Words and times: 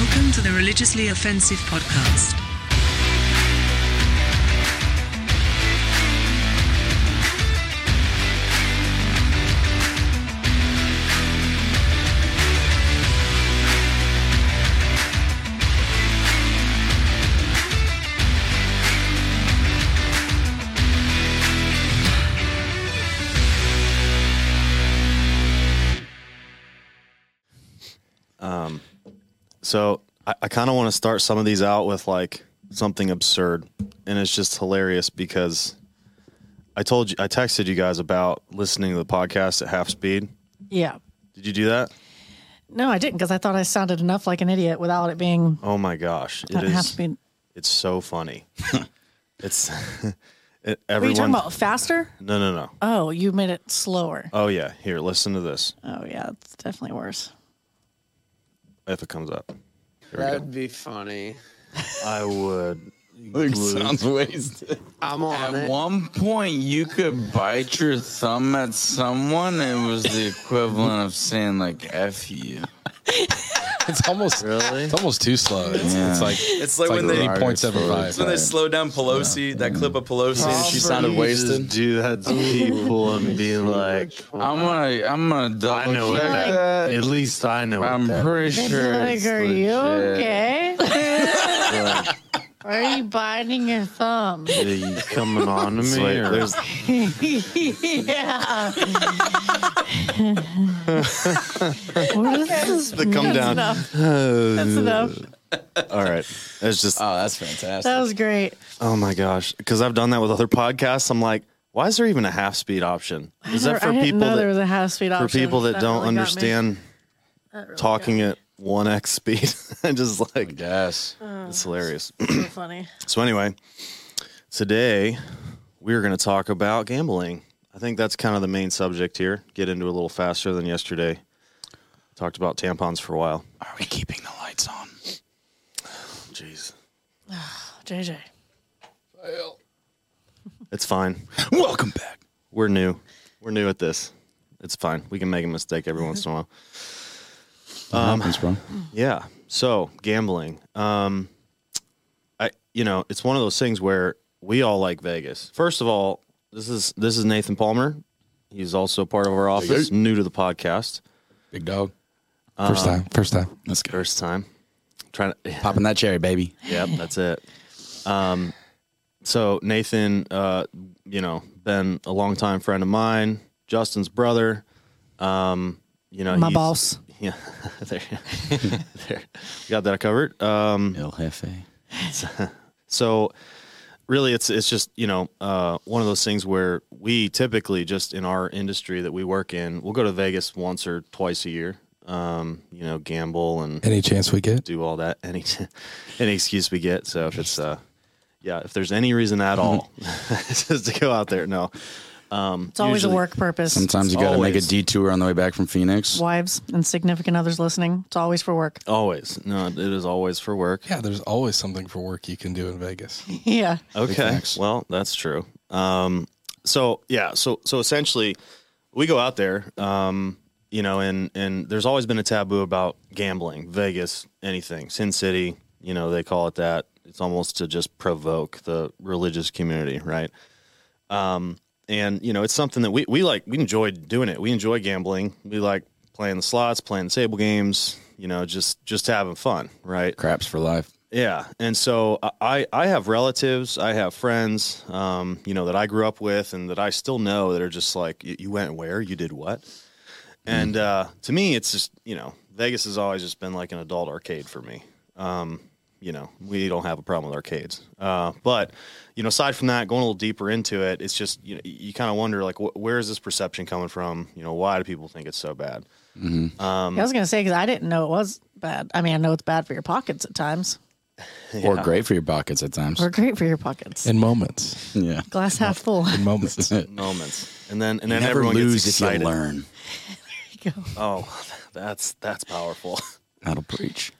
Welcome 0.00 0.32
to 0.32 0.40
the 0.40 0.50
Religiously 0.50 1.08
Offensive 1.08 1.58
Podcast. 1.68 2.49
So 29.70 30.00
I, 30.26 30.34
I 30.42 30.48
kind 30.48 30.68
of 30.68 30.74
want 30.74 30.88
to 30.88 30.92
start 30.92 31.22
some 31.22 31.38
of 31.38 31.44
these 31.44 31.62
out 31.62 31.86
with 31.86 32.08
like 32.08 32.44
something 32.70 33.08
absurd, 33.08 33.68
and 34.04 34.18
it's 34.18 34.34
just 34.34 34.58
hilarious 34.58 35.10
because 35.10 35.76
I 36.76 36.82
told 36.82 37.10
you 37.10 37.16
I 37.20 37.28
texted 37.28 37.66
you 37.66 37.76
guys 37.76 38.00
about 38.00 38.42
listening 38.50 38.90
to 38.90 38.96
the 38.96 39.06
podcast 39.06 39.62
at 39.62 39.68
half 39.68 39.88
speed. 39.88 40.28
Yeah. 40.70 40.98
Did 41.34 41.46
you 41.46 41.52
do 41.52 41.64
that? 41.66 41.92
No, 42.68 42.90
I 42.90 42.98
didn't 42.98 43.18
because 43.18 43.30
I 43.30 43.38
thought 43.38 43.54
I 43.54 43.62
sounded 43.62 44.00
enough 44.00 44.26
like 44.26 44.40
an 44.40 44.48
idiot 44.48 44.80
without 44.80 45.08
it 45.10 45.18
being 45.18 45.56
Oh 45.62 45.78
my 45.78 45.94
gosh, 45.94 46.42
it 46.50 46.56
at 46.56 46.64
half 46.64 46.86
speed. 46.86 47.16
It's 47.54 47.68
so 47.68 48.00
funny. 48.00 48.48
it's 49.38 49.70
it, 50.64 50.80
Are 50.88 51.04
you 51.04 51.14
talking 51.14 51.32
about 51.32 51.52
faster? 51.52 52.08
no, 52.18 52.40
no, 52.40 52.52
no. 52.56 52.70
Oh, 52.82 53.10
you 53.10 53.30
made 53.30 53.50
it 53.50 53.70
slower. 53.70 54.30
Oh 54.32 54.48
yeah, 54.48 54.72
here, 54.82 54.98
listen 54.98 55.34
to 55.34 55.40
this. 55.40 55.74
Oh 55.84 56.04
yeah, 56.04 56.30
it's 56.30 56.56
definitely 56.56 56.96
worse. 56.96 57.32
If 58.90 59.02
it 59.02 59.08
comes 59.08 59.30
up, 59.30 59.52
That'd 60.12 60.50
be 60.50 60.66
funny. 60.68 61.36
I 62.04 62.24
would. 62.24 62.90
Like, 63.32 63.52
glue- 63.52 63.78
sounds 63.78 64.04
wasted. 64.04 64.80
I'm 65.02 65.22
on 65.22 65.54
At 65.54 65.64
it. 65.64 65.70
one 65.70 66.08
point, 66.08 66.54
you 66.54 66.86
could 66.86 67.32
bite 67.32 67.78
your 67.78 67.98
thumb 67.98 68.54
at 68.54 68.72
someone. 68.74 69.60
It 69.60 69.86
was 69.86 70.02
the 70.04 70.26
equivalent 70.28 71.04
of 71.06 71.14
saying 71.14 71.58
like 71.58 71.94
"f 71.94 72.30
you." 72.30 72.62
It's 73.88 74.06
almost 74.08 74.44
Really? 74.44 74.84
It's 74.84 74.94
almost 74.94 75.22
too 75.22 75.36
slow. 75.36 75.70
It's, 75.72 75.94
Yeah. 75.94 76.10
it's 76.12 76.20
like 76.20 76.36
It's 76.38 76.78
like 76.78 76.90
when 76.90 77.08
like 77.08 77.16
they- 77.16 77.28
eighty 77.28 77.40
point 77.40 77.58
seven 77.58 77.88
five. 77.88 78.08
It's 78.08 78.18
when 78.18 78.28
they 78.28 78.36
slowed 78.36 78.72
down 78.72 78.90
Pelosi, 78.92 79.56
that 79.58 79.74
clip 79.74 79.94
of 79.94 80.04
Pelosi, 80.04 80.46
and 80.46 80.66
she 80.66 80.78
sounded 80.78 81.16
wasted. 81.16 81.62
just 81.66 81.76
do 81.76 81.96
that 82.02 82.22
to 82.24 82.30
people 82.34 83.14
and 83.14 83.36
be 83.36 83.56
like, 83.56 84.12
I'm 84.32 84.58
gonna, 84.60 85.04
I'm 85.06 85.28
gonna 85.28 85.54
double 85.56 85.74
I 85.90 85.92
know 85.94 86.10
what 86.10 86.20
check 86.20 86.30
that. 86.30 86.50
that. 86.52 86.94
At 86.94 87.04
least 87.04 87.44
I 87.44 87.64
know. 87.64 87.82
I'm 87.82 88.06
that 88.08 88.22
pretty 88.24 88.50
sure. 88.68 88.96
like, 88.98 89.16
it's 89.16 89.26
are 89.26 89.44
you 89.44 89.74
legit. 89.74 90.80
okay? 92.64 92.84
Are 92.94 92.96
you 92.96 93.04
biting 93.04 93.68
your 93.68 93.84
thumb? 93.84 94.46
Are 94.48 94.52
you 94.62 94.96
coming 95.08 95.48
on 95.48 95.76
to 95.76 95.82
me? 95.82 96.18
or- 96.18 96.30
there's, 96.30 96.54
yeah. 96.88 98.72
what 102.14 102.40
is 102.40 102.48
this? 102.48 102.90
the 102.92 103.04
come 103.12 103.32
That's 103.32 103.36
down. 103.38 103.52
enough. 103.52 103.90
That's 103.92 104.76
enough. 104.76 105.18
All 105.90 106.04
right. 106.04 106.18
It's 106.62 106.80
just, 106.80 106.98
Oh, 107.00 107.16
that's 107.16 107.34
fantastic. 107.36 107.82
That 107.82 108.00
was 108.00 108.12
great. 108.14 108.54
oh 108.80 108.94
my 108.96 109.14
gosh. 109.14 109.52
Because 109.52 109.82
I've 109.82 109.94
done 109.94 110.10
that 110.10 110.20
with 110.20 110.30
other 110.30 110.46
podcasts. 110.46 111.10
I'm 111.10 111.20
like, 111.20 111.42
why 111.72 111.88
is 111.88 111.96
there 111.96 112.06
even 112.06 112.24
a 112.24 112.30
half 112.30 112.54
speed 112.54 112.82
option? 112.84 113.32
Is 113.46 113.64
that 113.64 113.80
for 113.82 113.92
people 113.92 114.20
know 114.20 114.36
there 114.36 114.46
was 114.48 114.56
that, 114.58 114.62
a 114.62 114.66
half 114.66 114.92
speed 114.92 115.12
for 115.12 115.28
people 115.28 115.62
that, 115.62 115.80
don't 115.80 116.02
really 116.02 116.14
got 116.14 116.14
me. 116.14 116.18
understand 116.20 116.76
That 117.52 117.58
really 117.62 117.76
talking 117.76 118.34
at 118.60 118.66
1x 118.66 119.06
speed? 119.06 119.54
I 119.84 119.92
just 119.92 120.34
like, 120.34 120.58
yes. 120.58 121.16
Oh, 121.20 121.46
it's 121.46 121.62
hilarious. 121.62 122.12
So 122.20 122.42
funny. 122.50 122.88
So 123.06 123.22
anyway, 123.22 123.54
today 124.50 125.18
we're 125.80 126.00
going 126.02 126.16
to 126.16 126.22
talk 126.22 126.48
about 126.48 126.86
gambling. 126.86 127.42
I 127.74 127.78
think 127.78 127.96
that's 127.96 128.16
kind 128.16 128.34
of 128.34 128.42
the 128.42 128.48
main 128.48 128.70
subject 128.70 129.16
here. 129.16 129.44
Get 129.54 129.68
into 129.68 129.86
a 129.86 129.92
little 129.92 130.08
faster 130.08 130.52
than 130.52 130.66
yesterday. 130.66 131.18
Talked 132.16 132.36
about 132.36 132.56
tampons 132.56 133.00
for 133.00 133.14
a 133.14 133.18
while. 133.18 133.44
Are 133.60 133.74
we 133.78 133.86
keeping 133.86 134.18
the 134.18 134.30
lights 134.42 134.68
on? 134.68 134.88
Jeez, 136.32 136.72
JJ. 137.84 138.16
Fail. 139.22 139.58
it's 140.72 140.84
fine. 140.84 141.28
Welcome 141.52 141.90
back. 141.90 142.20
We're 142.50 142.68
new. 142.68 142.98
We're 143.40 143.50
new 143.52 143.68
at 143.68 143.78
this. 143.78 144.12
It's 144.62 144.76
fine. 144.76 145.04
We 145.08 145.18
can 145.18 145.30
make 145.30 145.44
a 145.44 145.48
mistake 145.48 145.88
every 145.88 146.04
once 146.04 146.26
in 146.26 146.32
a 146.32 146.34
while. 146.34 146.48
Um, 147.92 148.20
happens, 148.20 148.36
bro. 148.38 148.56
Yeah. 148.92 149.24
So 149.48 149.90
gambling. 150.02 150.60
Um, 150.74 151.28
I 152.38 152.50
you 152.72 152.84
know 152.84 153.04
it's 153.08 153.24
one 153.24 153.36
of 153.36 153.42
those 153.42 153.58
things 153.58 153.80
where 153.80 154.16
we 154.40 154.62
all 154.62 154.78
like 154.78 155.00
Vegas. 155.00 155.50
First 155.54 155.80
of 155.80 155.86
all, 155.86 156.22
this 156.52 156.68
is 156.68 156.92
this 156.96 157.16
is 157.18 157.24
Nathan 157.24 157.56
Palmer. 157.56 157.96
He's 158.50 158.74
also 158.74 159.04
part 159.04 159.26
of 159.26 159.32
our 159.32 159.48
office, 159.48 159.90
new 159.90 160.14
to 160.16 160.22
the 160.22 160.30
podcast. 160.30 161.00
Big 161.52 161.64
dog. 161.64 161.92
First 162.56 162.84
time. 162.84 163.04
First 163.12 163.32
time. 163.32 163.58
Let's 163.66 163.82
go. 163.82 163.92
First 163.92 164.18
time. 164.18 164.44
Trying 165.12 165.32
to 165.44 165.50
Popping 165.52 165.84
that 165.84 165.96
cherry, 165.96 166.18
baby. 166.18 166.54
Yep, 166.66 166.88
that's 166.96 167.16
it. 167.18 167.42
Um, 168.06 168.52
so 169.22 169.58
Nathan, 169.62 170.26
uh, 170.30 170.64
you 171.04 171.20
know, 171.20 171.42
been 171.64 172.00
a 172.06 172.12
longtime 172.12 172.60
friend 172.60 172.82
of 172.82 172.88
mine, 172.88 173.40
Justin's 173.66 174.08
brother. 174.08 174.64
Um, 175.18 175.80
you 176.10 176.24
know, 176.24 176.36
My 176.36 176.48
he's- 176.48 176.54
boss. 176.54 176.98
Yeah, 177.20 177.34
there, 177.82 178.00
there, 179.08 179.22
got 179.68 179.84
that 179.84 180.00
covered. 180.00 180.40
Um, 180.42 180.96
El 180.96 181.10
Jefe. 181.12 181.44
so 182.86 183.30
really, 184.06 184.32
it's 184.32 184.48
it's 184.50 184.68
just 184.70 184.90
you 184.96 185.06
know 185.06 185.28
uh, 185.40 185.78
one 185.84 186.00
of 186.00 186.06
those 186.08 186.24
things 186.24 186.46
where 186.46 186.82
we 186.90 187.28
typically 187.28 187.84
just 187.84 188.14
in 188.14 188.24
our 188.24 188.48
industry 188.48 189.02
that 189.02 189.12
we 189.12 189.22
work 189.22 189.52
in, 189.54 189.82
we'll 189.82 189.92
go 189.92 190.02
to 190.02 190.12
Vegas 190.12 190.56
once 190.56 190.86
or 190.86 191.02
twice 191.12 191.44
a 191.44 191.50
year. 191.50 191.76
Um, 192.06 192.62
you 192.72 192.82
know, 192.82 192.98
gamble 192.98 193.62
and 193.62 193.84
Any 193.84 194.00
chance 194.02 194.32
we 194.32 194.40
get? 194.40 194.64
do 194.64 194.82
all 194.82 194.96
that 194.96 195.18
any 195.22 195.44
any 196.18 196.32
excuse 196.34 196.70
we 196.70 196.80
get. 196.80 197.06
So 197.06 197.26
if 197.26 197.38
it's 197.38 197.58
uh 197.58 197.76
yeah, 198.40 198.60
if 198.64 198.72
there's 198.72 198.90
any 198.90 199.12
reason 199.12 199.40
at 199.42 199.58
all 199.58 199.90
just 200.48 200.86
to 200.86 200.98
go 200.98 201.12
out 201.12 201.28
there, 201.28 201.46
no. 201.46 201.70
Um 202.32 202.66
It's 202.70 202.80
always 202.80 203.02
usually- 203.02 203.12
a 203.12 203.16
work 203.16 203.36
purpose. 203.36 203.72
Sometimes 203.72 204.12
you 204.12 204.20
got 204.20 204.32
to 204.32 204.38
make 204.40 204.54
a 204.54 204.60
detour 204.60 205.10
on 205.10 205.18
the 205.18 205.26
way 205.26 205.32
back 205.32 205.54
from 205.54 205.66
Phoenix. 205.66 206.18
Wives 206.18 206.62
and 206.72 206.86
significant 206.86 207.36
others 207.36 207.58
listening. 207.58 208.04
It's 208.06 208.16
always 208.16 208.42
for 208.42 208.54
work. 208.54 208.78
Always. 208.86 209.44
No, 209.44 209.66
it 209.66 209.78
is 209.78 210.04
always 210.06 210.38
for 210.38 210.54
work. 210.54 210.88
Yeah, 210.88 211.00
there's 211.00 211.20
always 211.20 211.56
something 211.56 211.86
for 211.86 212.00
work 212.00 212.28
you 212.28 212.36
can 212.36 212.52
do 212.52 212.68
in 212.68 212.78
Vegas. 212.78 213.22
Yeah. 213.44 213.78
Okay. 213.96 214.40
Well, 214.58 214.86
that's 214.88 215.14
true. 215.14 215.44
Um 215.70 216.26
so 216.64 217.00
yeah, 217.08 217.34
so 217.34 217.60
so 217.64 217.78
essentially 217.78 218.36
we 218.92 219.06
go 219.06 219.18
out 219.18 219.36
there 219.36 219.64
um 219.78 220.36
you 220.70 220.82
know 220.82 221.00
and 221.00 221.30
and 221.34 221.68
there's 221.68 221.86
always 221.86 222.06
been 222.06 222.18
a 222.18 222.22
taboo 222.22 222.60
about 222.60 222.96
gambling, 223.14 223.70
Vegas, 223.70 224.26
anything, 224.42 224.88
Sin 224.90 225.10
City, 225.12 225.56
you 225.80 225.94
know, 225.94 226.10
they 226.10 226.22
call 226.22 226.46
it 226.46 226.54
that. 226.56 226.86
It's 227.04 227.20
almost 227.20 227.56
to 227.56 227.66
just 227.66 227.96
provoke 227.98 228.60
the 228.62 228.92
religious 229.00 229.50
community, 229.50 229.98
right? 229.98 230.30
Um, 231.08 231.56
and 231.90 232.24
you 232.24 232.32
know, 232.32 232.42
it's 232.42 232.54
something 232.54 232.82
that 232.84 232.90
we, 232.92 233.04
we 233.08 233.22
like, 233.22 233.42
we 233.46 233.58
enjoy 233.58 233.90
doing 233.90 234.28
it. 234.30 234.40
We 234.40 234.52
enjoy 234.52 234.78
gambling. 234.80 235.34
We 235.44 235.58
like 235.58 235.82
playing 236.14 236.36
the 236.36 236.42
slots, 236.42 236.80
playing 236.80 237.06
the 237.06 237.10
table 237.10 237.36
games, 237.36 237.98
you 238.16 238.28
know, 238.28 238.46
just, 238.46 238.82
just 238.86 239.06
having 239.08 239.34
fun. 239.34 239.68
Right. 239.82 240.16
Craps 240.16 240.46
for 240.46 240.58
life. 240.60 240.90
Yeah. 241.10 241.46
And 241.58 241.76
so 241.76 242.18
I, 242.40 242.66
I 242.72 242.86
have 242.86 243.08
relatives, 243.08 243.76
I 243.78 243.94
have 243.94 244.14
friends, 244.14 244.84
um, 244.88 245.40
you 245.44 245.54
know, 245.54 245.64
that 245.64 245.74
I 245.74 245.86
grew 245.86 246.06
up 246.06 246.20
with 246.20 246.54
and 246.54 246.70
that 246.70 246.78
I 246.78 246.90
still 246.90 247.18
know 247.18 247.52
that 247.52 247.60
are 247.62 247.68
just 247.68 247.96
like, 247.96 248.22
"You- 248.22 248.36
you 248.38 248.50
went 248.52 248.74
where, 248.74 249.00
you 249.00 249.16
did 249.16 249.32
what? 249.32 249.60
And, 250.46 250.76
uh, 250.76 251.08
to 251.22 251.32
me, 251.32 251.54
it's 251.56 251.72
just, 251.72 251.90
you 252.04 252.14
know, 252.14 252.34
Vegas 252.54 252.84
has 252.84 252.96
always 252.96 253.22
just 253.22 253.40
been 253.40 253.52
like 253.54 253.72
an 253.72 253.78
adult 253.78 254.08
arcade 254.08 254.48
for 254.48 254.62
me. 254.62 254.84
Um, 255.16 255.60
you 256.00 256.12
know, 256.12 256.30
we 256.40 256.68
don't 256.68 256.84
have 256.86 256.98
a 256.98 257.02
problem 257.02 257.30
with 257.30 257.36
arcades. 257.36 257.82
Uh, 257.98 258.32
but, 258.42 258.70
you 259.20 259.22
know, 259.22 259.28
aside 259.28 259.54
from 259.54 259.66
that, 259.66 259.86
going 259.86 260.00
a 260.00 260.02
little 260.02 260.14
deeper 260.14 260.50
into 260.50 260.80
it, 260.82 261.02
it's 261.02 261.12
just, 261.12 261.44
you 261.44 261.54
know, 261.56 261.60
you 261.62 261.92
kind 261.92 262.08
of 262.10 262.16
wonder 262.16 262.42
like, 262.42 262.56
wh- 262.56 262.74
where 262.74 262.98
is 262.98 263.06
this 263.06 263.18
perception 263.18 263.66
coming 263.66 263.88
from? 263.88 264.28
You 264.34 264.42
know, 264.42 264.54
why 264.54 264.78
do 264.78 264.84
people 264.84 265.08
think 265.08 265.28
it's 265.28 265.36
so 265.36 265.52
bad? 265.52 265.84
Mm-hmm. 266.18 266.58
Um, 266.58 266.98
I 266.98 267.02
was 267.02 267.12
going 267.12 267.22
to 267.22 267.26
say, 267.28 267.40
because 267.42 267.52
I 267.52 267.66
didn't 267.66 267.86
know 267.86 268.06
it 268.06 268.08
was 268.08 268.40
bad. 268.56 268.90
I 268.94 269.02
mean, 269.02 269.12
I 269.12 269.18
know 269.18 269.34
it's 269.34 269.42
bad 269.42 269.66
for 269.66 269.74
your 269.74 269.82
pockets 269.82 270.24
at 270.24 270.34
times, 270.34 270.78
Or 271.62 271.76
great 271.76 272.06
for 272.06 272.14
your 272.14 272.22
pockets 272.22 272.62
at 272.62 272.72
times. 272.72 272.98
or 272.98 273.10
great 273.10 273.36
for 273.36 273.44
your 273.44 273.58
pockets. 273.58 274.06
In 274.06 274.16
moments. 274.16 274.96
yeah. 274.96 275.20
Glass 275.28 275.58
half 275.58 275.76
full. 275.76 276.06
In 276.08 276.24
moments. 276.24 276.70
Moments. 276.88 277.70
And 277.70 277.82
then, 277.82 278.00
and 278.00 278.10
then 278.10 278.22
Never 278.22 278.30
everyone 278.38 278.54
lose 278.54 278.86
gets 278.86 279.02
if 279.02 279.06
excited. 279.06 279.20
you 279.20 279.26
learn. 279.26 279.64
Oh, 280.96 281.28
that's, 281.74 282.12
that's 282.20 282.44
powerful. 282.44 282.98
That'll 283.42 283.64
preach. 283.64 284.12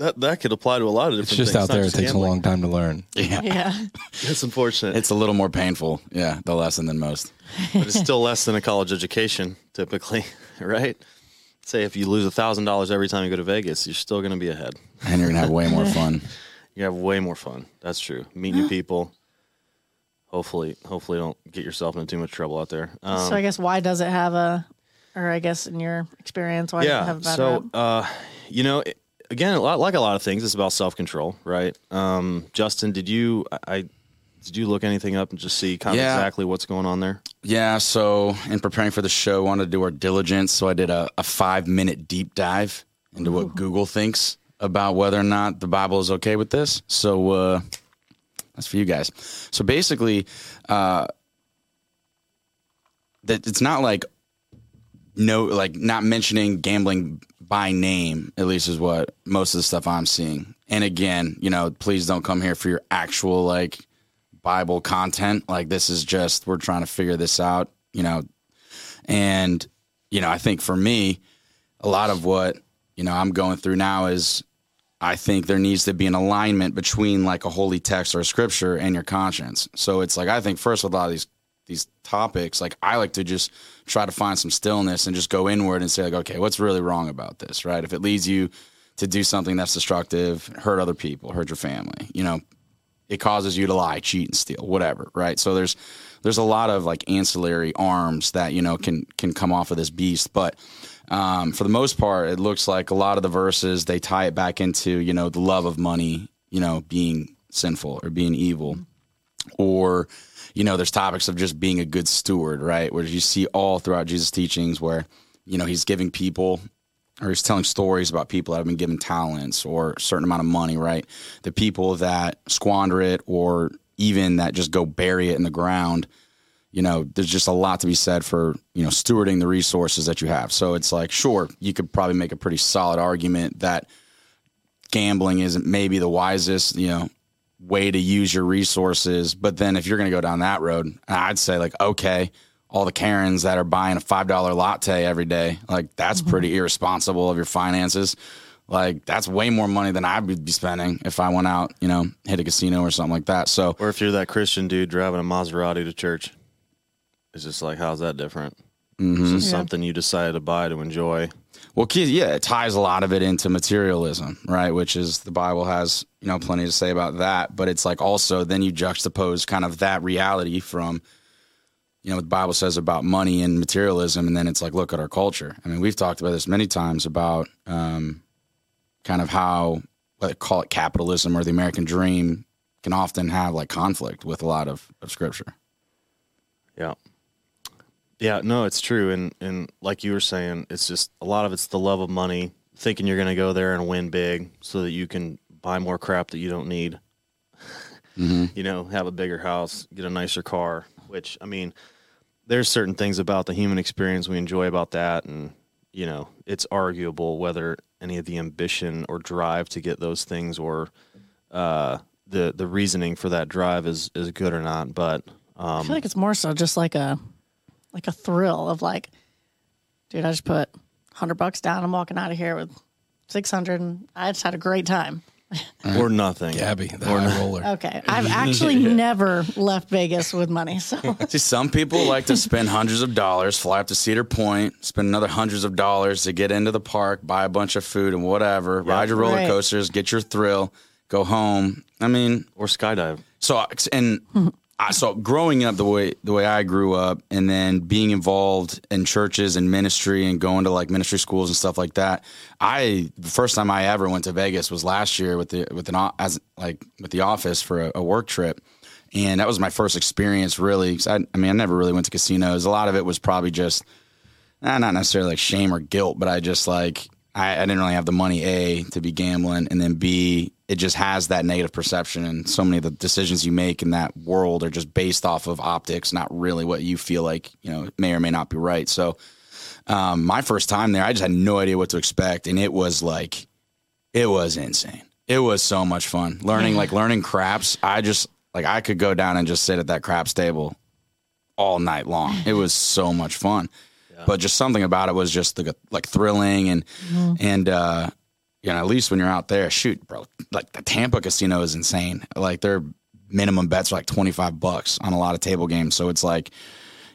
That 0.00 0.18
that 0.20 0.40
could 0.40 0.50
apply 0.52 0.78
to 0.78 0.84
a 0.84 0.88
lot 0.88 1.12
of 1.12 1.18
different 1.18 1.28
things. 1.28 1.40
It's 1.40 1.52
just 1.52 1.52
things. 1.52 1.56
out 1.56 1.68
not 1.68 1.74
there. 1.74 1.82
It 1.82 1.84
just 1.84 1.96
takes 1.96 2.12
a 2.12 2.18
long 2.18 2.40
time 2.40 2.62
to 2.62 2.68
learn. 2.68 3.04
Yeah. 3.14 3.40
yeah. 3.44 3.86
It's 4.22 4.42
unfortunate. 4.42 4.96
It's 4.96 5.10
a 5.10 5.14
little 5.14 5.34
more 5.34 5.50
painful. 5.50 6.00
Yeah, 6.10 6.40
the 6.44 6.54
lesson 6.54 6.86
than 6.86 6.98
most. 6.98 7.32
but 7.74 7.86
it's 7.86 7.98
still 7.98 8.22
less 8.22 8.44
than 8.46 8.54
a 8.54 8.60
college 8.60 8.92
education, 8.92 9.56
typically, 9.74 10.24
right? 10.60 10.96
say 11.66 11.84
if 11.84 11.94
you 11.96 12.06
lose 12.08 12.24
a 12.26 12.30
thousand 12.30 12.64
dollars 12.64 12.90
every 12.90 13.06
time 13.08 13.22
you 13.24 13.30
go 13.30 13.36
to 13.36 13.44
Vegas, 13.44 13.86
you're 13.86 13.94
still 13.94 14.20
going 14.22 14.32
to 14.32 14.38
be 14.38 14.48
ahead. 14.48 14.74
and 15.06 15.20
you're 15.20 15.28
gonna 15.28 15.38
have 15.40 15.50
way 15.50 15.68
more 15.68 15.84
fun. 15.86 16.22
You 16.74 16.84
have 16.84 16.94
way 16.94 17.20
more 17.20 17.36
fun. 17.36 17.66
That's 17.80 18.00
true. 18.00 18.24
Meet 18.34 18.54
new 18.54 18.68
people. 18.76 19.12
Hopefully, 20.28 20.76
hopefully, 20.86 21.18
don't 21.18 21.36
get 21.50 21.64
yourself 21.64 21.96
into 21.96 22.06
too 22.06 22.18
much 22.18 22.30
trouble 22.30 22.58
out 22.58 22.68
there. 22.70 22.90
Um, 23.02 23.28
so 23.28 23.34
I 23.34 23.42
guess 23.42 23.58
why 23.58 23.80
does 23.80 24.00
it 24.00 24.08
have 24.08 24.32
a, 24.32 24.66
or 25.14 25.28
I 25.28 25.40
guess 25.40 25.66
in 25.66 25.78
your 25.80 26.06
experience, 26.20 26.72
why 26.72 26.84
does 26.84 27.02
it 27.02 27.04
have 27.06 27.16
a 27.18 27.20
bad 27.20 27.36
so 27.36 27.52
rap? 27.52 27.64
uh, 27.74 28.06
you 28.48 28.62
know, 28.62 28.80
it- 28.80 28.96
again, 29.30 29.54
a 29.54 29.60
lot, 29.60 29.78
like 29.78 29.94
a 29.94 30.00
lot 30.00 30.16
of 30.16 30.22
things, 30.22 30.44
it's 30.44 30.54
about 30.54 30.72
self 30.72 30.96
control, 30.96 31.36
right? 31.44 31.76
Um, 31.90 32.46
Justin, 32.52 32.92
did 32.92 33.08
you 33.08 33.44
I, 33.52 33.58
I 33.68 33.84
did 34.42 34.56
you 34.56 34.66
look 34.66 34.84
anything 34.84 35.16
up 35.16 35.30
and 35.30 35.38
just 35.38 35.58
see 35.58 35.76
kind 35.76 35.94
of 35.94 36.00
Yeah. 36.00 36.14
exactly 36.14 36.44
what's 36.44 36.64
going 36.66 36.86
on 36.86 37.00
there? 37.00 37.20
Yeah, 37.42 37.78
so 37.78 38.34
in 38.48 38.58
preparing 38.60 38.90
for 38.90 39.02
the 39.02 39.08
show, 39.08 39.44
I 39.44 39.48
wanted 39.48 39.64
to 39.64 39.70
do 39.70 39.82
our 39.82 39.90
diligence, 39.90 40.50
so 40.52 40.68
I 40.68 40.74
did 40.74 40.88
a, 40.90 41.08
a 41.18 41.22
five 41.22 41.66
minute 41.66 42.08
deep 42.08 42.34
dive 42.34 42.84
into 43.16 43.30
what 43.32 43.54
Google 43.54 43.86
thinks 43.86 44.38
about 44.60 44.94
whether 44.94 45.18
or 45.18 45.22
not 45.24 45.60
the 45.60 45.68
Bible 45.68 46.00
is 46.00 46.10
okay 46.10 46.36
with 46.36 46.50
this. 46.50 46.82
So 46.86 47.30
uh, 47.30 47.60
that's 48.54 48.66
for 48.66 48.76
you 48.78 48.84
guys. 48.84 49.10
So 49.50 49.64
basically, 49.64 50.26
uh, 50.68 51.06
that 53.24 53.46
it's 53.46 53.60
not 53.60 53.82
like 53.82 54.04
no, 55.16 55.44
like 55.44 55.74
not 55.74 56.02
mentioning 56.02 56.60
gambling 56.60 57.20
by 57.50 57.72
name. 57.72 58.32
At 58.38 58.46
least 58.46 58.68
is 58.68 58.78
what 58.78 59.14
most 59.26 59.54
of 59.54 59.58
the 59.58 59.64
stuff 59.64 59.86
I'm 59.86 60.06
seeing. 60.06 60.54
And 60.68 60.84
again, 60.84 61.36
you 61.40 61.50
know, 61.50 61.70
please 61.72 62.06
don't 62.06 62.24
come 62.24 62.40
here 62.40 62.54
for 62.54 62.68
your 62.68 62.80
actual 62.92 63.44
like 63.44 63.80
Bible 64.40 64.80
content. 64.80 65.48
Like 65.48 65.68
this 65.68 65.90
is 65.90 66.04
just 66.04 66.46
we're 66.46 66.58
trying 66.58 66.82
to 66.82 66.86
figure 66.86 67.16
this 67.16 67.40
out, 67.40 67.70
you 67.92 68.04
know. 68.04 68.22
And 69.04 69.66
you 70.10 70.20
know, 70.20 70.30
I 70.30 70.38
think 70.38 70.62
for 70.62 70.76
me, 70.76 71.20
a 71.80 71.88
lot 71.88 72.08
of 72.08 72.24
what 72.24 72.56
you 72.96 73.02
know 73.02 73.12
I'm 73.12 73.32
going 73.32 73.56
through 73.56 73.76
now 73.76 74.06
is 74.06 74.44
I 75.00 75.16
think 75.16 75.46
there 75.46 75.58
needs 75.58 75.86
to 75.86 75.94
be 75.94 76.06
an 76.06 76.14
alignment 76.14 76.76
between 76.76 77.24
like 77.24 77.44
a 77.44 77.50
holy 77.50 77.80
text 77.80 78.14
or 78.14 78.20
a 78.20 78.24
scripture 78.24 78.76
and 78.76 78.94
your 78.94 79.02
conscience. 79.02 79.68
So 79.74 80.02
it's 80.02 80.16
like 80.16 80.28
I 80.28 80.40
think 80.40 80.60
first 80.60 80.84
with 80.84 80.94
a 80.94 80.96
lot 80.96 81.06
of 81.06 81.10
these 81.10 81.26
these 81.70 81.86
topics, 82.02 82.60
like 82.60 82.76
I 82.82 82.96
like 82.96 83.12
to 83.12 83.24
just 83.24 83.52
try 83.86 84.04
to 84.04 84.12
find 84.12 84.38
some 84.38 84.50
stillness 84.50 85.06
and 85.06 85.14
just 85.14 85.30
go 85.30 85.48
inward 85.48 85.82
and 85.82 85.90
say 85.90 86.02
like, 86.02 86.12
okay, 86.12 86.38
what's 86.38 86.58
really 86.58 86.80
wrong 86.80 87.08
about 87.08 87.38
this, 87.38 87.64
right? 87.64 87.84
If 87.84 87.92
it 87.92 88.02
leads 88.02 88.28
you 88.28 88.50
to 88.96 89.06
do 89.06 89.22
something 89.22 89.56
that's 89.56 89.72
destructive, 89.72 90.48
hurt 90.58 90.80
other 90.80 90.94
people, 90.94 91.32
hurt 91.32 91.48
your 91.48 91.56
family, 91.56 92.10
you 92.12 92.24
know, 92.24 92.40
it 93.08 93.18
causes 93.18 93.56
you 93.56 93.68
to 93.68 93.74
lie, 93.74 94.00
cheat, 94.00 94.28
and 94.28 94.36
steal, 94.36 94.66
whatever, 94.66 95.10
right? 95.14 95.38
So 95.38 95.54
there's 95.54 95.76
there's 96.22 96.38
a 96.38 96.42
lot 96.42 96.70
of 96.70 96.84
like 96.84 97.08
ancillary 97.08 97.72
arms 97.76 98.32
that 98.32 98.52
you 98.52 98.62
know 98.62 98.76
can 98.76 99.06
can 99.16 99.32
come 99.32 99.52
off 99.52 99.70
of 99.70 99.76
this 99.76 99.90
beast, 99.90 100.32
but 100.32 100.56
um, 101.08 101.52
for 101.52 101.64
the 101.64 101.70
most 101.70 101.98
part, 101.98 102.28
it 102.28 102.38
looks 102.38 102.68
like 102.68 102.90
a 102.90 102.94
lot 102.94 103.16
of 103.16 103.22
the 103.22 103.28
verses 103.28 103.84
they 103.84 103.98
tie 103.98 104.26
it 104.26 104.34
back 104.34 104.60
into 104.60 104.98
you 104.98 105.12
know 105.12 105.28
the 105.28 105.40
love 105.40 105.66
of 105.66 105.78
money, 105.78 106.28
you 106.50 106.60
know, 106.60 106.82
being 106.82 107.36
sinful 107.50 108.00
or 108.02 108.10
being 108.10 108.34
evil, 108.34 108.76
or 109.56 110.08
you 110.54 110.64
know, 110.64 110.76
there's 110.76 110.90
topics 110.90 111.28
of 111.28 111.36
just 111.36 111.58
being 111.58 111.80
a 111.80 111.84
good 111.84 112.08
steward, 112.08 112.62
right? 112.62 112.92
Where 112.92 113.04
you 113.04 113.20
see 113.20 113.46
all 113.46 113.78
throughout 113.78 114.06
Jesus' 114.06 114.30
teachings 114.30 114.80
where 114.80 115.06
you 115.44 115.58
know 115.58 115.66
he's 115.66 115.84
giving 115.84 116.10
people 116.10 116.60
or 117.20 117.28
he's 117.28 117.42
telling 117.42 117.64
stories 117.64 118.10
about 118.10 118.28
people 118.28 118.52
that 118.52 118.58
have 118.58 118.66
been 118.66 118.76
given 118.76 118.98
talents 118.98 119.64
or 119.64 119.92
a 119.92 120.00
certain 120.00 120.24
amount 120.24 120.40
of 120.40 120.46
money, 120.46 120.76
right? 120.76 121.04
The 121.42 121.52
people 121.52 121.96
that 121.96 122.40
squander 122.48 123.02
it 123.02 123.20
or 123.26 123.72
even 123.98 124.36
that 124.36 124.54
just 124.54 124.70
go 124.70 124.86
bury 124.86 125.28
it 125.28 125.36
in 125.36 125.42
the 125.42 125.50
ground, 125.50 126.06
you 126.72 126.82
know, 126.82 127.04
there's 127.14 127.28
just 127.28 127.48
a 127.48 127.52
lot 127.52 127.80
to 127.80 127.86
be 127.86 127.94
said 127.94 128.24
for, 128.24 128.56
you 128.74 128.82
know, 128.82 128.88
stewarding 128.88 129.40
the 129.40 129.46
resources 129.46 130.06
that 130.06 130.22
you 130.22 130.28
have. 130.28 130.52
So 130.52 130.74
it's 130.74 130.92
like, 130.92 131.10
sure, 131.10 131.50
you 131.58 131.72
could 131.72 131.92
probably 131.92 132.14
make 132.14 132.32
a 132.32 132.36
pretty 132.36 132.56
solid 132.56 132.98
argument 132.98 133.60
that 133.60 133.90
gambling 134.90 135.40
isn't 135.40 135.66
maybe 135.66 135.98
the 135.98 136.08
wisest, 136.08 136.76
you 136.76 136.88
know, 136.88 137.08
way 137.60 137.90
to 137.90 137.98
use 137.98 138.32
your 138.32 138.44
resources. 138.44 139.34
But 139.34 139.56
then 139.56 139.76
if 139.76 139.86
you're 139.86 139.98
going 139.98 140.10
to 140.10 140.16
go 140.16 140.20
down 140.20 140.38
that 140.40 140.60
road, 140.60 140.98
I'd 141.08 141.38
say 141.38 141.58
like, 141.58 141.74
okay, 141.80 142.30
all 142.68 142.84
the 142.84 142.92
Karens 142.92 143.42
that 143.42 143.58
are 143.58 143.64
buying 143.64 143.96
a 143.96 144.00
five 144.00 144.26
dollar 144.26 144.54
latte 144.54 145.04
every 145.04 145.24
day, 145.24 145.58
like 145.68 145.94
that's 145.96 146.22
pretty 146.22 146.56
irresponsible 146.56 147.28
of 147.30 147.36
your 147.36 147.44
finances. 147.44 148.16
Like 148.68 149.04
that's 149.04 149.26
way 149.26 149.50
more 149.50 149.66
money 149.66 149.90
than 149.90 150.04
I 150.04 150.20
would 150.20 150.44
be 150.44 150.52
spending 150.52 151.00
if 151.04 151.18
I 151.18 151.28
went 151.30 151.48
out, 151.48 151.72
you 151.80 151.88
know, 151.88 152.06
hit 152.24 152.38
a 152.38 152.44
casino 152.44 152.82
or 152.82 152.92
something 152.92 153.12
like 153.12 153.26
that. 153.26 153.48
So 153.48 153.74
Or 153.80 153.88
if 153.88 154.00
you're 154.00 154.12
that 154.12 154.28
Christian 154.28 154.68
dude 154.68 154.88
driving 154.90 155.18
a 155.18 155.24
Maserati 155.24 155.84
to 155.84 155.92
church, 155.92 156.32
it's 157.34 157.42
just 157.42 157.62
like, 157.62 157.78
how's 157.78 157.98
that 157.98 158.16
different? 158.16 158.56
Mm-hmm. 159.00 159.22
It's 159.22 159.32
just 159.32 159.46
Yeah. 159.46 159.58
something 159.58 159.82
you 159.82 159.92
decided 159.92 160.34
to 160.34 160.40
buy 160.40 160.68
to 160.68 160.80
enjoy. 160.80 161.30
Well, 161.74 161.86
yeah, 161.92 162.34
it 162.34 162.42
ties 162.42 162.74
a 162.74 162.80
lot 162.80 163.04
of 163.04 163.12
it 163.12 163.22
into 163.22 163.48
materialism, 163.48 164.38
right? 164.46 164.72
Which 164.72 164.96
is 164.96 165.20
the 165.20 165.30
Bible 165.30 165.64
has, 165.64 166.04
you 166.20 166.28
know, 166.28 166.38
plenty 166.38 166.64
to 166.64 166.72
say 166.72 166.90
about 166.90 167.18
that. 167.18 167.54
But 167.54 167.68
it's 167.68 167.84
like 167.84 168.02
also 168.02 168.44
then 168.44 168.62
you 168.62 168.72
juxtapose 168.72 169.46
kind 169.46 169.64
of 169.64 169.78
that 169.78 170.02
reality 170.02 170.60
from, 170.60 171.00
you 172.02 172.10
know, 172.10 172.16
what 172.16 172.22
the 172.22 172.28
Bible 172.28 172.54
says 172.54 172.76
about 172.76 173.04
money 173.04 173.42
and 173.42 173.58
materialism, 173.60 174.26
and 174.26 174.36
then 174.36 174.48
it's 174.48 174.60
like, 174.60 174.74
look 174.74 174.92
at 174.92 175.00
our 175.00 175.08
culture. 175.08 175.56
I 175.64 175.68
mean, 175.68 175.80
we've 175.80 175.96
talked 175.96 176.20
about 176.20 176.32
this 176.32 176.48
many 176.48 176.66
times 176.66 177.06
about 177.06 177.48
um, 177.66 178.22
kind 179.04 179.22
of 179.22 179.28
how 179.28 179.82
what 180.18 180.38
call 180.38 180.62
it 180.62 180.70
capitalism 180.70 181.36
or 181.36 181.44
the 181.44 181.50
American 181.50 181.84
dream 181.84 182.44
can 182.82 182.92
often 182.92 183.28
have 183.28 183.54
like 183.54 183.68
conflict 183.68 184.24
with 184.24 184.42
a 184.42 184.46
lot 184.46 184.68
of, 184.68 184.88
of 185.02 185.10
scripture. 185.10 185.54
Yeah. 186.76 186.94
Yeah, 188.20 188.42
no, 188.44 188.64
it's 188.64 188.80
true. 188.80 189.10
And 189.10 189.34
and 189.40 189.72
like 189.80 190.04
you 190.04 190.12
were 190.12 190.20
saying, 190.20 190.66
it's 190.70 190.86
just 190.86 191.10
a 191.20 191.24
lot 191.24 191.46
of 191.46 191.52
it's 191.52 191.66
the 191.66 191.78
love 191.78 192.00
of 192.00 192.10
money, 192.10 192.52
thinking 192.76 193.06
you're 193.06 193.16
gonna 193.16 193.34
go 193.34 193.52
there 193.52 193.74
and 193.74 193.88
win 193.88 194.10
big 194.10 194.50
so 194.60 194.82
that 194.82 194.90
you 194.90 195.06
can 195.06 195.38
buy 195.62 195.78
more 195.78 195.98
crap 195.98 196.30
that 196.30 196.38
you 196.38 196.48
don't 196.50 196.68
need. 196.68 197.00
You 198.16 198.62
know, 198.62 198.84
have 198.84 199.06
a 199.06 199.10
bigger 199.10 199.38
house, 199.38 199.88
get 199.94 200.04
a 200.04 200.10
nicer 200.10 200.42
car, 200.42 200.84
which 201.08 201.38
I 201.40 201.46
mean, 201.46 201.72
there's 202.46 202.68
certain 202.68 202.94
things 202.94 203.18
about 203.18 203.46
the 203.46 203.54
human 203.54 203.78
experience 203.78 204.28
we 204.28 204.36
enjoy 204.36 204.66
about 204.66 204.90
that 204.90 205.24
and 205.24 205.52
you 205.92 206.04
know, 206.04 206.28
it's 206.44 206.66
arguable 206.70 207.38
whether 207.38 207.76
any 208.00 208.18
of 208.18 208.26
the 208.26 208.36
ambition 208.38 209.06
or 209.08 209.18
drive 209.18 209.68
to 209.70 209.80
get 209.80 210.00
those 210.00 210.24
things 210.24 210.58
or 210.58 210.88
uh 211.50 211.98
the 212.26 212.52
the 212.54 212.66
reasoning 212.66 213.16
for 213.16 213.30
that 213.30 213.48
drive 213.48 213.86
is 213.86 214.10
is 214.14 214.30
good 214.32 214.52
or 214.52 214.60
not, 214.60 214.94
but 214.94 215.24
I 215.56 215.78
um 215.78 215.86
feel 215.86 215.96
like 215.96 216.04
it's 216.04 216.16
more 216.16 216.34
so 216.34 216.52
just 216.52 216.76
like 216.76 216.94
a 216.94 217.18
like 217.92 218.06
a 218.06 218.12
thrill 218.12 218.68
of 218.68 218.82
like, 218.82 219.10
dude, 220.10 220.24
I 220.24 220.30
just 220.30 220.44
put 220.44 220.68
hundred 221.14 221.34
bucks 221.34 221.60
down. 221.60 221.82
I'm 221.84 221.92
walking 221.92 222.18
out 222.18 222.30
of 222.30 222.36
here 222.38 222.56
with 222.56 222.70
six 223.28 223.50
hundred, 223.50 223.80
and 223.80 224.08
I 224.14 224.30
just 224.30 224.42
had 224.42 224.54
a 224.54 224.58
great 224.58 224.86
time. 224.86 225.22
or 225.98 226.08
nothing. 226.08 226.52
Gabby, 226.56 226.86
the 226.86 227.04
high 227.06 227.36
roller. 227.40 227.64
Okay, 227.64 228.00
I've 228.06 228.28
actually 228.30 228.76
never 228.94 229.44
left 229.56 229.88
Vegas 229.90 230.32
with 230.32 230.48
money, 230.48 230.78
so 230.78 231.16
See, 231.28 231.38
some 231.38 231.70
people 231.70 232.04
like 232.04 232.26
to 232.26 232.36
spend 232.36 232.68
hundreds 232.68 233.02
of 233.02 233.16
dollars, 233.16 233.58
fly 233.58 233.80
up 233.80 233.88
to 233.88 233.96
Cedar 233.96 234.22
Point, 234.22 234.84
spend 234.84 235.08
another 235.08 235.26
hundreds 235.26 235.64
of 235.64 235.74
dollars 235.74 236.22
to 236.22 236.32
get 236.32 236.52
into 236.52 236.70
the 236.70 236.78
park, 236.78 237.18
buy 237.24 237.44
a 237.44 237.48
bunch 237.48 237.74
of 237.74 237.84
food 237.84 238.14
and 238.14 238.22
whatever, 238.22 238.80
ride 238.80 239.08
your 239.08 239.18
roller 239.18 239.34
Right. 239.38 239.48
coasters, 239.48 239.90
get 239.90 240.12
your 240.12 240.20
thrill, 240.20 240.72
go 241.08 241.24
home. 241.24 241.84
I 242.00 242.06
mean, 242.06 242.44
or 242.54 242.66
skydive. 242.66 243.18
so 243.40 243.66
and 243.92 244.20
I, 244.36 244.50
so 244.90 245.14
growing 245.14 245.64
up 245.64 245.76
the 245.76 245.84
way 245.84 246.14
the 246.24 246.32
way 246.32 246.46
I 246.46 246.62
grew 246.62 246.94
up, 246.94 247.22
and 247.30 247.48
then 247.48 247.80
being 247.80 248.10
involved 248.10 248.86
in 248.90 249.04
churches 249.04 249.56
and 249.56 249.70
ministry, 249.70 250.26
and 250.26 250.40
going 250.40 250.64
to 250.64 250.70
like 250.70 250.88
ministry 250.88 251.18
schools 251.18 251.50
and 251.50 251.56
stuff 251.56 251.76
like 251.76 251.94
that. 251.94 252.24
I 252.60 253.10
the 253.18 253.28
first 253.28 253.54
time 253.54 253.70
I 253.70 253.86
ever 253.88 254.08
went 254.08 254.24
to 254.24 254.32
Vegas 254.32 254.70
was 254.70 254.82
last 254.82 255.18
year 255.18 255.36
with 255.36 255.50
the 255.50 255.66
with 255.72 255.88
an 255.88 256.10
as 256.18 256.40
like 256.56 256.84
with 257.00 257.10
the 257.10 257.20
office 257.20 257.60
for 257.60 257.82
a, 257.82 257.92
a 257.96 258.02
work 258.02 258.26
trip. 258.26 258.60
And 259.12 259.40
that 259.40 259.46
was 259.46 259.58
my 259.58 259.70
first 259.70 259.96
experience, 259.96 260.58
really. 260.58 260.98
I, 261.06 261.18
I 261.34 261.36
mean, 261.36 261.50
I 261.50 261.52
never 261.52 261.76
really 261.76 261.92
went 261.92 262.04
to 262.04 262.12
casinos. 262.12 262.64
A 262.64 262.70
lot 262.70 262.88
of 262.88 262.94
it 262.94 263.04
was 263.04 263.18
probably 263.18 263.50
just 263.50 263.84
eh, 264.62 264.78
not 264.78 264.94
necessarily 264.94 265.30
like 265.30 265.38
shame 265.38 265.74
or 265.74 265.80
guilt, 265.80 266.18
but 266.18 266.28
I 266.28 266.40
just 266.40 266.68
like 266.68 267.08
I, 267.34 267.56
I 267.56 267.60
didn't 267.60 267.78
really 267.78 267.94
have 267.94 268.06
the 268.06 268.12
money 268.12 268.44
a 268.44 268.82
to 268.84 269.00
be 269.00 269.12
gambling, 269.12 269.68
and 269.70 269.80
then 269.80 269.94
b 269.94 270.52
it 270.68 270.76
just 270.76 270.96
has 270.96 271.28
that 271.28 271.44
negative 271.44 271.72
perception, 271.72 272.24
and 272.24 272.48
so 272.48 272.64
many 272.64 272.76
of 272.76 272.84
the 272.84 272.90
decisions 272.90 273.44
you 273.44 273.52
make 273.52 273.82
in 273.82 273.90
that 273.90 274.16
world 274.16 274.62
are 274.62 274.70
just 274.70 274.94
based 274.94 275.26
off 275.26 275.46
of 275.46 275.60
optics, 275.60 276.12
not 276.12 276.28
really 276.30 276.64
what 276.64 276.82
you 276.82 276.96
feel 276.96 277.22
like 277.22 277.50
you 277.62 277.70
know 277.70 277.88
may 277.98 278.14
or 278.14 278.20
may 278.20 278.30
not 278.30 278.50
be 278.50 278.56
right. 278.56 278.88
So, 278.88 279.16
um, 279.86 280.24
my 280.24 280.42
first 280.42 280.68
time 280.68 280.92
there, 280.92 281.04
I 281.04 281.12
just 281.12 281.22
had 281.22 281.30
no 281.30 281.58
idea 281.58 281.76
what 281.78 281.90
to 281.90 281.96
expect, 281.96 282.46
and 282.46 282.58
it 282.58 282.72
was 282.72 283.02
like 283.02 283.46
it 284.12 284.26
was 284.26 284.56
insane. 284.56 285.02
It 285.26 285.38
was 285.38 285.62
so 285.62 285.84
much 285.84 286.08
fun 286.08 286.40
learning, 286.42 286.76
like 286.76 286.92
learning 286.92 287.22
craps. 287.22 287.78
I 287.82 288.00
just 288.00 288.28
like 288.54 288.64
I 288.64 288.80
could 288.80 288.98
go 288.98 289.14
down 289.14 289.36
and 289.36 289.46
just 289.46 289.62
sit 289.62 289.78
at 289.78 289.86
that 289.88 290.02
craps 290.02 290.34
table 290.34 290.74
all 291.56 291.78
night 291.78 292.06
long. 292.06 292.34
It 292.46 292.54
was 292.54 292.72
so 292.72 293.12
much 293.12 293.36
fun. 293.36 293.68
But 294.26 294.40
just 294.40 294.56
something 294.56 294.82
about 294.82 295.08
it 295.08 295.14
was 295.14 295.30
just 295.30 295.56
the, 295.56 295.74
like 295.90 296.06
thrilling 296.06 296.68
and 296.68 296.84
and 297.40 297.68
uh 297.68 298.10
you 298.62 298.70
know, 298.70 298.78
at 298.78 298.86
least 298.86 299.10
when 299.10 299.18
you're 299.18 299.28
out 299.28 299.48
there, 299.48 299.70
shoot, 299.70 300.06
bro, 300.06 300.26
like 300.52 300.72
the 300.72 300.82
Tampa 300.82 301.20
casino 301.20 301.62
is 301.62 301.74
insane. 301.74 302.26
Like 302.36 302.60
their 302.60 302.84
minimum 303.30 303.68
bets 303.68 303.90
are 303.90 303.96
like 303.96 304.06
25 304.06 304.60
bucks 304.60 304.98
on 305.00 305.14
a 305.14 305.18
lot 305.18 305.34
of 305.34 305.40
table 305.40 305.66
games. 305.66 305.94
So 305.94 306.10
it's 306.10 306.22
like, 306.22 306.50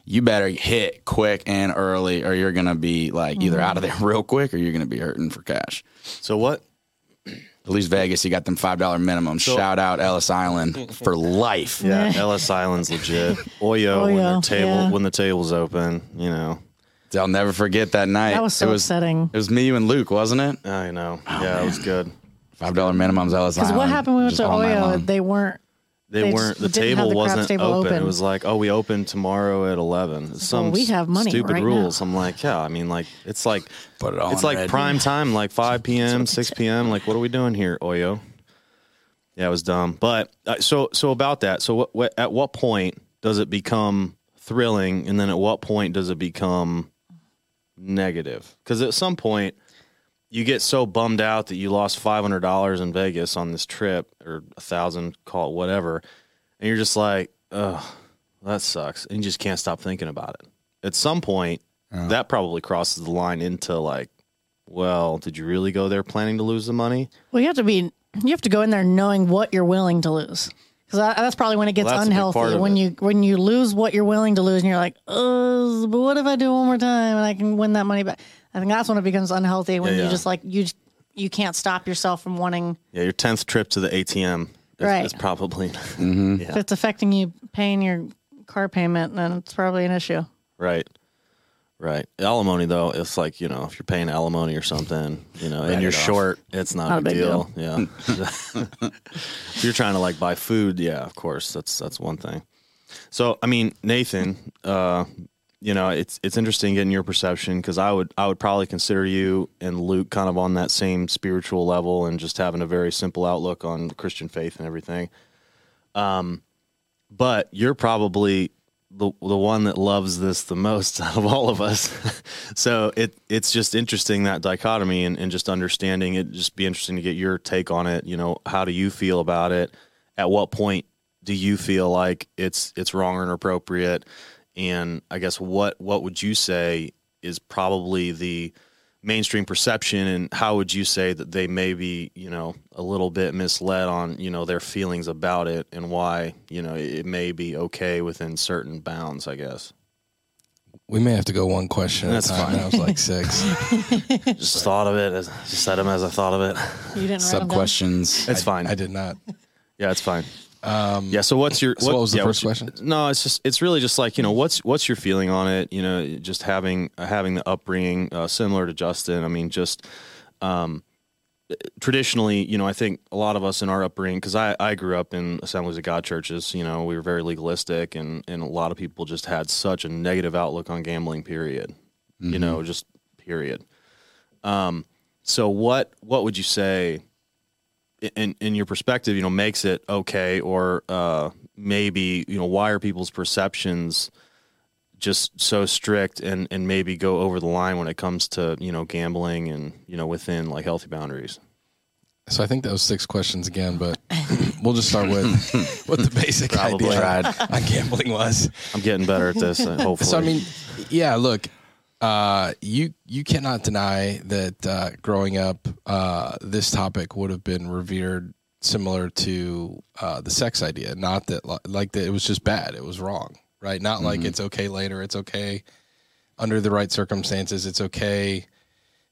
you 0.06 0.22
better 0.22 0.48
hit 0.48 1.04
quick 1.04 1.42
and 1.46 1.72
early, 1.74 2.24
or 2.24 2.32
you're 2.32 2.52
gonna 2.52 2.76
be 2.76 3.10
like 3.10 3.42
either 3.42 3.60
out 3.60 3.76
of 3.76 3.82
there 3.82 3.94
real 4.00 4.22
quick, 4.22 4.54
or 4.54 4.56
you're 4.56 4.72
gonna 4.72 4.86
be 4.86 4.98
hurting 4.98 5.30
for 5.30 5.42
cash. 5.42 5.84
So 6.04 6.36
what? 6.36 6.62
At 7.26 7.72
least 7.72 7.90
Vegas, 7.90 8.24
you 8.24 8.30
got 8.30 8.44
them 8.44 8.54
five 8.54 8.78
dollar 8.78 9.00
minimum. 9.00 9.38
Shout 9.38 9.80
out 9.80 9.98
Ellis 9.98 10.30
Island 10.30 10.94
for 10.94 11.16
life. 11.16 11.82
Yeah, 11.82 12.12
Ellis 12.14 12.48
Island's 12.48 12.90
legit. 12.90 13.36
Oyo, 13.60 14.04
when 14.04 14.16
their 14.16 14.40
table 14.40 14.68
yeah. 14.68 14.90
when 14.90 15.02
the 15.02 15.10
table's 15.10 15.52
open, 15.52 16.00
you 16.16 16.30
know. 16.30 16.60
I'll 17.16 17.28
never 17.28 17.52
forget 17.52 17.92
that 17.92 18.08
night. 18.08 18.34
That 18.34 18.42
was 18.42 18.54
so 18.54 18.68
it 18.68 18.70
was, 18.70 18.82
upsetting. 18.84 19.30
It 19.32 19.36
was 19.36 19.50
me, 19.50 19.66
you, 19.66 19.76
and 19.76 19.88
Luke, 19.88 20.10
wasn't 20.10 20.40
it? 20.40 20.66
I 20.66 20.90
know. 20.90 21.20
yeah, 21.26 21.62
it 21.62 21.64
was 21.64 21.78
good. 21.78 22.10
Five 22.54 22.74
dollar 22.74 22.92
minimums, 22.92 23.34
Ellis 23.34 23.54
Because 23.56 23.72
what 23.72 23.88
happened 23.88 24.16
when 24.16 24.24
we 24.24 24.26
went 24.28 24.36
to 24.36 24.46
all 24.46 24.58
night 24.60 24.80
long. 24.80 25.00
Oyo? 25.00 25.06
They 25.06 25.20
weren't. 25.20 25.60
They, 26.08 26.22
They 26.22 26.32
weren't. 26.32 26.56
The 26.56 26.68
just 26.68 26.74
didn't 26.74 26.98
have 26.98 26.98
table 26.98 27.10
the 27.10 27.16
wasn't 27.16 27.48
table 27.48 27.64
open. 27.64 27.92
It 27.94 28.04
was 28.04 28.20
like, 28.20 28.44
oh, 28.44 28.56
we 28.56 28.70
open 28.70 29.04
tomorrow 29.04 29.70
at 29.70 29.76
eleven. 29.76 30.30
It's 30.30 30.46
Some 30.46 30.70
we 30.70 30.84
have 30.86 31.08
money 31.08 31.30
stupid 31.30 31.54
right 31.54 31.62
rules. 31.62 32.00
I'm 32.00 32.14
like, 32.14 32.42
yeah. 32.42 32.58
I 32.58 32.68
mean, 32.68 32.88
like, 32.88 33.06
it's 33.24 33.44
like, 33.44 33.64
Put 33.98 34.14
it 34.14 34.20
all 34.20 34.32
it's 34.32 34.44
like 34.44 34.56
red. 34.56 34.70
prime 34.70 34.98
time, 34.98 35.34
like 35.34 35.50
five 35.50 35.82
p.m., 35.82 36.24
six 36.24 36.50
p.m. 36.50 36.90
Like, 36.90 37.06
what 37.06 37.16
are 37.16 37.18
we 37.18 37.28
doing 37.28 37.54
here, 37.54 37.76
Oyo? 37.82 38.20
Yeah, 39.34 39.48
it 39.48 39.50
was 39.50 39.62
dumb. 39.64 39.98
But 39.98 40.32
uh, 40.46 40.60
so 40.60 40.88
so 40.92 41.10
about 41.10 41.40
that. 41.40 41.60
So 41.60 41.74
what, 41.74 41.94
what 41.94 42.14
at 42.16 42.32
what 42.32 42.52
point 42.52 43.02
does 43.20 43.38
it 43.38 43.50
become 43.50 44.16
thrilling, 44.38 45.08
and 45.08 45.18
then 45.18 45.28
at 45.28 45.36
what 45.36 45.60
point 45.60 45.92
does 45.92 46.08
it 46.08 46.18
become 46.18 46.90
negative? 47.76 48.56
Because 48.64 48.82
at 48.82 48.94
some 48.94 49.16
point 49.16 49.54
you 50.30 50.44
get 50.44 50.62
so 50.62 50.86
bummed 50.86 51.20
out 51.20 51.46
that 51.46 51.56
you 51.56 51.70
lost 51.70 51.98
five 51.98 52.22
hundred 52.24 52.40
dollars 52.40 52.80
in 52.80 52.92
Vegas 52.92 53.36
on 53.36 53.52
this 53.52 53.66
trip, 53.66 54.14
or 54.24 54.42
a 54.56 54.60
thousand, 54.60 55.16
call 55.24 55.50
it 55.50 55.54
whatever, 55.54 56.02
and 56.58 56.68
you're 56.68 56.76
just 56.76 56.96
like, 56.96 57.30
ugh, 57.52 57.84
that 58.42 58.60
sucks, 58.62 59.06
and 59.06 59.18
you 59.18 59.22
just 59.22 59.38
can't 59.38 59.58
stop 59.58 59.80
thinking 59.80 60.08
about 60.08 60.36
it. 60.40 60.48
At 60.82 60.94
some 60.94 61.20
point, 61.20 61.62
that 61.90 62.28
probably 62.28 62.60
crosses 62.60 63.04
the 63.04 63.10
line 63.10 63.40
into 63.40 63.78
like, 63.78 64.10
well, 64.66 65.18
did 65.18 65.38
you 65.38 65.46
really 65.46 65.72
go 65.72 65.88
there 65.88 66.02
planning 66.02 66.38
to 66.38 66.42
lose 66.42 66.66
the 66.66 66.72
money? 66.72 67.08
Well, 67.30 67.40
you 67.40 67.46
have 67.46 67.56
to 67.56 67.64
be. 67.64 67.92
You 68.24 68.30
have 68.30 68.40
to 68.42 68.48
go 68.48 68.62
in 68.62 68.70
there 68.70 68.82
knowing 68.82 69.28
what 69.28 69.52
you're 69.52 69.64
willing 69.64 70.00
to 70.02 70.10
lose. 70.10 70.50
Because 70.96 71.16
that's 71.16 71.34
probably 71.34 71.56
when 71.56 71.68
it 71.68 71.72
gets 71.72 71.86
Well, 71.86 71.96
that's 71.96 72.06
a 72.06 72.10
big 72.10 72.18
part 72.18 72.36
unhealthy. 72.36 72.58
When 72.60 72.76
it. 72.76 72.80
you 72.80 72.96
when 73.00 73.22
you 73.22 73.36
lose 73.36 73.74
what 73.74 73.94
you're 73.94 74.04
willing 74.04 74.34
to 74.36 74.42
lose, 74.42 74.62
and 74.62 74.68
you're 74.68 74.78
like, 74.78 74.96
oh, 75.06 75.86
but 75.86 76.00
what 76.00 76.16
if 76.16 76.26
I 76.26 76.36
do 76.36 76.52
one 76.52 76.66
more 76.66 76.78
time 76.78 77.16
and 77.16 77.24
I 77.24 77.34
can 77.34 77.56
win 77.56 77.74
that 77.74 77.84
money 77.86 78.02
back? 78.02 78.20
I 78.54 78.58
think 78.58 78.70
that's 78.70 78.88
when 78.88 78.98
it 78.98 79.02
becomes 79.02 79.30
unhealthy. 79.30 79.80
When 79.80 79.96
Yeah, 79.96 80.04
you 80.04 80.10
just 80.10 80.26
like 80.26 80.40
you 80.44 80.66
you 81.14 81.30
can't 81.30 81.56
stop 81.56 81.86
yourself 81.88 82.22
from 82.22 82.36
wanting. 82.36 82.76
Yeah, 82.92 83.02
your 83.04 83.12
tenth 83.12 83.46
trip 83.46 83.68
to 83.70 83.80
the 83.80 83.88
ATM. 83.88 84.48
Is, 84.78 84.84
Right. 84.84 85.06
is 85.06 85.12
probably 85.14 85.68
mm-hmm. 85.70 86.40
If 86.42 86.56
it's 86.56 86.72
affecting 86.72 87.10
you 87.12 87.32
paying 87.52 87.80
your 87.80 88.06
car 88.46 88.68
payment, 88.68 89.16
then 89.16 89.32
it's 89.32 89.54
probably 89.54 89.84
an 89.84 89.90
issue. 89.92 90.22
right. 90.58 90.86
Right. 91.78 92.06
Alimony 92.18 92.64
though, 92.64 92.90
it's 92.90 93.18
like, 93.18 93.40
you 93.40 93.48
know, 93.48 93.64
if 93.64 93.78
you're 93.78 93.84
paying 93.84 94.08
alimony 94.08 94.56
or 94.56 94.62
something, 94.62 95.22
you 95.34 95.50
know, 95.50 95.62
and 95.62 95.82
you're 95.82 95.92
short, 95.92 96.38
it's 96.50 96.74
not, 96.74 96.98
a 96.98 97.02
big, 97.02 97.14
deal. 97.14 97.50
Yeah. 97.54 97.84
if 98.08 99.60
you're 99.60 99.74
trying 99.74 99.92
to 99.92 99.98
like 99.98 100.18
buy 100.18 100.36
food, 100.36 100.80
yeah, 100.80 101.00
of 101.00 101.14
course. 101.14 101.52
That's 101.52 101.78
that's 101.78 102.00
one 102.00 102.16
thing. 102.16 102.42
So, 103.10 103.38
I 103.42 103.46
mean, 103.46 103.74
Nathan, 103.82 104.52
uh, 104.64 105.04
you 105.60 105.74
know, 105.74 105.90
it's 105.90 106.18
it's 106.22 106.38
interesting 106.38 106.74
getting 106.74 106.90
your 106.90 107.02
perception 107.02 107.60
because 107.60 107.76
I 107.76 107.92
would 107.92 108.14
I 108.16 108.26
would 108.26 108.38
probably 108.38 108.66
consider 108.66 109.04
you 109.04 109.50
and 109.60 109.78
Luke 109.78 110.08
kind 110.08 110.30
of 110.30 110.38
on 110.38 110.54
that 110.54 110.70
same 110.70 111.08
spiritual 111.08 111.66
level 111.66 112.06
and 112.06 112.18
just 112.18 112.38
having 112.38 112.62
a 112.62 112.66
very 112.66 112.92
simple 112.92 113.26
outlook 113.26 113.66
on 113.66 113.90
Christian 113.90 114.28
faith 114.28 114.56
and 114.56 114.66
everything. 114.66 115.10
Um, 115.94 116.42
but 117.10 117.48
you're 117.52 117.74
probably 117.74 118.50
the 118.96 119.12
the 119.20 119.36
one 119.36 119.64
that 119.64 119.78
loves 119.78 120.18
this 120.18 120.44
the 120.44 120.56
most 120.56 121.00
out 121.00 121.16
of 121.16 121.26
all 121.26 121.48
of 121.48 121.60
us. 121.60 121.92
so 122.54 122.92
it 122.96 123.16
it's 123.28 123.52
just 123.52 123.74
interesting 123.74 124.24
that 124.24 124.42
dichotomy 124.42 125.04
and, 125.04 125.18
and 125.18 125.30
just 125.30 125.48
understanding 125.48 126.14
it. 126.14 126.30
Just 126.30 126.56
be 126.56 126.66
interesting 126.66 126.96
to 126.96 127.02
get 127.02 127.16
your 127.16 127.38
take 127.38 127.70
on 127.70 127.86
it. 127.86 128.04
You 128.04 128.16
know, 128.16 128.38
how 128.46 128.64
do 128.64 128.72
you 128.72 128.90
feel 128.90 129.20
about 129.20 129.52
it? 129.52 129.74
At 130.16 130.30
what 130.30 130.50
point 130.50 130.86
do 131.22 131.34
you 131.34 131.56
feel 131.56 131.90
like 131.90 132.28
it's 132.36 132.72
it's 132.76 132.94
wrong 132.94 133.16
or 133.16 133.22
inappropriate? 133.24 134.04
And 134.56 135.02
I 135.10 135.18
guess 135.18 135.38
what 135.40 135.80
what 135.80 136.02
would 136.02 136.22
you 136.22 136.34
say 136.34 136.92
is 137.22 137.38
probably 137.38 138.12
the 138.12 138.52
mainstream 139.02 139.44
perception 139.44 140.06
and 140.06 140.28
how 140.32 140.56
would 140.56 140.72
you 140.72 140.84
say 140.84 141.12
that 141.12 141.30
they 141.30 141.46
may 141.46 141.74
be 141.74 142.10
you 142.14 142.30
know 142.30 142.54
a 142.76 142.82
little 142.82 143.10
bit 143.10 143.34
misled 143.34 143.88
on 143.88 144.18
you 144.20 144.30
know 144.30 144.44
their 144.44 144.60
feelings 144.60 145.08
about 145.08 145.48
it 145.48 145.66
and 145.72 145.90
why 145.90 146.34
you 146.50 146.60
know 146.62 146.74
it 146.74 147.04
may 147.06 147.32
be 147.32 147.56
okay 147.56 148.02
within 148.02 148.36
certain 148.36 148.78
bounds 148.80 149.26
i 149.26 149.34
guess 149.34 149.72
We 150.88 151.00
may 151.00 151.12
have 151.14 151.24
to 151.24 151.32
go 151.32 151.46
one 151.46 151.68
question 151.68 152.10
That's 152.10 152.30
at 152.30 152.38
a 152.38 152.42
time. 152.42 152.52
fine. 152.52 152.60
i 152.60 152.64
was 152.66 152.74
like 152.78 152.98
six. 152.98 153.42
just 154.38 154.62
thought 154.62 154.86
of 154.86 154.96
it 154.96 155.12
as 155.14 155.26
just 155.48 155.62
said 155.64 155.76
them 155.76 155.88
as 155.88 156.04
i 156.04 156.08
thought 156.10 156.34
of 156.34 156.42
it 156.56 157.00
You 157.00 157.08
didn't 157.08 157.22
Sub 157.22 157.48
questions. 157.48 158.28
it's 158.28 158.42
fine 158.42 158.66
I 158.66 158.74
did 158.74 158.90
not. 158.90 159.16
yeah 159.78 159.90
it's 159.90 160.00
fine 160.02 160.24
um, 160.62 161.06
yeah 161.10 161.20
so 161.20 161.36
what's 161.36 161.62
your 161.62 161.76
so 161.78 161.92
what 161.92 162.00
was 162.00 162.10
the 162.12 162.18
yeah, 162.18 162.24
first 162.24 162.44
what's 162.44 162.60
your- 162.60 162.70
question? 162.70 162.88
no 162.88 163.08
it's 163.08 163.22
just 163.22 163.40
it's 163.44 163.62
really 163.62 163.78
just 163.80 163.98
like 163.98 164.16
you 164.18 164.22
know 164.22 164.32
what's 164.32 164.64
what's 164.64 164.88
your 164.88 164.96
feeling 164.96 165.30
on 165.30 165.46
it 165.48 165.72
you 165.72 165.80
know 165.80 166.16
just 166.18 166.42
having 166.42 166.90
having 166.98 167.34
the 167.36 167.48
upbringing 167.48 168.08
uh, 168.12 168.26
similar 168.26 168.66
to 168.66 168.72
justin 168.74 169.22
i 169.24 169.28
mean 169.28 169.48
just 169.48 169.86
um, 170.42 170.82
traditionally, 171.80 172.44
you 172.44 172.58
know, 172.58 172.66
I 172.66 172.72
think 172.72 173.00
a 173.12 173.16
lot 173.16 173.36
of 173.36 173.44
us 173.44 173.62
in 173.62 173.68
our 173.68 173.84
upbringing, 173.84 174.18
because 174.18 174.34
I, 174.34 174.56
I 174.58 174.74
grew 174.74 174.98
up 174.98 175.14
in 175.14 175.40
Assemblies 175.42 175.76
of 175.76 175.82
God 175.82 176.04
churches, 176.04 176.54
you 176.54 176.64
know, 176.64 176.84
we 176.84 176.96
were 176.96 177.02
very 177.02 177.22
legalistic, 177.22 177.94
and, 177.94 178.24
and 178.26 178.42
a 178.42 178.46
lot 178.46 178.72
of 178.72 178.78
people 178.78 179.04
just 179.04 179.26
had 179.26 179.48
such 179.48 179.84
a 179.84 179.88
negative 179.88 180.34
outlook 180.34 180.70
on 180.70 180.82
gambling, 180.82 181.22
period. 181.22 181.74
You 182.18 182.38
know, 182.38 182.62
just 182.62 182.86
period. 183.18 183.62
Um, 184.42 184.86
so 185.22 185.50
what 185.50 185.92
what 186.00 186.24
would 186.24 186.38
you 186.38 186.44
say, 186.44 187.00
in 188.14 188.34
in 188.40 188.54
your 188.54 188.64
perspective, 188.64 189.14
you 189.16 189.22
know, 189.22 189.28
makes 189.28 189.66
it 189.66 189.84
okay, 189.86 190.40
or 190.40 190.82
uh, 190.88 191.30
maybe 191.56 192.24
you 192.26 192.38
know, 192.38 192.46
why 192.46 192.70
are 192.70 192.78
people's 192.78 193.10
perceptions 193.10 194.10
just 194.98 195.40
so 195.40 195.66
strict 195.66 196.20
and 196.20 196.48
and 196.50 196.66
maybe 196.66 196.96
go 196.96 197.20
over 197.20 197.38
the 197.40 197.46
line 197.46 197.76
when 197.78 197.88
it 197.88 197.96
comes 197.96 198.28
to 198.28 198.56
you 198.60 198.72
know 198.72 198.84
gambling 198.84 199.48
and 199.48 199.72
you 199.86 199.96
know 199.96 200.06
within 200.06 200.48
like 200.50 200.64
healthy 200.64 200.88
boundaries 200.88 201.38
So 202.28 202.42
I 202.42 202.46
think 202.48 202.64
that 202.64 202.72
was 202.72 202.82
six 202.82 203.06
questions 203.06 203.46
again, 203.46 203.76
but 203.76 203.98
we'll 204.62 204.74
just 204.74 204.88
start 204.88 205.08
with 205.08 205.84
what 205.86 205.98
the 206.00 206.10
basic 206.10 206.50
Probably. 206.52 206.90
idea 206.96 207.34
on 207.50 207.62
gambling 207.64 208.10
was. 208.10 208.50
i'm 208.74 208.80
getting 208.80 209.06
better 209.06 209.28
at 209.28 209.36
this 209.36 209.60
uh, 209.60 209.76
hopefully 209.80 210.08
So 210.10 210.18
I 210.18 210.22
mean, 210.22 210.42
yeah. 210.90 211.14
Look, 211.16 211.46
uh, 212.00 212.52
you 212.60 212.92
you 213.06 213.22
cannot 213.22 213.62
deny 213.62 214.20
that 214.24 214.66
uh, 214.66 214.90
growing 215.02 215.38
up, 215.38 215.68
uh, 215.86 216.36
this 216.40 216.70
topic 216.70 217.14
would 217.16 217.30
have 217.30 217.44
been 217.44 217.70
revered 217.70 218.34
similar 218.60 219.08
to 219.10 219.82
uh, 220.00 220.20
the 220.20 220.30
sex 220.30 220.62
idea. 220.62 220.94
Not 220.96 221.26
that 221.28 221.42
like 221.68 221.92
that 221.92 222.04
it 222.06 222.10
was 222.10 222.24
just 222.24 222.42
bad. 222.44 222.74
It 222.74 222.84
was 222.84 222.98
wrong, 223.00 223.36
right? 223.66 223.82
Not 223.82 224.00
like 224.02 224.24
it's 224.24 224.38
okay 224.40 224.68
later. 224.68 225.02
It's 225.02 225.16
okay 225.16 225.64
under 226.38 226.60
the 226.60 226.70
right 226.70 226.90
circumstances. 226.92 227.66
It's 227.66 227.80
okay 227.80 228.46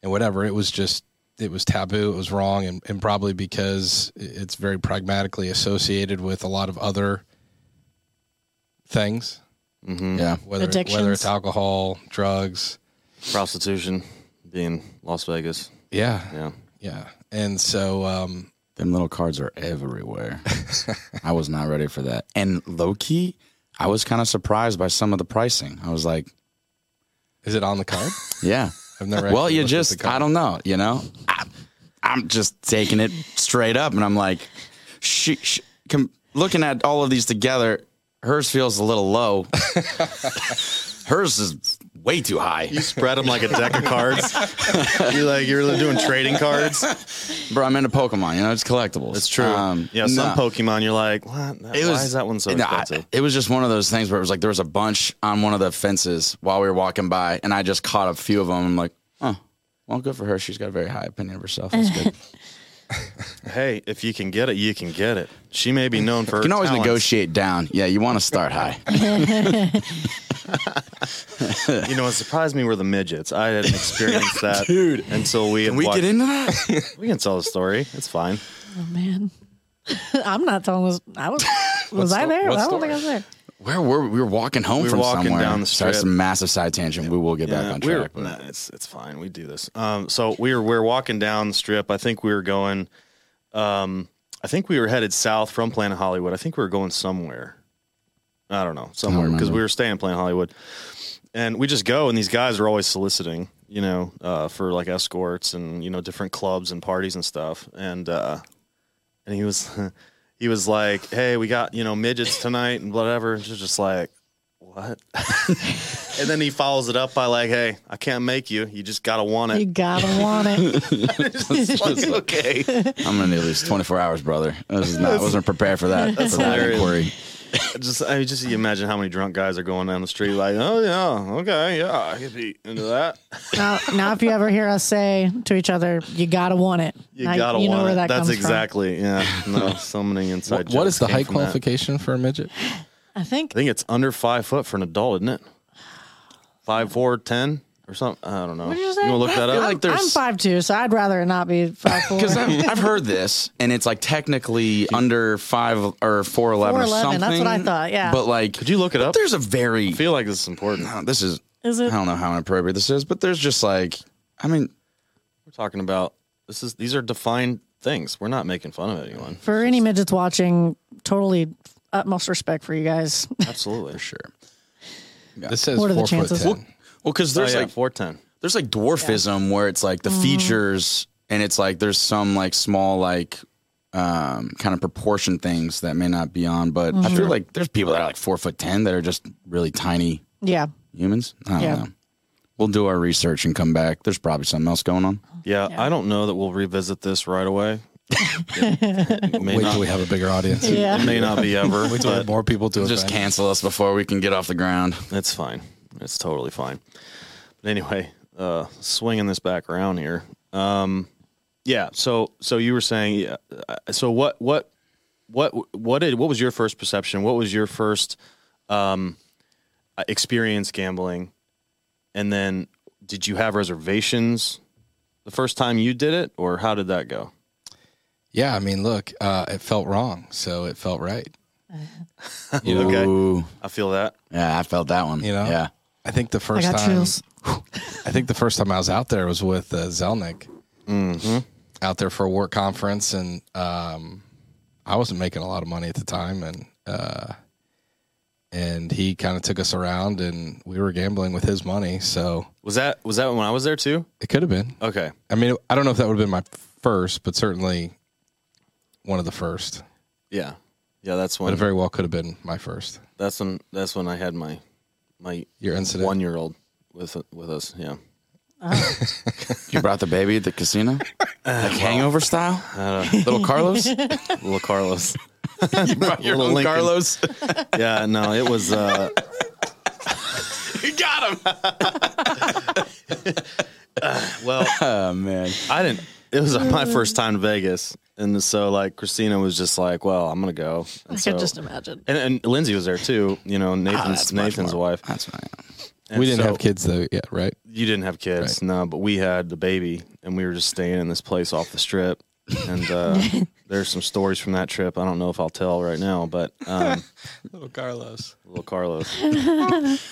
and 0.02 0.12
whatever. 0.12 0.44
It 0.44 0.54
was 0.54 0.70
just 0.70 1.04
it 1.40 1.50
was 1.50 1.64
taboo. 1.64 2.12
It 2.12 2.16
was 2.16 2.30
wrong, 2.30 2.64
and, 2.64 2.80
and 2.86 3.02
probably 3.02 3.32
because 3.32 4.12
it's 4.14 4.54
very 4.54 4.78
pragmatically 4.78 5.48
associated 5.48 6.20
with 6.20 6.44
a 6.44 6.48
lot 6.48 6.68
of 6.68 6.78
other 6.78 7.24
things 8.86 9.40
Yeah. 9.86 10.36
whether 10.46 10.64
Addictions. 10.64 10.96
whether 10.96 11.12
it's 11.12 11.24
alcohol, 11.26 11.98
drugs. 12.10 12.78
prostitution 13.32 14.02
being 14.48 14.82
las 15.02 15.24
vegas 15.24 15.70
Yeah, 15.90 16.20
yeah 16.32 16.50
yeah. 16.78 17.08
And 17.32 17.58
so, 17.60 18.04
um, 18.04 18.52
Them 18.76 18.92
little 18.92 19.08
cards 19.08 19.40
are 19.40 19.50
everywhere. 19.56 20.40
I 21.24 21.32
was 21.32 21.48
not 21.48 21.66
ready 21.68 21.86
for 21.86 22.02
that. 22.02 22.26
And 22.36 22.60
low 22.66 22.94
key, 22.94 23.36
I 23.78 23.88
was 23.88 24.04
kind 24.04 24.20
of 24.20 24.28
surprised 24.28 24.78
by 24.78 24.88
some 24.88 25.12
of 25.12 25.18
the 25.18 25.24
pricing. 25.24 25.80
I 25.84 25.90
was 25.90 26.04
like, 26.04 26.28
is 27.44 27.54
it 27.54 27.62
on 27.62 27.78
the 27.78 27.84
card? 27.84 28.12
yeah. 28.42 28.70
I've 29.00 29.08
never. 29.08 29.32
well, 29.32 29.50
you 29.50 29.64
just 29.64 30.04
I 30.04 30.18
don't 30.18 30.32
know, 30.32 30.60
you 30.64 30.76
know? 30.76 31.02
I, 31.26 31.44
I'm 32.02 32.28
just 32.28 32.60
taking 32.62 33.00
it 33.00 33.10
straight 33.10 33.76
up 33.76 33.92
and 33.92 34.04
I'm 34.04 34.14
like, 34.14 34.38
she, 35.00 35.36
she, 35.36 35.62
com- 35.88 36.10
looking 36.32 36.62
at 36.62 36.84
all 36.84 37.02
of 37.02 37.10
these 37.10 37.26
together, 37.26 37.84
hers 38.22 38.50
feels 38.50 38.78
a 38.78 38.84
little 38.84 39.10
low. 39.10 39.46
hers 41.06 41.38
is 41.38 41.73
way 42.04 42.20
too 42.20 42.38
high. 42.38 42.64
you 42.64 42.80
spread 42.80 43.16
them 43.18 43.26
like 43.26 43.42
a 43.42 43.48
deck 43.48 43.74
of 43.76 43.84
cards 43.84 44.32
you're 45.14 45.24
like 45.24 45.46
you're 45.48 45.58
really 45.58 45.78
doing 45.78 45.96
trading 45.98 46.36
cards 46.36 46.84
Bro, 47.52 47.64
I'm 47.64 47.74
into 47.76 47.88
Pokemon, 47.88 48.36
you 48.36 48.42
know, 48.42 48.52
it's 48.52 48.62
collectibles. 48.62 49.16
it's 49.16 49.26
true 49.28 49.44
Um, 49.46 49.88
yeah 49.92 50.06
some 50.06 50.36
no. 50.36 50.42
pokemon 50.42 50.82
you're 50.82 50.92
like 50.92 51.24
what 51.26 51.60
why 51.62 51.70
is 51.72 52.12
that 52.12 52.26
one 52.26 52.38
so 52.40 52.52
no, 52.54 52.64
I- 52.64 52.80
expensive 52.82 53.06
it 53.10 53.20
was 53.22 53.32
just 53.34 53.48
one 53.50 53.64
of 53.64 53.70
those 53.70 53.90
things 53.90 54.10
where 54.10 54.18
it 54.18 54.20
was 54.20 54.30
like 54.30 54.40
there 54.40 54.48
was 54.48 54.60
a 54.60 54.64
bunch 54.64 55.14
on 55.22 55.42
one 55.42 55.54
of 55.54 55.60
the 55.60 55.72
fences 55.72 56.36
while 56.40 56.60
we 56.60 56.66
were 56.68 56.74
walking 56.74 57.08
by, 57.08 57.40
and 57.42 57.52
I 57.54 57.62
just 57.62 57.82
caught 57.82 58.08
a 58.08 58.14
few 58.14 58.40
of 58.40 58.46
them. 58.48 58.56
I'm 58.64 58.76
like, 58.76 58.92
oh, 59.20 59.36
well, 59.86 60.00
good 60.00 60.16
for 60.16 60.24
her. 60.26 60.38
She's 60.38 60.58
got 60.58 60.68
a 60.68 60.72
very 60.72 60.88
high 60.88 61.04
opinion 61.04 61.36
of 61.36 61.42
herself. 61.42 61.72
That's 61.72 61.90
good. 61.90 62.14
hey 63.46 63.80
if 63.86 64.04
you 64.04 64.12
can 64.12 64.30
get 64.30 64.50
it 64.50 64.56
you 64.58 64.74
can 64.74 64.92
get 64.92 65.16
it 65.16 65.30
she 65.50 65.72
may 65.72 65.88
be 65.88 66.00
known 66.02 66.26
for 66.26 66.36
you 66.36 66.42
can 66.42 66.52
always 66.52 66.68
talents. 66.68 66.86
negotiate 66.86 67.32
down. 67.32 67.66
Yeah, 67.72 67.86
you 67.86 67.98
want 67.98 68.18
to 68.18 68.24
start 68.24 68.52
high. 68.52 68.78
you 71.88 71.96
know, 71.96 72.04
what 72.04 72.12
surprised 72.14 72.54
me 72.54 72.64
were 72.64 72.76
the 72.76 72.84
midgets. 72.84 73.32
I 73.32 73.48
hadn't 73.48 73.74
experienced 73.74 74.40
that, 74.42 74.66
Dude. 74.66 75.04
until 75.10 75.50
we 75.50 75.66
Can 75.66 75.76
we 75.76 75.86
watched- 75.86 75.96
get 76.00 76.04
into 76.04 76.26
that? 76.26 76.94
We 76.98 77.08
can 77.08 77.18
tell 77.18 77.36
the 77.36 77.42
story. 77.42 77.80
It's 77.92 78.08
fine. 78.08 78.38
Oh 78.78 78.86
man, 78.92 79.30
I'm 80.24 80.44
not 80.44 80.64
telling 80.64 80.84
this. 80.86 81.00
I 81.16 81.30
was 81.30 81.44
was 81.92 82.12
I 82.12 82.26
there? 82.26 82.48
what 82.48 82.58
I 82.58 82.68
don't 82.68 82.80
think 82.80 82.92
I 82.92 82.96
was 82.96 83.04
there. 83.04 83.24
Where 83.58 83.80
were 83.80 84.02
we? 84.02 84.08
We 84.10 84.20
were 84.20 84.26
walking 84.26 84.62
home 84.62 84.78
We 84.78 84.84
were 84.84 84.90
from 84.90 84.98
walking 85.00 85.24
somewhere. 85.24 85.42
down 85.42 85.60
the 85.60 85.66
Sorry, 85.66 85.92
strip. 85.94 86.02
some 86.02 86.16
massive 86.16 86.50
side 86.50 86.74
tangent. 86.74 87.08
We 87.08 87.16
will 87.16 87.36
get 87.36 87.48
back 87.48 87.72
on 87.72 87.80
we 87.80 87.88
were- 87.94 88.00
track. 88.00 88.10
but- 88.14 88.22
nah, 88.22 88.48
it's 88.48 88.68
it's 88.70 88.86
fine. 88.86 89.18
We 89.20 89.28
do 89.28 89.46
this. 89.46 89.70
Um, 89.74 90.08
so 90.08 90.34
we 90.38 90.54
were 90.54 90.62
we 90.62 90.70
were 90.70 90.82
walking 90.82 91.18
down 91.18 91.48
the 91.48 91.54
strip. 91.54 91.90
I 91.90 91.96
think 91.96 92.22
we 92.24 92.32
were 92.32 92.42
going. 92.42 92.88
Um, 93.52 94.08
I 94.42 94.46
think 94.48 94.68
we 94.68 94.78
were 94.80 94.88
headed 94.88 95.12
south 95.12 95.50
from 95.50 95.70
Planet 95.70 95.96
Hollywood. 95.96 96.34
I 96.34 96.36
think 96.36 96.56
we 96.58 96.62
were 96.64 96.68
going 96.68 96.90
somewhere. 96.90 97.56
I 98.54 98.64
don't 98.64 98.74
know 98.74 98.90
somewhere 98.92 99.30
because 99.30 99.50
we 99.50 99.60
were 99.60 99.68
staying 99.68 99.98
Planet 99.98 100.18
Hollywood, 100.18 100.52
and 101.32 101.58
we 101.58 101.66
just 101.66 101.84
go 101.84 102.08
and 102.08 102.16
these 102.16 102.28
guys 102.28 102.60
are 102.60 102.68
always 102.68 102.86
soliciting, 102.86 103.48
you 103.68 103.80
know, 103.80 104.12
uh, 104.20 104.48
for 104.48 104.72
like 104.72 104.88
escorts 104.88 105.54
and 105.54 105.82
you 105.84 105.90
know 105.90 106.00
different 106.00 106.32
clubs 106.32 106.72
and 106.72 106.82
parties 106.82 107.14
and 107.14 107.24
stuff. 107.24 107.68
And 107.74 108.08
uh, 108.08 108.38
and 109.26 109.34
he 109.34 109.44
was 109.44 109.70
he 110.38 110.48
was 110.48 110.68
like, 110.68 111.08
"Hey, 111.10 111.36
we 111.36 111.48
got 111.48 111.74
you 111.74 111.84
know 111.84 111.96
midgets 111.96 112.40
tonight 112.40 112.80
and 112.80 112.92
whatever." 112.92 113.34
And 113.34 113.42
just 113.42 113.60
just 113.60 113.78
like, 113.78 114.10
what? 114.58 115.00
and 116.20 116.28
then 116.28 116.40
he 116.40 116.50
follows 116.50 116.88
it 116.88 116.96
up 116.96 117.14
by 117.14 117.26
like, 117.26 117.48
"Hey, 117.48 117.76
I 117.88 117.96
can't 117.96 118.24
make 118.24 118.50
you. 118.50 118.66
You 118.66 118.82
just 118.82 119.02
gotta 119.02 119.24
want 119.24 119.52
it. 119.52 119.60
You 119.60 119.66
gotta 119.66 120.06
want 120.20 120.48
it. 120.50 120.84
It's 121.56 121.80
like, 121.80 122.22
okay. 122.22 122.64
I'm 122.98 123.18
gonna 123.18 123.28
need 123.28 123.38
at 123.38 123.44
least 123.44 123.66
24 123.66 124.00
hours, 124.00 124.22
brother. 124.22 124.56
I 124.68 124.76
was 124.76 124.98
not, 124.98 125.20
wasn't 125.20 125.46
prepared 125.46 125.78
for 125.78 125.88
that. 125.88 126.16
That's 126.16 126.32
for 126.32 126.38
that 126.38 126.58
hilarious. 126.58 126.80
inquiry. 126.80 127.12
just 127.80 128.02
I 128.02 128.18
mean, 128.18 128.26
just 128.26 128.44
you 128.44 128.54
imagine 128.54 128.88
how 128.88 128.96
many 128.96 129.08
drunk 129.08 129.34
guys 129.34 129.58
are 129.58 129.62
going 129.62 129.86
down 129.86 130.00
the 130.00 130.06
street 130.06 130.32
like, 130.32 130.56
"Oh 130.56 130.80
yeah, 130.80 131.32
okay, 131.40 131.78
yeah, 131.78 132.12
I 132.14 132.18
could 132.18 132.34
be 132.34 132.56
into 132.64 132.82
that." 132.82 133.18
now, 133.56 133.78
now, 133.94 134.12
if 134.12 134.22
you 134.22 134.30
ever 134.30 134.48
hear 134.48 134.68
us 134.68 134.82
say 134.82 135.30
to 135.44 135.54
each 135.54 135.70
other, 135.70 136.00
"You 136.08 136.26
gotta 136.26 136.56
want 136.56 136.82
it," 136.82 136.96
You 137.14 137.26
now 137.26 137.36
gotta 137.36 137.58
you 137.58 137.68
know 137.68 137.76
want 137.76 137.84
where 137.84 137.92
it. 137.92 137.96
that 137.96 138.08
That's 138.08 138.28
comes 138.28 138.30
exactly 138.30 139.00
yeah. 139.00 139.24
No, 139.46 139.74
so 139.74 140.02
many 140.02 140.30
inside. 140.30 140.56
What, 140.56 140.74
what 140.74 140.84
jokes 140.84 140.88
is 140.94 140.98
the 141.00 141.06
height 141.08 141.26
from 141.26 141.34
that. 141.36 141.40
qualification 141.42 141.98
for 141.98 142.14
a 142.14 142.18
midget? 142.18 142.50
I 143.14 143.22
think 143.22 143.52
I 143.54 143.58
think 143.58 143.70
it's 143.70 143.84
under 143.88 144.10
five 144.12 144.46
foot 144.46 144.66
for 144.66 144.76
an 144.76 144.82
adult, 144.82 145.22
isn't 145.22 145.28
it? 145.28 145.42
Five 146.62 146.92
four 146.92 147.18
ten 147.18 147.60
or 147.86 147.94
something. 147.94 148.28
I 148.28 148.46
don't 148.46 148.56
know. 148.56 148.68
What 148.68 148.76
did 148.76 148.80
you 148.82 148.92
say? 148.94 149.02
want 149.02 149.12
to 149.12 149.16
look 149.16 149.34
that 149.34 149.48
up? 149.50 149.62
like 149.62 149.74
I'm 149.74 149.80
there's- 149.80 150.12
five 150.12 150.36
two, 150.36 150.60
so 150.62 150.74
I'd 150.74 150.92
rather 150.92 151.20
it 151.22 151.26
not 151.26 151.48
be 151.48 151.68
five 151.68 152.02
four. 152.04 152.18
Because 152.18 152.36
I've, 152.36 152.68
I've 152.68 152.78
heard 152.78 153.04
this, 153.04 153.50
and 153.58 153.72
it's 153.72 153.86
like 153.86 154.00
technically 154.00 154.88
under 154.90 155.38
five 155.38 155.94
or 156.02 156.24
four 156.24 156.52
eleven 156.52 156.80
or 156.80 156.84
4'11", 156.84 156.88
something. 156.88 157.20
that's 157.20 157.38
what 157.38 157.46
I 157.46 157.58
thought, 157.58 157.92
yeah. 157.92 158.12
but 158.12 158.26
like, 158.26 158.54
Could 158.56 158.68
you 158.68 158.78
look 158.78 158.94
it 158.94 159.00
up? 159.00 159.14
There's 159.14 159.32
a 159.34 159.38
very. 159.38 159.88
I 159.88 159.92
feel 159.92 160.12
like 160.12 160.26
this 160.26 160.42
is 160.42 160.48
important. 160.48 161.06
this 161.06 161.22
is. 161.22 161.40
Is 161.62 161.80
it? 161.80 161.92
I 161.92 161.96
don't 161.96 162.06
know 162.06 162.16
how 162.16 162.32
inappropriate 162.32 162.74
this 162.74 162.90
is, 162.90 163.04
but 163.06 163.20
there's 163.22 163.38
just 163.38 163.62
like, 163.62 163.98
I 164.38 164.48
mean, 164.48 164.68
We're 165.46 165.52
talking 165.52 165.80
about 165.80 166.12
this 166.46 166.62
is 166.62 166.74
these 166.74 166.94
are 166.94 167.00
defined 167.02 167.60
things. 167.80 168.20
We're 168.20 168.28
not 168.28 168.44
making 168.46 168.72
fun 168.72 168.90
of 168.90 169.02
anyone. 169.06 169.36
For 169.36 169.62
any 169.62 169.80
midgets 169.80 170.12
watching, 170.12 170.76
totally 171.04 171.48
utmost 171.92 172.28
respect 172.28 172.64
for 172.64 172.74
you 172.74 172.84
guys. 172.84 173.28
Absolutely. 173.46 173.92
For 173.94 173.98
sure. 173.98 174.18
This 175.36 175.62
says 175.62 175.78
What 175.78 175.90
are 175.90 175.94
the 175.94 176.00
four 176.00 176.06
foot 176.06 176.28
chances? 176.28 176.42
ten. 176.42 176.66
Well, 177.04 177.12
because 177.12 177.36
Oh, 177.36 177.40
there's 177.40 177.54
yeah, 177.54 177.60
like 177.60 177.70
four 177.70 177.90
ten. 177.90 178.18
there's 178.40 178.54
like 178.54 178.66
dwarfism 178.66 179.50
where 179.50 179.68
it's 179.68 179.82
like 179.84 180.02
the 180.02 180.10
Mm-hmm. 180.10 180.22
features 180.22 181.06
and 181.30 181.42
it's 181.42 181.58
like 181.58 181.78
there's 181.78 181.98
some 181.98 182.34
like 182.34 182.54
small 182.54 182.98
like 182.98 183.38
um 183.92 184.50
kind 184.58 184.74
of 184.74 184.80
proportion 184.80 185.38
things 185.38 185.82
that 185.82 185.94
may 185.94 186.08
not 186.08 186.32
be 186.32 186.46
on 186.46 186.70
but 186.72 186.94
i 186.94 186.98
Mm-hmm. 186.98 187.16
feel 187.16 187.28
like 187.28 187.52
there's 187.52 187.68
people 187.68 187.92
that 187.92 188.00
are 188.02 188.06
like 188.06 188.16
four 188.16 188.36
foot 188.36 188.58
ten 188.58 188.84
that 188.84 188.94
are 188.94 189.00
just 189.02 189.24
really 189.46 189.70
tiny 189.70 190.20
yeah. 190.42 190.66
humans 190.92 191.34
i 191.46 191.50
don't 191.52 191.62
Yeah. 191.62 191.74
know 191.76 191.86
we'll 192.58 192.68
do 192.68 192.86
our 192.86 192.98
research 192.98 193.44
and 193.44 193.54
come 193.54 193.72
back 193.72 194.02
there's 194.02 194.18
probably 194.18 194.46
something 194.46 194.66
else 194.68 194.82
going 194.82 195.04
on 195.04 195.20
Yeah, 195.44 195.68
I 195.78 195.88
don't 195.90 196.08
know 196.08 196.26
that 196.26 196.34
we'll 196.34 196.52
revisit 196.52 197.00
this 197.02 197.26
right 197.26 197.46
away. 197.46 197.80
may 198.60 199.56
Wait 199.56 199.62
not, 199.62 199.72
till 199.72 199.80
we 199.80 199.86
have 199.86 200.00
a 200.00 200.06
bigger 200.06 200.28
audience. 200.30 200.68
Yeah. 200.68 201.00
it 201.00 201.04
may 201.06 201.20
not 201.20 201.40
be 201.42 201.56
ever. 201.56 201.88
Wait 201.90 202.00
till 202.00 202.10
we 202.12 202.16
have 202.18 202.26
more 202.26 202.42
people 202.44 202.70
to 202.70 202.82
it. 202.82 202.88
just 202.88 203.04
offend. 203.04 203.18
cancel 203.22 203.50
us 203.50 203.60
before 203.62 203.94
we 203.94 204.04
can 204.04 204.20
get 204.20 204.32
off 204.32 204.46
the 204.46 204.54
ground 204.54 204.94
That's 205.10 205.32
fine. 205.34 205.60
It's 206.00 206.18
totally 206.18 206.50
fine. 206.50 206.80
But 207.62 207.70
anyway, 207.70 208.10
uh, 208.36 208.66
swinging 208.80 209.26
this 209.26 209.38
back 209.38 209.68
around 209.70 209.98
here. 209.98 210.24
Um, 210.52 211.08
yeah. 211.64 211.88
So 211.92 212.32
so 212.40 212.58
you 212.58 212.72
were 212.72 212.80
saying. 212.80 213.20
Yeah, 213.20 213.36
uh, 213.68 213.76
so 213.92 214.10
what 214.10 214.40
what 214.40 214.70
what 215.28 215.52
what 215.76 216.00
did 216.00 216.14
what 216.14 216.28
was 216.28 216.40
your 216.40 216.50
first 216.50 216.78
perception? 216.78 217.22
What 217.22 217.34
was 217.36 217.52
your 217.54 217.66
first 217.66 218.16
um, 218.68 219.16
uh, 219.96 220.04
experience 220.08 220.70
gambling? 220.72 221.32
And 222.14 222.32
then 222.32 222.68
did 223.04 223.26
you 223.26 223.36
have 223.36 223.54
reservations 223.54 224.60
the 225.24 225.30
first 225.30 225.56
time 225.56 225.78
you 225.78 225.94
did 225.94 226.14
it, 226.14 226.32
or 226.36 226.58
how 226.58 226.74
did 226.74 226.88
that 226.88 227.08
go? 227.08 227.32
Yeah, 228.30 228.54
I 228.54 228.58
mean, 228.58 228.82
look, 228.82 229.12
uh, 229.20 229.44
it 229.48 229.60
felt 229.60 229.86
wrong, 229.86 230.26
so 230.30 230.64
it 230.66 230.76
felt 230.76 231.00
right. 231.00 231.28
You 232.62 232.74
know, 232.74 232.88
Okay. 232.88 233.46
I 233.62 233.68
feel 233.68 233.90
that. 233.92 234.14
yeah 234.30 234.58
i 234.58 234.62
felt 234.62 234.88
that 234.88 235.06
one 235.06 235.24
You 235.24 235.32
know? 235.32 235.44
yeah 235.46 235.68
I 236.04 236.10
think 236.10 236.30
the 236.30 236.38
I 236.38 236.40
first 236.40 236.70
got 236.70 236.78
time 236.78 236.88
chills. 236.90 237.22
I 237.46 238.10
think 238.12 238.28
the 238.28 238.34
first 238.34 238.58
time 238.58 238.70
I 238.72 238.78
was 238.78 238.90
out 238.90 239.08
there 239.08 239.26
was 239.26 239.42
with 239.42 239.72
uh, 239.72 239.86
Zelnick. 239.86 240.46
Mm-hmm. 240.86 241.38
Out 241.82 241.98
there 241.98 242.10
for 242.10 242.24
a 242.26 242.30
work 242.30 242.50
conference, 242.50 243.12
and 243.14 243.42
um, 243.54 244.22
I 244.86 244.96
wasn't 244.96 245.18
making 245.20 245.42
a 245.42 245.46
lot 245.48 245.62
of 245.62 245.68
money 245.68 245.88
at 245.88 245.94
the 245.94 246.04
time, 246.04 246.42
and 246.42 246.66
uh, 246.86 247.32
and 248.52 248.90
he 248.92 249.14
kind 249.14 249.36
of 249.36 249.42
took 249.42 249.58
us 249.58 249.74
around, 249.74 250.20
and 250.20 250.62
we 250.64 250.78
were 250.80 250.92
gambling 250.92 251.32
with 251.32 251.44
his 251.44 251.64
money, 251.64 251.98
so 251.98 252.46
Was 252.62 252.76
that 252.76 253.04
was 253.04 253.16
that 253.16 253.26
when 253.28 253.40
I 253.44 253.50
was 253.50 253.64
there 253.64 253.76
too? 253.76 254.06
it 254.20 254.28
could 254.28 254.42
have 254.42 254.48
been. 254.50 254.76
Okay. 254.80 255.10
I 255.28 255.34
mean, 255.34 255.56
I 255.68 255.74
don't 255.74 255.84
know 255.84 255.90
if 255.90 255.96
that 255.98 256.06
would 256.06 256.18
have 256.18 256.22
been 256.24 256.30
my 256.30 256.42
first, 256.82 257.22
but 257.22 257.34
certainly 257.34 257.90
one 259.04 259.18
of 259.18 259.24
the 259.24 259.32
first. 259.32 259.82
Yeah. 260.30 260.54
Yeah. 261.02 261.16
That's 261.16 261.38
But 261.38 261.44
when. 261.44 261.52
it 261.54 261.56
very 261.56 261.72
well 261.74 261.88
could 261.90 262.04
have 262.04 262.10
been 262.12 262.36
my 262.44 262.56
first. 262.58 263.00
that's 263.18 263.40
when. 263.40 263.60
That's 263.72 263.94
when 263.96 264.06
I 264.08 264.16
had 264.16 264.34
my 264.34 264.60
my 265.20 265.46
Your 265.58 265.74
incident. 265.76 266.06
one 266.06 266.20
year 266.20 266.36
old 266.36 266.54
with 266.92 267.16
with 267.32 267.50
us. 267.50 267.74
Yeah. 267.76 267.96
Uh-huh. 268.60 269.54
you 269.70 269.80
brought 269.82 270.00
the 270.00 270.06
baby 270.06 270.36
at 270.36 270.44
the 270.44 270.52
casino 270.52 270.92
uh, 271.44 271.68
like 271.70 271.72
hangover 271.78 272.18
style 272.20 272.62
little 273.12 273.44
carlos 273.44 273.84
Little 274.42 274.60
Carlos. 274.60 275.14
you 275.86 275.96
brought 275.96 276.22
your 276.24 276.36
Little 276.36 276.56
own 276.56 276.64
carlos 276.64 277.18
yeah. 277.76 278.06
No, 278.06 278.32
it 278.32 278.48
was. 278.48 278.72
uh 278.72 279.10
you 280.82 280.96
got 280.96 281.30
him 281.30 281.40
uh, 284.02 284.30
Well, 284.44 284.66
oh 284.80 285.12
man 285.12 285.50
I 285.70 285.82
didn't. 285.82 286.00
It 286.32 286.40
was 286.40 286.58
my 286.58 286.84
first 286.84 287.14
time 287.16 287.34
to 287.34 287.38
Vegas, 287.38 287.96
and 288.16 288.42
so 288.42 288.70
like 288.70 288.96
Christina 288.96 289.38
was 289.38 289.56
just 289.56 289.78
like, 289.78 290.04
"Well, 290.04 290.28
I'm 290.30 290.40
gonna 290.40 290.52
go." 290.52 290.86
And 291.08 291.16
I 291.16 291.20
so, 291.20 291.32
could 291.32 291.40
just 291.40 291.58
imagine. 291.58 292.02
and, 292.06 292.16
and 292.18 292.46
Lindsay 292.46 292.74
was 292.74 292.84
there 292.84 292.98
too. 292.98 293.38
You 293.44 293.58
know, 293.58 293.74
Nathan's 293.74 294.18
that's 294.18 294.32
much 294.32 294.44
Nathan's 294.56 294.72
more- 294.72 294.82
wife. 294.90 295.02
that's 295.02 295.24
fine 295.26 295.40
And 296.10 296.20
we 296.20 296.26
didn't 296.26 296.40
so- 296.42 296.46
have 296.48 296.58
kids 296.58 296.84
though 296.84 297.06
yet, 297.10 297.26
right? 297.30 297.54
You 297.68 297.86
didn't 297.86 298.04
have 298.04 298.18
kids, 298.18 298.62
no, 298.62 298.86
but 298.86 298.98
we 298.98 299.16
had 299.16 299.48
the 299.48 299.56
baby, 299.56 300.02
and 300.22 300.36
we 300.36 300.44
were 300.44 300.52
just 300.54 300.68
staying 300.68 301.00
in 301.00 301.08
this 301.08 301.20
place 301.20 301.52
off 301.52 301.70
the 301.72 301.78
strip. 301.78 302.22
And 302.68 302.90
uh, 302.90 303.18
there's 303.68 303.88
some 303.88 304.02
stories 304.02 304.38
from 304.38 304.52
that 304.52 304.68
trip. 304.68 304.98
I 304.98 305.04
don't 305.06 305.18
know 305.18 305.30
if 305.30 305.40
I'll 305.40 305.48
tell 305.50 305.82
right 305.82 305.98
now, 305.98 306.26
but 306.26 306.52
um, 306.66 307.02
Little 307.52 307.70
Carlos. 307.70 308.36
little 308.44 308.62
Carlos. 308.62 309.08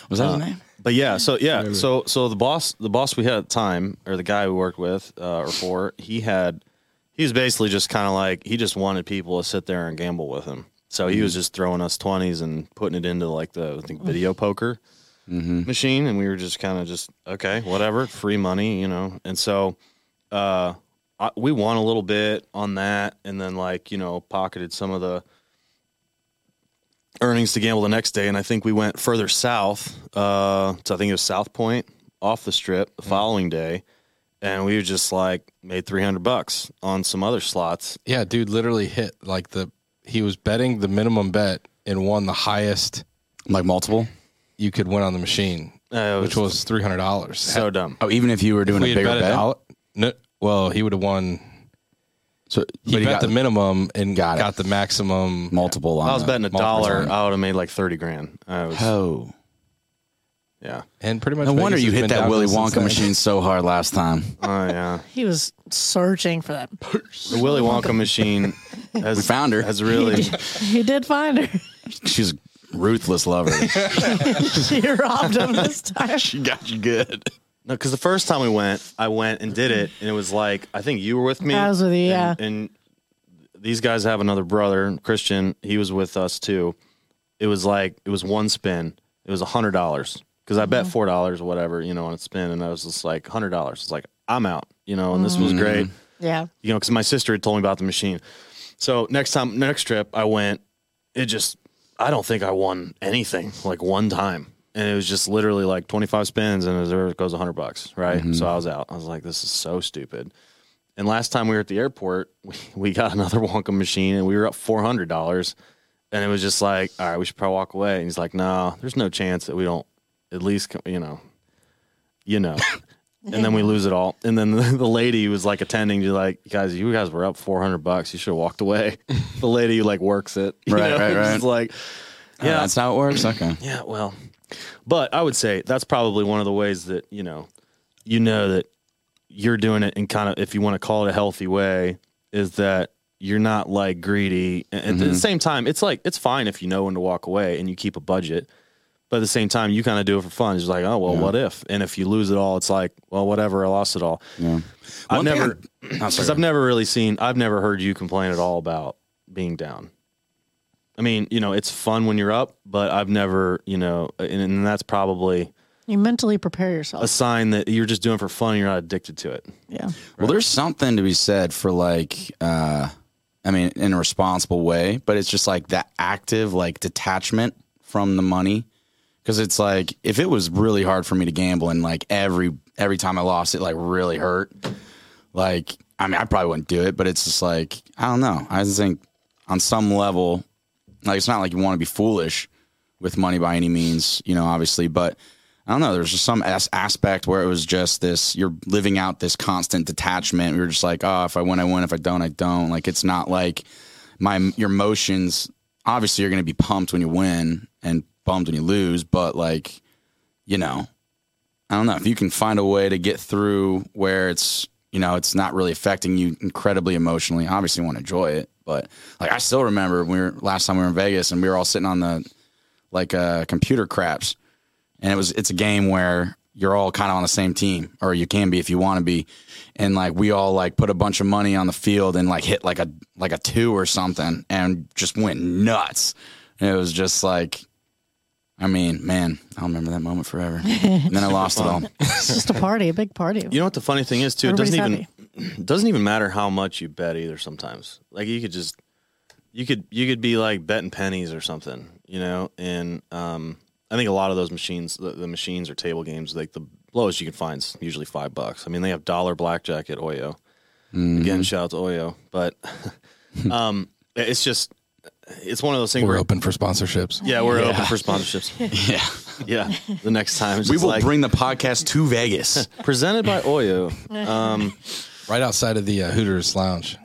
was 0.09 0.19
that 0.19 0.29
his 0.31 0.39
name 0.39 0.61
But 0.83 0.95
yeah, 0.95 1.19
so 1.19 1.37
yeah, 1.39 1.73
so 1.75 2.05
so 2.07 2.29
the 2.29 2.37
boss, 2.37 2.73
the 2.81 2.89
boss 2.91 3.17
we 3.17 3.25
had 3.25 3.35
at 3.35 3.49
the 3.49 3.55
time, 3.55 3.97
or 4.07 4.17
the 4.17 4.23
guy 4.23 4.47
we 4.47 4.55
worked 4.55 4.79
with 4.79 5.13
uh, 5.21 5.41
or 5.41 5.49
for, 5.49 5.93
he 5.99 6.21
had, 6.23 6.65
he 7.15 7.23
was 7.23 7.33
basically 7.33 7.69
just 7.69 7.89
kind 7.89 8.07
of 8.07 8.15
like 8.15 8.45
he 8.45 8.57
just 8.57 8.77
wanted 8.77 9.07
people 9.07 9.43
to 9.43 9.49
sit 9.49 9.67
there 9.67 9.89
and 9.89 9.97
gamble 9.97 10.29
with 10.29 10.45
him. 10.45 10.67
So 10.89 11.09
he 11.09 11.23
was 11.23 11.33
just 11.33 11.55
throwing 11.55 11.81
us 11.81 11.97
twenties 11.97 12.41
and 12.41 12.69
putting 12.75 12.97
it 12.99 13.07
into 13.07 13.27
like 13.29 13.53
the 13.53 13.79
I 13.83 13.87
think 13.87 14.03
video 14.03 14.35
poker 14.35 14.79
machine, 15.67 16.07
and 16.07 16.19
we 16.19 16.27
were 16.27 16.37
just 16.37 16.59
kind 16.59 16.79
of 16.79 16.87
just 16.87 17.11
okay, 17.27 17.61
whatever, 17.63 18.07
free 18.07 18.37
money, 18.37 18.81
you 18.81 18.89
know. 18.89 19.19
And 19.25 19.39
so 19.39 19.77
uh, 20.31 20.75
I, 21.19 21.31
we 21.37 21.53
won 21.53 21.77
a 21.77 21.83
little 21.83 22.03
bit 22.03 22.47
on 22.53 22.75
that, 22.75 23.17
and 23.25 23.41
then 23.41 23.57
like 23.57 23.91
you 23.93 23.99
know 23.99 24.21
pocketed 24.21 24.73
some 24.73 24.91
of 24.91 25.01
the 25.01 25.23
earnings 27.21 27.53
to 27.53 27.61
gamble 27.61 27.83
the 27.83 27.89
next 27.89 28.13
day, 28.13 28.29
and 28.29 28.37
I 28.37 28.43
think 28.43 28.65
we 28.65 28.73
went 28.73 28.99
further 28.99 29.29
south. 29.29 29.97
Uh, 30.17 30.75
so 30.85 30.95
I 30.95 30.99
think 30.99 31.09
it 31.09 31.13
was 31.13 31.23
South 31.23 31.53
Point 31.53 31.87
off 32.21 32.45
the 32.45 32.53
strip 32.53 32.95
the 32.97 33.03
following 33.03 33.49
day, 33.49 33.85
and 34.43 34.67
we 34.67 34.83
just 34.83 35.11
like 35.13 35.51
made 35.63 35.87
three 35.87 36.03
hundred 36.03 36.23
bucks 36.23 36.71
on 36.83 37.05
some 37.05 37.23
other 37.25 37.41
slots. 37.41 37.97
Yeah, 38.05 38.25
dude, 38.25 38.51
literally 38.51 38.87
hit 38.89 39.15
like 39.23 39.49
the 39.51 39.71
he 40.05 40.21
was 40.21 40.37
betting 40.37 40.81
the 40.81 40.89
minimum 40.89 41.31
bet 41.31 41.67
and 41.87 42.05
won 42.05 42.27
the 42.27 42.33
highest 42.35 43.05
like 43.49 43.65
multiple 43.65 44.07
you 44.59 44.71
could 44.71 44.87
win 44.89 45.03
on 45.03 45.13
the 45.13 45.19
machine, 45.19 45.73
Uh, 45.93 46.19
it 46.19 46.23
which 46.23 46.37
was 46.37 46.65
three 46.65 46.83
hundred 46.83 46.99
dollars. 46.99 47.41
so 47.41 47.71
dumb. 47.71 47.97
oh 48.01 48.11
even 48.11 48.29
if 48.31 48.43
you 48.43 48.55
were 48.55 48.65
doing 48.65 48.83
we 48.83 48.93
a 48.93 48.95
bigger 48.95 49.09
bet 49.09 49.17
a 49.17 49.21
bet 49.21 49.31
dollar. 49.33 49.55
No, 49.95 50.13
well, 50.41 50.71
he 50.71 50.83
would 50.83 50.93
have 50.93 51.03
won. 51.03 51.41
so 52.49 52.65
He 52.85 52.93
but 52.93 53.05
bet 53.05 53.13
got 53.15 53.21
the 53.21 53.29
minimum 53.29 53.91
and 53.95 54.15
Got 54.17 54.39
got, 54.39 54.55
it. 54.55 54.57
the 54.63 54.65
maximum. 54.69 55.49
multiple 55.53 56.01
on 56.01 56.09
I 56.11 56.15
was 56.15 56.23
the- 56.23 56.27
betting 56.27 56.45
a 56.47 56.51
multiple 56.51 56.61
dollar. 56.83 56.99
times. 57.01 57.11
I 57.11 57.25
would 57.25 57.31
have 57.31 57.41
made 57.41 57.55
like 57.55 57.71
thirty 57.71 57.97
grand. 57.97 58.39
I 58.47 58.67
was, 58.67 58.77
oh 58.81 59.33
Yeah. 60.63 60.83
And 61.01 61.21
pretty 61.21 61.37
much. 61.37 61.47
No 61.47 61.55
wonder 61.55 61.77
you 61.77 61.87
has 61.87 61.95
hit 61.95 62.01
been 62.03 62.09
that 62.11 62.15
downhill 62.21 62.31
Willy 62.31 62.47
since 62.47 62.59
Wonka 62.71 62.75
then. 62.77 62.85
machine 62.85 63.15
so 63.15 63.41
hard 63.41 63.65
last 63.65 63.95
time. 63.95 64.23
Oh 64.43 64.67
yeah. 64.67 65.01
He 65.13 65.25
was 65.25 65.53
searching 65.71 66.41
for 66.41 66.53
that. 66.53 66.69
Purse. 66.81 67.31
The 67.31 67.43
Willy 67.43 67.61
Wonka 67.61 67.95
machine 67.95 68.53
has 68.95 69.19
We 69.19 69.23
found 69.23 69.53
her. 69.53 69.63
Has 69.63 69.83
really 69.83 70.23
He 70.23 70.83
did 70.83 71.05
find 71.07 71.39
her. 71.39 71.61
She's 72.05 72.33
a 72.33 72.37
ruthless 72.73 73.27
lover. 73.27 73.51
she 74.53 74.81
robbed 74.81 75.37
him 75.37 75.53
this 75.53 75.83
time. 75.83 76.19
she 76.19 76.41
got 76.41 76.71
you 76.71 76.79
good. 76.79 77.29
no. 77.65 77.75
Because 77.75 77.91
the 77.91 77.97
first 77.97 78.29
time 78.29 78.41
we 78.41 78.49
went, 78.49 78.93
I 78.99 79.09
went 79.09 79.43
and 79.43 79.55
did 79.55 79.71
it, 79.71 79.91
and 80.01 80.09
it 80.09 80.13
was 80.13 80.33
like 80.33 80.69
I 80.75 80.83
think 80.83 81.01
you 81.01 81.17
were 81.17 81.25
with 81.25 81.43
me. 81.43 81.55
I 81.55 81.69
was 81.69 81.83
with 81.83 81.93
you, 81.93 82.13
and, 82.13 82.39
yeah. 82.39 82.47
And 82.47 82.71
these 83.59 83.81
guys 83.81 84.05
have 84.05 84.21
another 84.21 84.45
brother, 84.45 84.97
Christian. 85.03 85.57
He 85.63 85.79
was 85.79 85.93
with 85.93 86.17
us 86.17 86.39
too. 86.39 86.75
It 87.41 87.47
was 87.47 87.65
like 87.65 87.97
it 88.05 88.11
was 88.11 88.25
one 88.25 88.49
spin. 88.49 88.95
It 89.25 89.31
was 89.31 89.41
a 89.41 89.47
hundred 89.47 89.71
dollars 89.73 90.23
because 90.45 90.59
I 90.59 90.63
Mm-hmm. 90.63 90.71
bet 90.71 90.87
four 90.89 91.07
dollars 91.07 91.41
or 91.41 91.45
whatever, 91.45 91.81
you 91.81 91.95
know, 91.95 92.07
on 92.07 92.15
a 92.15 92.19
spin, 92.19 92.51
and 92.51 92.63
I 92.63 92.69
was 92.69 92.85
just 92.85 93.05
like 93.05 93.27
hundred 93.29 93.51
dollars. 93.51 93.83
It's 93.83 93.91
like 93.91 94.07
I'm 94.29 94.47
out, 94.47 94.67
you 94.87 94.97
know, 94.97 95.15
and 95.15 95.25
this 95.25 95.37
was 95.39 95.53
great. 95.53 95.89
Yeah. 96.19 96.47
you 96.63 96.73
know, 96.73 96.77
because 96.79 96.91
my 96.93 97.03
sister 97.03 97.33
had 97.33 97.43
told 97.43 97.57
me 97.57 97.61
about 97.61 97.79
the 97.79 97.85
machine. 97.85 98.21
So 98.77 99.07
next 99.11 99.33
time, 99.33 99.59
next 99.59 99.85
trip, 99.85 100.09
I 100.15 100.25
went. 100.25 100.61
It 101.15 101.27
just, 101.27 101.57
I 101.99 102.11
don't 102.11 102.25
think 102.25 102.43
I 102.43 102.53
won 102.53 102.95
anything 103.03 103.53
like 103.65 103.83
one 103.83 104.09
time, 104.09 104.53
and 104.75 104.89
it 104.89 104.95
was 104.95 105.09
just 105.09 105.29
literally 105.29 105.65
like 105.65 105.87
twenty 105.89 106.07
five 106.07 106.27
spins, 106.27 106.65
and 106.65 106.87
there 106.87 107.09
it 107.09 107.17
goes 107.17 107.33
hundred 107.35 107.53
bucks, 107.55 107.93
right? 107.97 108.23
So 108.35 108.47
I 108.47 108.55
was 108.57 108.67
out. 108.67 108.87
I 108.89 108.95
was 108.95 109.05
like, 109.05 109.23
this 109.23 109.43
is 109.45 109.51
so 109.51 109.81
stupid. 109.81 110.33
And 110.97 111.09
last 111.09 111.33
time 111.33 111.49
we 111.49 111.55
were 111.55 111.61
at 111.61 111.69
the 111.69 111.79
airport, 111.79 112.31
we, 112.45 112.55
we 112.75 112.93
got 112.93 113.13
another 113.13 113.39
Wonka 113.41 113.75
machine, 113.77 114.15
and 114.15 114.27
we 114.27 114.37
were 114.37 114.47
up 114.47 114.55
four 114.55 114.83
hundred 114.83 115.09
dollars, 115.09 115.55
and 116.13 116.25
it 116.25 116.29
was 116.29 116.41
just 116.41 116.63
like, 116.63 116.91
all 116.99 117.09
right, 117.11 117.19
we 117.19 117.25
should 117.25 117.37
probably 117.37 117.55
walk 117.55 117.75
away. 117.75 117.97
And 117.97 118.05
he's 118.05 118.19
like, 118.19 118.33
no, 118.35 118.77
there's 118.81 118.97
no 118.97 119.09
chance 119.09 119.47
that 119.47 119.57
we 119.57 119.65
don't 119.65 119.87
at 120.33 120.43
least, 120.43 120.75
you 120.85 120.99
know, 120.99 121.21
you 122.25 122.41
know. 122.41 122.57
and 123.25 123.45
then 123.45 123.53
we 123.53 123.63
lose 123.63 123.87
it 123.87 123.93
all. 123.93 124.17
And 124.25 124.37
then 124.37 124.53
the, 124.53 124.63
the 124.77 124.89
lady 124.89 125.29
was 125.29 125.45
like 125.45 125.61
attending, 125.61 126.03
you 126.03 126.13
like, 126.13 126.41
guys, 126.49 126.75
you 126.75 126.93
guys 126.93 127.11
were 127.11 127.25
up 127.25 127.37
four 127.37 127.63
hundred 127.63 127.79
bucks. 127.79 128.13
You 128.13 128.19
should 128.19 128.31
have 128.31 128.39
walked 128.39 128.61
away. 128.61 128.99
the 129.41 129.49
lady 129.49 129.79
who 129.79 129.85
like 129.85 130.01
works 130.01 130.37
it, 130.37 130.57
you 130.67 130.75
Right, 130.75 130.91
know, 130.91 130.99
right, 130.99 131.17
right. 131.17 131.35
She's 131.35 131.45
like, 131.45 131.73
Yeah, 132.41 132.47
yeah, 132.47 132.61
that's 132.61 132.75
how 132.75 132.95
it 132.95 132.99
works. 132.99 133.25
Okay. 133.25 133.57
yeah, 133.61 133.83
well, 133.83 134.15
but 134.87 135.15
I 135.15 135.23
would 135.23 135.37
say 135.37 135.63
that's 135.65 135.85
probably 135.85 136.25
one 136.25 136.41
of 136.41 136.45
the 136.45 136.53
ways 136.53 136.87
that 136.87 137.07
you 137.11 137.23
know, 137.23 137.49
you 138.05 138.21
know 138.21 138.49
that 138.49 138.67
you're 139.29 139.57
doing 139.57 139.83
it 139.83 139.95
in 139.95 140.07
kind 140.07 140.29
of 140.29 140.39
if 140.39 140.55
you 140.55 140.61
want 140.61 140.75
to 140.75 140.79
call 140.79 141.07
it 141.07 141.11
a 141.11 141.13
healthy 141.13 141.47
way, 141.47 141.99
is 142.33 142.53
that 142.53 142.91
you're 143.19 143.39
not 143.39 143.71
like 143.71 144.01
greedy. 144.01 144.67
And 144.73 144.85
at 144.85 144.99
the 144.99 145.05
mm-hmm. 145.07 145.15
same 145.15 145.39
time, 145.39 145.69
it's 145.69 145.81
like 145.81 146.01
it's 146.05 146.19
fine 146.19 146.49
if 146.49 146.61
you 146.61 146.69
know 146.69 146.85
when 146.85 146.95
to 146.95 147.01
walk 147.01 147.27
away 147.27 147.61
and 147.61 147.71
you 147.71 147.77
keep 147.77 147.97
a 147.97 148.01
budget. 148.01 148.51
But 149.13 149.19
at 149.19 149.21
the 149.21 149.27
same 149.27 149.51
time, 149.51 149.71
you 149.71 149.83
kind 149.83 149.99
of 149.99 150.07
do 150.07 150.17
it 150.17 150.23
for 150.23 150.31
fun. 150.31 150.57
It's 150.57 150.65
like, 150.65 150.87
oh 150.87 150.97
well, 150.97 151.15
what 151.19 151.35
if? 151.35 151.65
And 151.69 151.83
if 151.83 151.99
you 151.99 152.07
lose 152.09 152.31
it 152.31 152.39
all, 152.39 152.57
it's 152.57 152.71
like, 152.71 152.93
well, 153.11 153.27
whatever. 153.27 153.63
I 153.63 153.69
lost 153.69 153.95
it 153.95 154.01
all. 154.03 154.23
Yeah. 154.39 154.61
I've 155.11 155.23
never, 155.23 155.59
because. 155.83 156.31
I've 156.31 156.39
never 156.39 156.65
really 156.65 156.87
seen. 156.87 157.19
I've 157.21 157.37
never 157.37 157.61
heard 157.61 157.83
you 157.83 157.93
complain 157.93 158.33
at 158.33 158.39
all 158.39 158.57
about 158.57 158.97
being 159.31 159.57
down. 159.57 159.91
I 160.97 161.03
mean, 161.03 161.29
you 161.31 161.41
know, 161.41 161.53
it's 161.53 161.71
fun 161.71 162.07
when 162.07 162.17
you're 162.17 162.33
up, 162.33 162.57
but 162.65 162.91
I've 162.91 163.11
never, 163.11 163.61
you 163.67 163.77
know, 163.77 164.09
and, 164.19 164.31
and 164.41 164.67
that's 164.67 164.83
probably 164.83 165.53
You 165.87 165.99
mentally 165.99 166.39
prepare 166.39 166.71
yourself. 166.71 167.05
a 167.05 167.09
sign 167.09 167.51
that 167.51 167.69
you're 167.69 167.85
just 167.85 168.01
doing 168.01 168.15
it 168.15 168.19
for 168.19 168.31
fun. 168.31 168.53
and 168.53 168.61
You're 168.61 168.69
not 168.69 168.79
addicted 168.79 169.19
to 169.19 169.31
it. 169.33 169.45
Yeah. 169.69 169.91
Well, 170.19 170.27
there's 170.29 170.47
something 170.47 170.97
to 170.97 171.03
be 171.03 171.13
said 171.13 171.53
for 171.53 171.71
like, 171.71 172.17
uh, 172.41 172.89
I 173.45 173.51
mean, 173.51 173.73
in 173.77 173.93
a 173.93 173.99
responsible 173.99 174.63
way, 174.63 175.03
but 175.05 175.19
it's 175.19 175.29
just 175.31 175.47
like 175.47 175.69
that 175.69 175.91
active 175.99 176.55
like 176.55 176.81
detachment 176.81 177.55
from 177.83 178.17
the 178.17 178.23
money. 178.23 178.65
Cause 179.25 179.39
it's 179.39 179.59
like, 179.59 179.97
if 180.03 180.19
it 180.19 180.29
was 180.29 180.51
really 180.51 180.83
hard 180.83 181.07
for 181.07 181.15
me 181.15 181.27
to 181.27 181.33
gamble 181.33 181.71
and 181.71 181.83
like 181.83 182.05
every, 182.11 182.51
every 182.77 182.97
time 182.97 183.19
I 183.19 183.23
lost 183.23 183.55
it, 183.55 183.61
like 183.61 183.77
really 183.79 184.19
hurt, 184.19 184.53
like, 185.33 185.77
I 185.99 186.09
mean, 186.09 186.21
I 186.21 186.25
probably 186.25 186.49
wouldn't 186.49 186.69
do 186.69 186.83
it, 186.83 186.97
but 186.97 187.07
it's 187.07 187.25
just 187.25 187.41
like, 187.41 187.81
I 187.97 188.07
don't 188.07 188.21
know. 188.21 188.45
I 188.51 188.65
just 188.65 188.79
think 188.79 189.01
on 189.47 189.61
some 189.61 189.95
level, 189.95 190.43
like, 191.05 191.17
it's 191.19 191.29
not 191.29 191.41
like 191.41 191.53
you 191.53 191.59
want 191.59 191.75
to 191.75 191.79
be 191.79 191.85
foolish 191.85 192.49
with 193.01 193.17
money 193.17 193.39
by 193.39 193.55
any 193.55 193.69
means, 193.69 194.21
you 194.25 194.35
know, 194.35 194.45
obviously, 194.45 194.89
but 194.89 195.17
I 195.67 195.73
don't 195.73 195.81
know. 195.81 195.95
There's 195.95 196.11
just 196.11 196.25
some 196.25 196.43
as- 196.43 196.69
aspect 196.73 197.29
where 197.29 197.43
it 197.43 197.47
was 197.47 197.65
just 197.65 198.01
this, 198.01 198.35
you're 198.35 198.55
living 198.67 198.99
out 198.99 199.21
this 199.21 199.37
constant 199.37 199.87
detachment. 199.87 200.57
You're 200.57 200.67
just 200.67 200.83
like, 200.83 201.05
oh, 201.05 201.25
if 201.25 201.37
I 201.37 201.43
win, 201.43 201.61
I 201.61 201.65
win. 201.65 201.85
If 201.85 201.93
I 201.93 201.99
don't, 201.99 202.23
I 202.23 202.29
don't. 202.29 202.71
Like, 202.71 202.89
it's 202.89 203.05
not 203.05 203.31
like 203.31 203.63
my, 204.19 204.39
your 204.57 204.71
emotions, 204.71 205.49
obviously, 205.87 206.23
you're 206.23 206.31
going 206.31 206.41
to 206.41 206.45
be 206.45 206.53
pumped 206.53 206.93
when 206.93 207.01
you 207.01 207.09
win 207.09 207.69
and 207.83 208.03
bummed 208.25 208.49
when 208.49 208.55
you 208.55 208.63
lose, 208.63 209.05
but 209.05 209.35
like, 209.37 209.81
you 210.47 210.59
know, 210.59 210.87
I 211.71 211.77
don't 211.77 211.87
know 211.87 211.97
if 211.97 212.07
you 212.07 212.15
can 212.15 212.31
find 212.31 212.59
a 212.59 212.65
way 212.65 212.89
to 212.89 212.99
get 212.99 213.19
through 213.19 213.85
where 213.95 214.29
it's, 214.29 214.69
you 214.91 215.01
know, 215.01 215.15
it's 215.15 215.35
not 215.35 215.55
really 215.55 215.73
affecting 215.73 216.19
you 216.19 216.37
incredibly 216.41 216.95
emotionally. 216.95 217.47
Obviously, 217.49 217.81
you 217.81 217.87
want 217.87 217.97
to 217.97 218.01
enjoy 218.01 218.33
it, 218.33 218.51
but 218.65 218.89
like 219.21 219.33
I 219.33 219.39
still 219.39 219.65
remember 219.65 220.05
we 220.05 220.21
were 220.21 220.35
last 220.41 220.67
time 220.67 220.77
we 220.77 220.83
were 220.83 220.89
in 220.89 220.95
Vegas 220.95 221.33
and 221.33 221.41
we 221.41 221.49
were 221.49 221.57
all 221.57 221.65
sitting 221.65 221.87
on 221.87 222.01
the 222.01 222.31
like 222.91 223.15
uh, 223.15 223.47
computer 223.47 223.87
craps, 223.87 224.37
and 225.01 225.11
it 225.13 225.17
was 225.17 225.33
it's 225.33 225.49
a 225.51 225.55
game 225.55 225.89
where 225.89 226.37
you're 226.53 226.77
all 226.77 226.93
kind 226.93 227.11
of 227.11 227.17
on 227.17 227.23
the 227.23 227.29
same 227.29 227.55
team, 227.55 227.97
or 228.03 228.13
you 228.13 228.27
can 228.27 228.51
be 228.51 228.59
if 228.59 228.69
you 228.69 228.77
want 228.79 228.99
to 228.99 229.05
be, 229.05 229.27
and 229.77 229.95
like 229.95 230.15
we 230.15 230.31
all 230.31 230.53
like 230.53 230.77
put 230.77 230.91
a 230.91 230.95
bunch 230.95 231.21
of 231.21 231.27
money 231.27 231.57
on 231.57 231.67
the 231.67 231.73
field 231.73 232.15
and 232.15 232.29
like 232.29 232.45
hit 232.45 232.63
like 232.63 232.79
a 232.79 232.91
like 233.17 233.33
a 233.33 233.39
two 233.39 233.75
or 233.75 233.87
something, 233.87 234.45
and 234.51 234.89
just 234.95 235.17
went 235.17 235.41
nuts. 235.41 236.15
And 236.61 236.69
it 236.69 236.77
was 236.77 236.93
just 236.93 237.25
like. 237.25 237.65
I 238.63 238.69
mean, 238.69 239.05
man, 239.05 239.39
I'll 239.57 239.67
remember 239.67 239.91
that 239.91 240.01
moment 240.01 240.27
forever. 240.27 240.61
and 240.65 241.11
then 241.11 241.25
I 241.25 241.27
lost 241.27 241.59
it 241.59 241.67
all. 241.67 241.83
It's 242.01 242.29
just 242.29 242.51
a 242.51 242.55
party, 242.55 242.89
a 242.89 242.95
big 242.95 243.15
party. 243.15 243.41
You 243.51 243.59
know 243.59 243.65
what 243.65 243.75
the 243.75 243.81
funny 243.81 244.05
thing 244.05 244.21
is 244.21 244.37
too? 244.37 244.51
It 244.51 244.57
doesn't 244.57 244.79
Everybody's 244.79 245.09
even 245.35 245.57
it 245.59 245.67
doesn't 245.67 245.89
even 245.89 246.05
matter 246.05 246.29
how 246.29 246.49
much 246.49 246.81
you 246.81 246.89
bet 246.89 247.17
either. 247.17 247.37
Sometimes, 247.39 248.01
like 248.13 248.29
you 248.29 248.41
could 248.41 248.53
just 248.53 248.77
you 249.51 249.67
could 249.67 249.85
you 249.91 250.07
could 250.07 250.21
be 250.21 250.37
like 250.37 250.65
betting 250.67 250.91
pennies 250.91 251.33
or 251.33 251.41
something, 251.41 251.89
you 252.07 252.21
know. 252.21 252.53
And 252.57 253.03
um, 253.11 253.59
I 253.91 253.97
think 253.97 254.09
a 254.09 254.13
lot 254.13 254.31
of 254.31 254.37
those 254.37 254.53
machines, 254.53 254.97
the, 254.97 255.11
the 255.11 255.27
machines 255.27 255.69
or 255.69 255.75
table 255.75 256.05
games, 256.05 256.37
like 256.37 256.53
the 256.53 256.67
lowest 256.93 257.21
you 257.21 257.27
can 257.27 257.35
find 257.35 257.59
is 257.59 257.77
usually 257.81 258.07
five 258.07 258.33
bucks. 258.33 258.67
I 258.67 258.71
mean, 258.71 258.83
they 258.83 258.91
have 258.91 259.05
dollar 259.05 259.35
blackjack 259.35 259.91
at 259.91 259.99
Oyo. 259.99 260.37
Again, 260.95 261.43
shout 261.43 261.65
out 261.65 261.71
to 261.71 261.77
Oyo, 261.77 262.15
but 262.31 262.55
um, 263.51 263.89
it's 264.15 264.45
just 264.45 264.73
it's 265.43 265.63
one 265.63 265.75
of 265.75 265.81
those 265.81 265.93
things 265.93 266.05
We're 266.05 266.11
where 266.15 266.19
open 266.19 266.41
for 266.41 266.51
sponsorships. 266.51 267.21
yeah, 267.25 267.43
we're 267.43 267.61
open 267.61 267.85
for 267.87 267.97
sponsorships. 267.97 268.51
Yeah. 269.47 269.69
yeah, 269.69 269.97
the 270.03 270.11
next 270.11 270.39
time 270.39 270.61
it's 270.61 270.71
We 270.71 270.77
will 270.77 270.89
like, 270.89 271.03
bring 271.03 271.21
the 271.23 271.29
podcast 271.31 271.87
to 271.89 272.07
Vegas. 272.07 272.67
presented 272.83 273.25
by 273.27 273.41
Oyo. 273.41 273.93
Um, 274.29 274.75
Right 275.29 275.41
outside 275.41 275.77
of 275.77 275.87
the 275.87 276.03
uh, 276.03 276.11
Hooters 276.11 276.55
Lounge. 276.57 276.99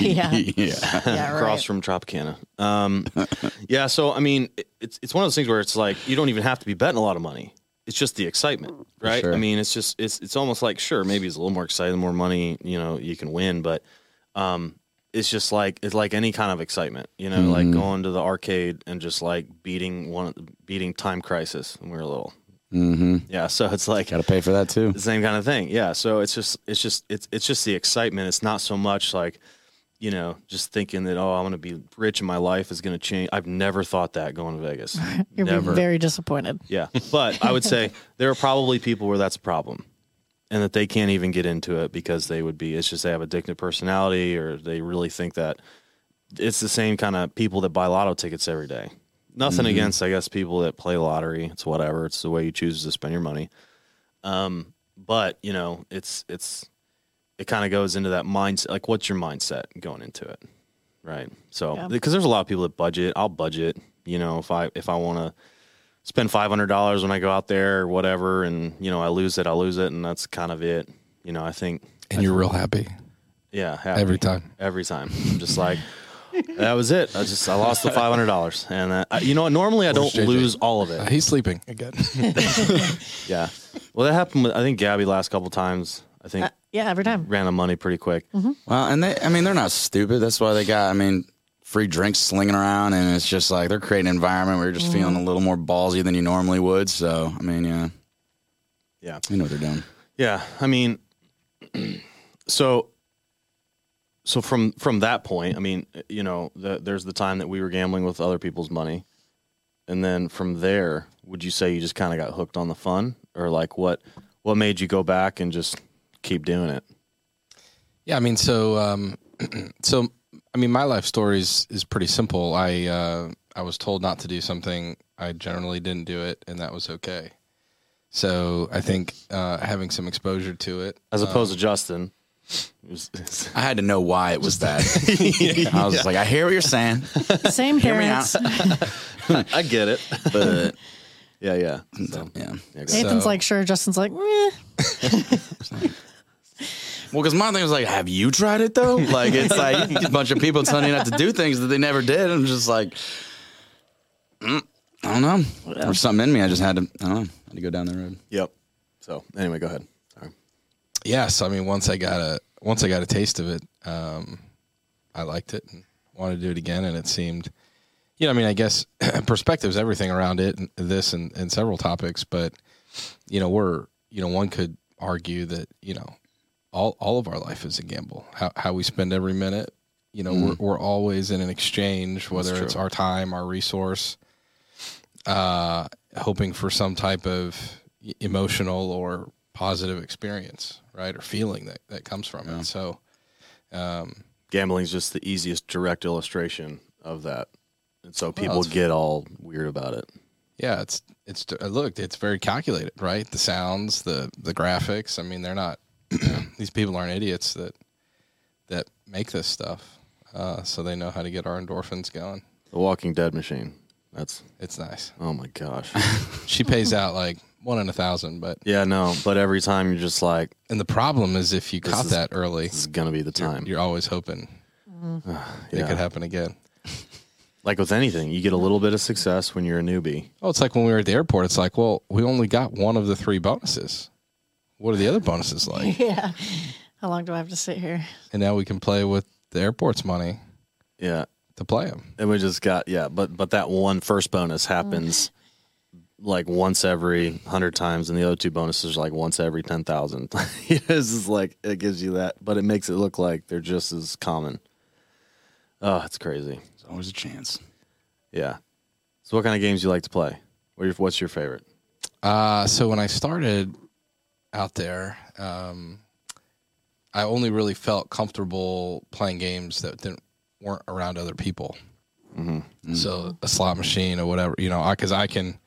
yeah. 0.00 0.30
yeah. 0.30 0.44
Yeah, 0.56 1.02
right. 1.04 1.36
across 1.40 1.64
from 1.64 1.82
Tropicana. 1.82 2.36
Um, 2.58 3.04
yeah, 3.68 3.88
so 3.88 4.12
I 4.12 4.20
mean, 4.20 4.48
it- 4.56 4.68
it's 4.80 4.98
it's 5.02 5.12
one 5.12 5.24
of 5.24 5.26
those 5.26 5.34
things 5.34 5.48
where 5.48 5.60
it's 5.60 5.74
like 5.76 6.08
you 6.08 6.14
don't 6.16 6.28
even 6.28 6.44
have 6.44 6.58
to 6.60 6.66
be 6.66 6.74
betting 6.74 6.96
a 6.98 7.02
lot 7.02 7.16
of 7.16 7.22
money. 7.22 7.52
It's 7.86 7.98
just 7.98 8.14
the 8.16 8.26
excitement, 8.26 8.86
right? 9.00 9.20
sure. 9.22 9.34
I 9.34 9.36
mean, 9.36 9.58
it's 9.58 9.74
just 9.74 10.00
it's 10.00 10.20
it's 10.20 10.36
almost 10.36 10.62
like 10.62 10.78
sure, 10.78 11.02
maybe 11.04 11.26
it's 11.26 11.36
a 11.36 11.38
little 11.40 11.52
more 11.52 11.64
exciting, 11.64 11.98
more 11.98 12.12
money, 12.12 12.56
you 12.62 12.78
know, 12.78 12.96
you 12.98 13.16
can 13.16 13.32
win, 13.32 13.60
but 13.60 13.82
um, 14.36 14.76
it's 15.14 15.30
just 15.30 15.52
like 15.52 15.78
it's 15.82 15.94
like 15.94 16.12
any 16.12 16.32
kind 16.32 16.52
of 16.52 16.60
excitement, 16.60 17.08
you 17.16 17.30
know, 17.30 17.42
like 17.42 17.70
going 17.70 18.02
to 18.02 18.10
the 18.10 18.20
arcade 18.20 18.82
and 18.86 19.00
just 19.00 19.22
like 19.22 19.46
beating 19.62 20.10
one 20.10 20.34
beating 20.66 20.92
Time 20.92 21.22
Crisis 21.22 21.78
when 21.80 21.90
we 21.90 21.96
were 21.96 22.04
little. 22.04 22.34
Mm-hmm. 22.72 23.18
Yeah, 23.28 23.46
so 23.46 23.66
it's 23.70 23.86
like 23.86 24.10
Got 24.10 24.16
to 24.16 24.24
pay 24.24 24.40
for 24.40 24.50
that 24.50 24.68
too. 24.68 24.90
the 24.92 24.98
same 24.98 25.22
kind 25.22 25.36
of 25.36 25.44
thing. 25.44 25.68
Yeah. 25.68 25.92
So 25.92 26.18
it's 26.20 26.34
just 26.34 26.58
it's 26.66 26.82
just 26.82 27.04
it's 27.08 27.28
it's 27.30 27.46
just 27.46 27.64
the 27.64 27.74
excitement. 27.74 28.26
It's 28.26 28.42
not 28.42 28.60
so 28.60 28.76
much 28.76 29.14
like, 29.14 29.38
you 30.00 30.10
know, 30.10 30.36
just 30.48 30.72
thinking 30.72 31.04
that 31.04 31.16
oh, 31.16 31.34
I'm 31.34 31.44
gonna 31.44 31.58
be 31.58 31.80
rich 31.96 32.18
and 32.20 32.26
my 32.26 32.38
life 32.38 32.72
is 32.72 32.80
gonna 32.80 32.98
change. 32.98 33.28
I've 33.32 33.46
never 33.46 33.84
thought 33.84 34.14
that 34.14 34.34
going 34.34 34.56
to 34.60 34.68
Vegas. 34.68 34.98
You're 35.36 35.46
never. 35.46 35.70
be 35.70 35.76
very 35.76 35.98
disappointed. 35.98 36.60
yeah. 36.66 36.88
But 37.12 37.44
I 37.44 37.52
would 37.52 37.62
say 37.64 37.92
there 38.16 38.30
are 38.30 38.34
probably 38.34 38.80
people 38.80 39.06
where 39.06 39.18
that's 39.18 39.36
a 39.36 39.40
problem. 39.40 39.86
And 40.54 40.62
that 40.62 40.72
they 40.72 40.86
can't 40.86 41.10
even 41.10 41.32
get 41.32 41.46
into 41.46 41.78
it 41.80 41.90
because 41.90 42.28
they 42.28 42.40
would 42.40 42.56
be 42.56 42.76
it's 42.76 42.88
just 42.88 43.02
they 43.02 43.10
have 43.10 43.22
addictive 43.22 43.56
personality 43.56 44.36
or 44.36 44.56
they 44.56 44.80
really 44.80 45.08
think 45.10 45.34
that 45.34 45.58
it's 46.38 46.60
the 46.60 46.68
same 46.68 46.96
kind 46.96 47.16
of 47.16 47.34
people 47.34 47.62
that 47.62 47.70
buy 47.70 47.86
lotto 47.86 48.14
tickets 48.14 48.46
every 48.46 48.68
day. 48.68 48.88
Nothing 49.34 49.66
against, 49.66 50.00
I 50.00 50.10
guess, 50.10 50.28
people 50.28 50.60
that 50.60 50.76
play 50.76 50.96
lottery. 50.96 51.46
It's 51.46 51.66
whatever. 51.66 52.06
It's 52.06 52.22
the 52.22 52.30
way 52.30 52.44
you 52.44 52.52
choose 52.52 52.84
to 52.84 52.92
spend 52.92 53.10
your 53.10 53.20
money. 53.20 53.50
Um, 54.22 54.74
but 54.96 55.38
you 55.42 55.52
know, 55.52 55.86
it's 55.90 56.24
it's 56.28 56.70
it 57.36 57.48
kind 57.48 57.64
of 57.64 57.72
goes 57.72 57.96
into 57.96 58.10
that 58.10 58.24
mindset. 58.24 58.70
Like, 58.70 58.86
what's 58.86 59.08
your 59.08 59.18
mindset 59.18 59.64
going 59.80 60.02
into 60.02 60.24
it, 60.24 60.40
right? 61.02 61.28
So, 61.50 61.74
Yeah. 61.74 61.88
because 61.88 62.12
there's 62.12 62.24
a 62.24 62.28
lot 62.28 62.42
of 62.42 62.46
people 62.46 62.62
that 62.62 62.76
budget. 62.76 63.12
I'll 63.16 63.28
budget. 63.28 63.76
You 64.04 64.20
know, 64.20 64.38
if 64.38 64.52
I 64.52 64.70
if 64.76 64.88
I 64.88 64.94
want 64.94 65.18
to 65.18 65.34
spend 66.04 66.30
five 66.30 66.48
hundred 66.50 66.66
dollars 66.68 67.02
when 67.02 67.10
I 67.10 67.18
go 67.18 67.30
out 67.30 67.48
there 67.48 67.80
or 67.82 67.88
whatever, 67.88 68.44
and 68.44 68.72
you 68.80 68.90
know 68.90 69.02
I 69.02 69.08
lose 69.08 69.36
it, 69.38 69.46
I 69.46 69.52
lose 69.52 69.76
it, 69.78 69.90
and 69.92 70.04
that's 70.04 70.26
kind 70.26 70.52
of 70.52 70.62
it. 70.62 70.88
You 71.24 71.32
know, 71.32 71.44
I 71.44 71.50
think 71.52 71.82
And 72.10 72.22
you're 72.22 72.32
real 72.34 72.48
happy 72.50 72.86
yeah, 73.50 73.76
happy. 73.76 74.00
every 74.00 74.18
time. 74.18 74.52
every 74.60 74.84
time. 74.84 75.10
I'm 75.30 75.38
just 75.38 75.56
like, 75.58 75.78
that 76.58 76.72
was 76.72 76.90
it. 76.90 77.14
I 77.16 77.22
just 77.22 77.48
I 77.48 77.54
lost 77.54 77.82
the 77.82 77.90
five 77.90 78.10
hundred 78.10 78.26
dollars, 78.26 78.66
and 78.70 78.92
uh, 78.92 79.04
I- 79.10 79.20
you 79.20 79.34
know? 79.34 79.48
Normally 79.48 79.88
I 79.88 79.92
don't 79.92 80.12
JJ? 80.12 80.26
lose 80.26 80.54
all 80.56 80.82
of 80.82 80.90
Uh, 80.90 80.94
it. 81.04 81.08
he's 81.08 81.24
sleeping 81.24 81.60
again. 81.68 81.92
Yeah. 83.26 83.48
Well, 83.94 84.06
that 84.06 84.12
happened. 84.12 84.44
With, 84.44 84.52
I 84.54 84.60
think 84.60 84.78
Gabby 84.78 85.04
last 85.04 85.30
couple 85.30 85.48
times. 85.50 86.02
I 86.24 86.28
think 86.28 86.46
Uh, 86.46 86.50
yeah, 86.72 86.88
every 86.90 87.04
time. 87.04 87.26
ran 87.28 87.44
the 87.44 87.52
money 87.52 87.76
pretty 87.76 87.98
quick. 87.98 88.26
Well, 88.32 88.54
and 88.88 89.02
they, 89.04 89.16
I 89.20 89.28
mean, 89.28 89.44
they're 89.44 89.54
not 89.54 89.70
stupid. 89.72 90.18
That's 90.20 90.40
why 90.40 90.52
they 90.54 90.64
got, 90.64 90.90
I 90.90 90.92
mean, 90.94 91.24
free 91.74 91.88
drinks 91.88 92.20
slinging 92.20 92.54
around, 92.54 92.92
and 92.92 93.16
it's 93.16 93.28
just 93.28 93.50
like 93.50 93.68
they're 93.68 93.80
creating 93.80 94.08
an 94.08 94.14
environment 94.14 94.58
where 94.58 94.66
you're 94.68 94.72
just 94.78 94.92
feeling 94.92 95.16
a 95.16 95.20
little 95.24 95.40
more 95.40 95.56
ballsy 95.56 96.04
than 96.04 96.14
you 96.14 96.22
normally 96.22 96.60
would. 96.60 96.88
So, 96.88 97.34
I 97.36 97.42
mean, 97.42 97.64
yeah, 97.64 97.88
Yeah. 99.00 99.18
you 99.28 99.36
know 99.36 99.42
what 99.42 99.50
they're 99.50 99.58
doing. 99.58 99.82
Yeah, 100.16 100.40
I 100.60 100.68
mean, 100.68 101.00
so 102.46 102.90
so 104.24 104.40
from 104.40 104.70
from 104.74 105.00
that 105.00 105.24
point, 105.24 105.56
I 105.56 105.58
mean, 105.58 105.86
you 106.08 106.22
know, 106.22 106.52
the, 106.54 106.78
there's 106.80 107.04
the 107.04 107.12
time 107.12 107.38
that 107.38 107.48
we 107.48 107.60
were 107.60 107.70
gambling 107.70 108.04
with 108.04 108.20
other 108.20 108.38
people's 108.38 108.70
money, 108.70 109.04
and 109.88 110.04
then 110.04 110.28
from 110.28 110.60
there, 110.60 111.08
would 111.24 111.42
you 111.42 111.50
say 111.50 111.74
you 111.74 111.80
just 111.80 111.96
kind 111.96 112.12
of 112.12 112.24
got 112.24 112.36
hooked 112.36 112.56
on 112.56 112.68
the 112.68 112.76
fun, 112.76 113.16
or 113.34 113.50
like 113.50 113.76
what 113.76 114.00
what 114.42 114.56
made 114.56 114.78
you 114.78 114.86
go 114.86 115.02
back 115.02 115.40
and 115.40 115.50
just 115.50 115.80
keep 116.22 116.44
doing 116.44 116.70
it? 116.70 116.84
Yeah, 118.04 118.16
I 118.16 118.20
mean, 118.20 118.36
so 118.36 118.78
um, 118.78 119.18
so 119.82 120.12
I 120.54 120.58
mean, 120.58 120.70
my 120.70 120.84
life 120.84 121.04
story 121.04 121.38
is 121.40 121.66
is 121.70 121.84
pretty 121.84 122.06
simple. 122.06 122.54
I 122.54 122.84
uh, 122.84 123.30
I 123.56 123.62
was 123.62 123.76
told 123.78 124.02
not 124.02 124.20
to 124.20 124.28
do 124.28 124.40
something. 124.40 124.96
I 125.18 125.32
generally 125.32 125.80
didn't 125.80 126.04
do 126.04 126.20
it, 126.22 126.44
and 126.46 126.58
that 126.60 126.72
was 126.72 126.88
okay. 126.90 127.30
So 128.10 128.68
I 128.72 128.80
think 128.80 129.14
uh, 129.30 129.58
having 129.58 129.90
some 129.90 130.06
exposure 130.06 130.54
to 130.54 130.82
it, 130.82 130.98
As 131.10 131.22
opposed 131.22 131.52
to 131.52 131.58
Justin, 131.58 132.12
it 132.48 132.90
was- 132.90 133.10
I 133.56 133.60
had 133.60 133.78
to 133.78 133.82
know 133.82 134.00
why 134.00 134.32
it 134.34 134.40
was 134.40 134.60
that. 134.60 134.80
I 135.74 135.84
was 135.84 136.04
like, 136.04 136.14
I 136.16 136.24
hear 136.24 136.44
what 136.44 136.52
you're 136.52 136.60
saying, 136.60 137.02
Same 137.50 137.78
Hear 137.78 137.94
me 137.94 138.04
parents. 138.04 138.36
I 139.28 139.62
get 139.62 139.88
it, 139.88 140.00
but 140.32 140.76
yeah, 141.40 141.54
yeah. 141.54 141.80
So, 142.10 142.30
yeah. 142.36 142.42
yeah. 142.42 142.56
Nathan's 142.76 143.22
So- 143.24 143.28
like, 143.28 143.42
sure. 143.42 143.64
Justin's 143.64 143.96
like. 143.96 144.12
Well, 147.14 147.22
because 147.22 147.34
my 147.34 147.52
thing 147.52 147.62
was 147.62 147.70
like, 147.70 147.86
have 147.86 148.08
you 148.08 148.30
tried 148.30 148.60
it 148.60 148.74
though? 148.74 148.96
Like, 149.14 149.34
it's 149.34 149.56
like 149.56 150.04
a 150.04 150.10
bunch 150.10 150.32
of 150.32 150.40
people 150.40 150.64
telling 150.64 150.86
you 150.86 150.92
not 150.92 151.06
to 151.06 151.12
do 151.12 151.30
things 151.30 151.60
that 151.60 151.68
they 151.68 151.78
never 151.78 152.02
did. 152.02 152.18
And 152.20 152.32
I'm 152.32 152.46
just 152.46 152.68
like, 152.68 152.94
mm, 154.40 154.60
I 155.04 155.20
don't 155.20 155.22
know. 155.22 155.74
There's 155.74 156.00
something 156.00 156.24
in 156.24 156.32
me. 156.32 156.40
I 156.42 156.48
just 156.48 156.60
had 156.60 156.76
to, 156.76 156.82
I 157.00 157.04
don't 157.04 157.14
know, 157.14 157.20
had 157.20 157.54
to 157.54 157.60
go 157.60 157.70
down 157.70 157.86
the 157.86 157.96
road. 157.96 158.18
Yep. 158.30 158.50
So 159.00 159.22
anyway, 159.36 159.58
go 159.58 159.66
ahead. 159.66 159.86
Sorry. 160.14 160.30
yes, 161.04 161.42
I 161.42 161.48
mean, 161.48 161.66
once 161.66 161.88
I 161.88 161.96
got 161.96 162.20
a 162.20 162.40
once 162.62 162.82
I 162.82 162.88
got 162.88 163.02
a 163.02 163.06
taste 163.06 163.38
of 163.38 163.48
it, 163.48 163.62
um, 163.84 164.38
I 165.14 165.22
liked 165.22 165.54
it 165.54 165.64
and 165.70 165.84
wanted 166.14 166.36
to 166.36 166.40
do 166.40 166.50
it 166.50 166.58
again, 166.58 166.84
and 166.84 166.96
it 166.96 167.06
seemed, 167.06 167.50
you 168.16 168.26
know, 168.26 168.30
I 168.30 168.34
mean, 168.34 168.46
I 168.46 168.54
guess 168.54 168.86
perspective 169.26 169.68
is 169.68 169.76
everything 169.76 170.10
around 170.10 170.40
it, 170.40 170.58
and 170.58 170.70
this 170.76 171.12
and, 171.12 171.36
and 171.36 171.52
several 171.52 171.76
topics, 171.76 172.24
but 172.24 172.54
you 173.28 173.38
know, 173.40 173.50
we're 173.50 173.86
you 174.10 174.22
know, 174.22 174.28
one 174.28 174.48
could 174.48 174.76
argue 174.98 175.44
that 175.44 175.68
you 175.82 175.94
know, 175.94 176.16
all 176.74 176.96
all 176.98 177.18
of 177.18 177.28
our 177.28 177.38
life 177.38 177.64
is 177.64 177.78
a 177.78 177.82
gamble. 177.82 178.26
How 178.34 178.50
how 178.56 178.72
we 178.72 178.82
spend 178.82 179.12
every 179.12 179.32
minute, 179.32 179.72
you 180.12 180.24
know, 180.24 180.34
we're 180.34 180.56
we're 180.58 180.78
always 180.78 181.30
in 181.30 181.40
an 181.40 181.48
exchange, 181.48 182.30
whether 182.30 182.62
it's 182.62 182.76
our 182.76 182.90
time, 182.90 183.32
our 183.32 183.46
resource, 183.46 184.18
uh, 185.26 185.86
hoping 186.16 186.52
for 186.52 186.70
some 186.70 186.94
type 186.96 187.26
of 187.26 187.80
emotional 188.20 188.90
or 188.90 189.30
positive 189.54 190.02
experience, 190.02 190.80
right, 190.92 191.16
or 191.16 191.20
feeling 191.20 191.66
that 191.66 191.78
that 191.88 192.04
comes 192.04 192.26
from 192.26 192.48
it. 192.48 192.64
So, 192.64 192.98
um, 193.72 194.24
is 194.52 194.90
just 194.92 195.12
the 195.12 195.26
easiest 195.28 195.68
direct 195.68 196.04
illustration 196.04 196.80
of 197.02 197.22
that, 197.22 197.48
and 198.02 198.14
so 198.14 198.32
people 198.32 198.60
it's- 198.60 198.72
get 198.74 198.90
all 198.90 199.26
weird 199.40 199.68
about 199.68 199.94
it. 199.94 200.10
yeah, 200.58 200.80
it's 200.80 201.02
it's 201.26 201.46
look, 201.60 201.98
it's 202.00 202.16
very 202.16 202.40
calculated, 202.40 202.92
right? 203.00 203.30
The 203.30 203.38
sounds, 203.38 204.02
the 204.02 204.28
the 204.36 204.52
graphics. 204.52 205.20
I 205.20 205.22
mean, 205.22 205.42
they're 205.42 205.54
not 205.54 205.78
these 206.58 206.70
people 206.70 206.96
aren't 206.96 207.12
idiots 207.12 207.54
that 207.54 207.74
that 208.68 208.86
make 209.06 209.30
this 209.32 209.46
stuff, 209.46 209.98
uh, 210.34 210.62
so 210.62 210.82
they 210.82 210.96
know 210.96 211.10
how 211.10 211.22
to 211.22 211.30
get 211.30 211.46
our 211.46 211.60
endorphins 211.60 212.12
going. 212.12 212.42
The 212.72 212.78
Walking 212.78 213.12
Dead 213.12 213.34
machine. 213.34 213.74
That's 214.12 214.42
It's 214.60 214.78
nice. 214.78 215.12
oh 215.20 215.32
my 215.32 215.46
gosh. 215.48 215.90
She 216.46 216.62
pays 216.64 216.92
out 216.92 217.14
like 217.14 217.38
one 217.62 217.78
in 217.78 217.88
a 217.88 217.92
thousand, 217.92 218.40
but 218.40 218.58
yeah, 218.64 218.84
no, 218.84 219.14
but 219.24 219.36
every 219.36 219.60
time 219.60 219.90
you're 219.90 220.00
just 220.00 220.22
like, 220.22 220.54
and 220.70 220.78
the 220.78 220.84
problem 220.84 221.36
is 221.36 221.52
if 221.52 221.72
you 221.72 221.80
caught 221.80 222.04
is- 222.06 222.10
that 222.12 222.28
early, 222.32 222.68
this 222.68 222.78
is 222.80 222.86
gonna 222.86 223.10
be 223.12 223.22
the 223.22 223.32
time. 223.32 223.66
you're 223.66 223.80
always 223.80 224.06
hoping 224.06 224.48
it 224.86 225.22
Yeah. 225.72 225.86
could 225.88 225.98
happen 225.98 226.22
again. 226.22 226.54
Like 227.64 227.78
with 227.78 227.92
anything, 227.92 228.30
you 228.30 228.40
get 228.42 228.52
a 228.52 228.58
little 228.58 228.78
bit 228.78 228.92
of 228.92 229.00
success 229.00 229.54
when 229.54 229.64
you're 229.64 229.78
a 229.78 229.82
newbie. 229.82 230.28
Oh, 230.42 230.50
it's 230.50 230.60
like 230.60 230.74
when 230.74 230.84
we 230.84 230.92
were 230.92 230.98
at 230.98 231.06
the 231.06 231.12
airport. 231.12 231.46
It's 231.46 231.56
like, 231.56 231.78
well, 231.78 232.02
we 232.10 232.22
only 232.22 232.46
got 232.46 232.72
one 232.72 232.96
of 232.98 233.06
the 233.06 233.16
three 233.16 233.38
bonuses. 233.38 234.10
What 234.84 234.92
are 234.92 234.98
the 234.98 235.08
other 235.08 235.18
bonuses 235.20 235.66
like? 235.66 235.98
yeah. 235.98 236.32
How 237.00 237.08
long 237.08 237.24
do 237.24 237.32
I 237.32 237.38
have 237.38 237.48
to 237.48 237.56
sit 237.56 237.78
here? 237.78 238.04
and 238.34 238.40
now 238.42 238.54
we 238.54 238.66
can 238.66 238.80
play 238.80 239.02
with 239.02 239.24
the 239.50 239.58
airport's 239.60 240.04
money 240.04 240.40
Yeah, 240.98 241.24
to 241.56 241.64
play 241.64 241.86
them. 241.86 242.12
and 242.18 242.28
we 242.28 242.36
just 242.36 242.60
got 242.60 242.86
yeah, 242.86 243.08
but 243.08 243.34
but 243.34 243.52
that 243.52 243.70
one 243.70 244.02
first 244.02 244.30
bonus 244.30 244.66
happens 244.66 245.30
like 246.20 246.50
once 246.50 246.84
every 246.84 247.38
hundred 247.46 247.74
times, 247.74 248.10
and 248.10 248.18
the 248.18 248.24
other 248.24 248.36
two 248.36 248.50
bonuses 248.50 248.98
are 248.98 249.00
like 249.00 249.14
once 249.14 249.40
every 249.40 249.62
ten 249.62 249.84
thousand. 249.84 250.28
it's 250.68 250.86
just 250.88 251.28
like 251.30 251.56
it 251.64 251.78
gives 251.78 252.02
you 252.02 252.12
that, 252.16 252.34
but 252.44 252.58
it 252.58 252.62
makes 252.62 252.90
it 252.90 252.96
look 252.96 253.18
like 253.18 253.46
they're 253.46 253.60
just 253.60 253.90
as 253.90 254.16
common. 254.16 254.60
Oh, 255.80 256.02
it's 256.04 256.18
crazy. 256.18 256.56
There's 256.60 256.84
always 256.90 257.08
a 257.08 257.14
chance. 257.14 257.58
Yeah. 258.32 258.58
So, 259.22 259.38
what 259.38 259.44
kind 259.44 259.54
of 259.54 259.62
games 259.62 259.80
do 259.80 259.86
you 259.86 259.90
like 259.90 260.02
to 260.02 260.10
play? 260.10 260.36
What 260.74 260.84
your, 260.84 260.94
what's 260.96 261.22
your 261.22 261.28
favorite? 261.28 261.64
Uh, 262.22 262.66
so 262.66 262.88
when 262.88 262.98
I 262.98 263.06
started 263.06 263.74
out 264.54 264.74
there, 264.74 265.18
um, 265.38 266.00
I 267.12 267.22
only 267.22 267.50
really 267.50 267.74
felt 267.74 268.10
comfortable 268.10 269.04
playing 269.10 269.38
games 269.38 269.82
that 269.82 269.98
didn't 269.98 270.22
weren't 270.60 270.82
around 270.88 271.18
other 271.18 271.34
people. 271.34 271.76
So 272.94 273.36
a 273.42 273.48
slot 273.48 273.76
machine 273.76 274.18
or 274.18 274.26
whatever, 274.26 274.54
you 274.58 274.68
know, 274.68 274.88
because 274.90 275.12
I, 275.12 275.26
can 275.26 275.58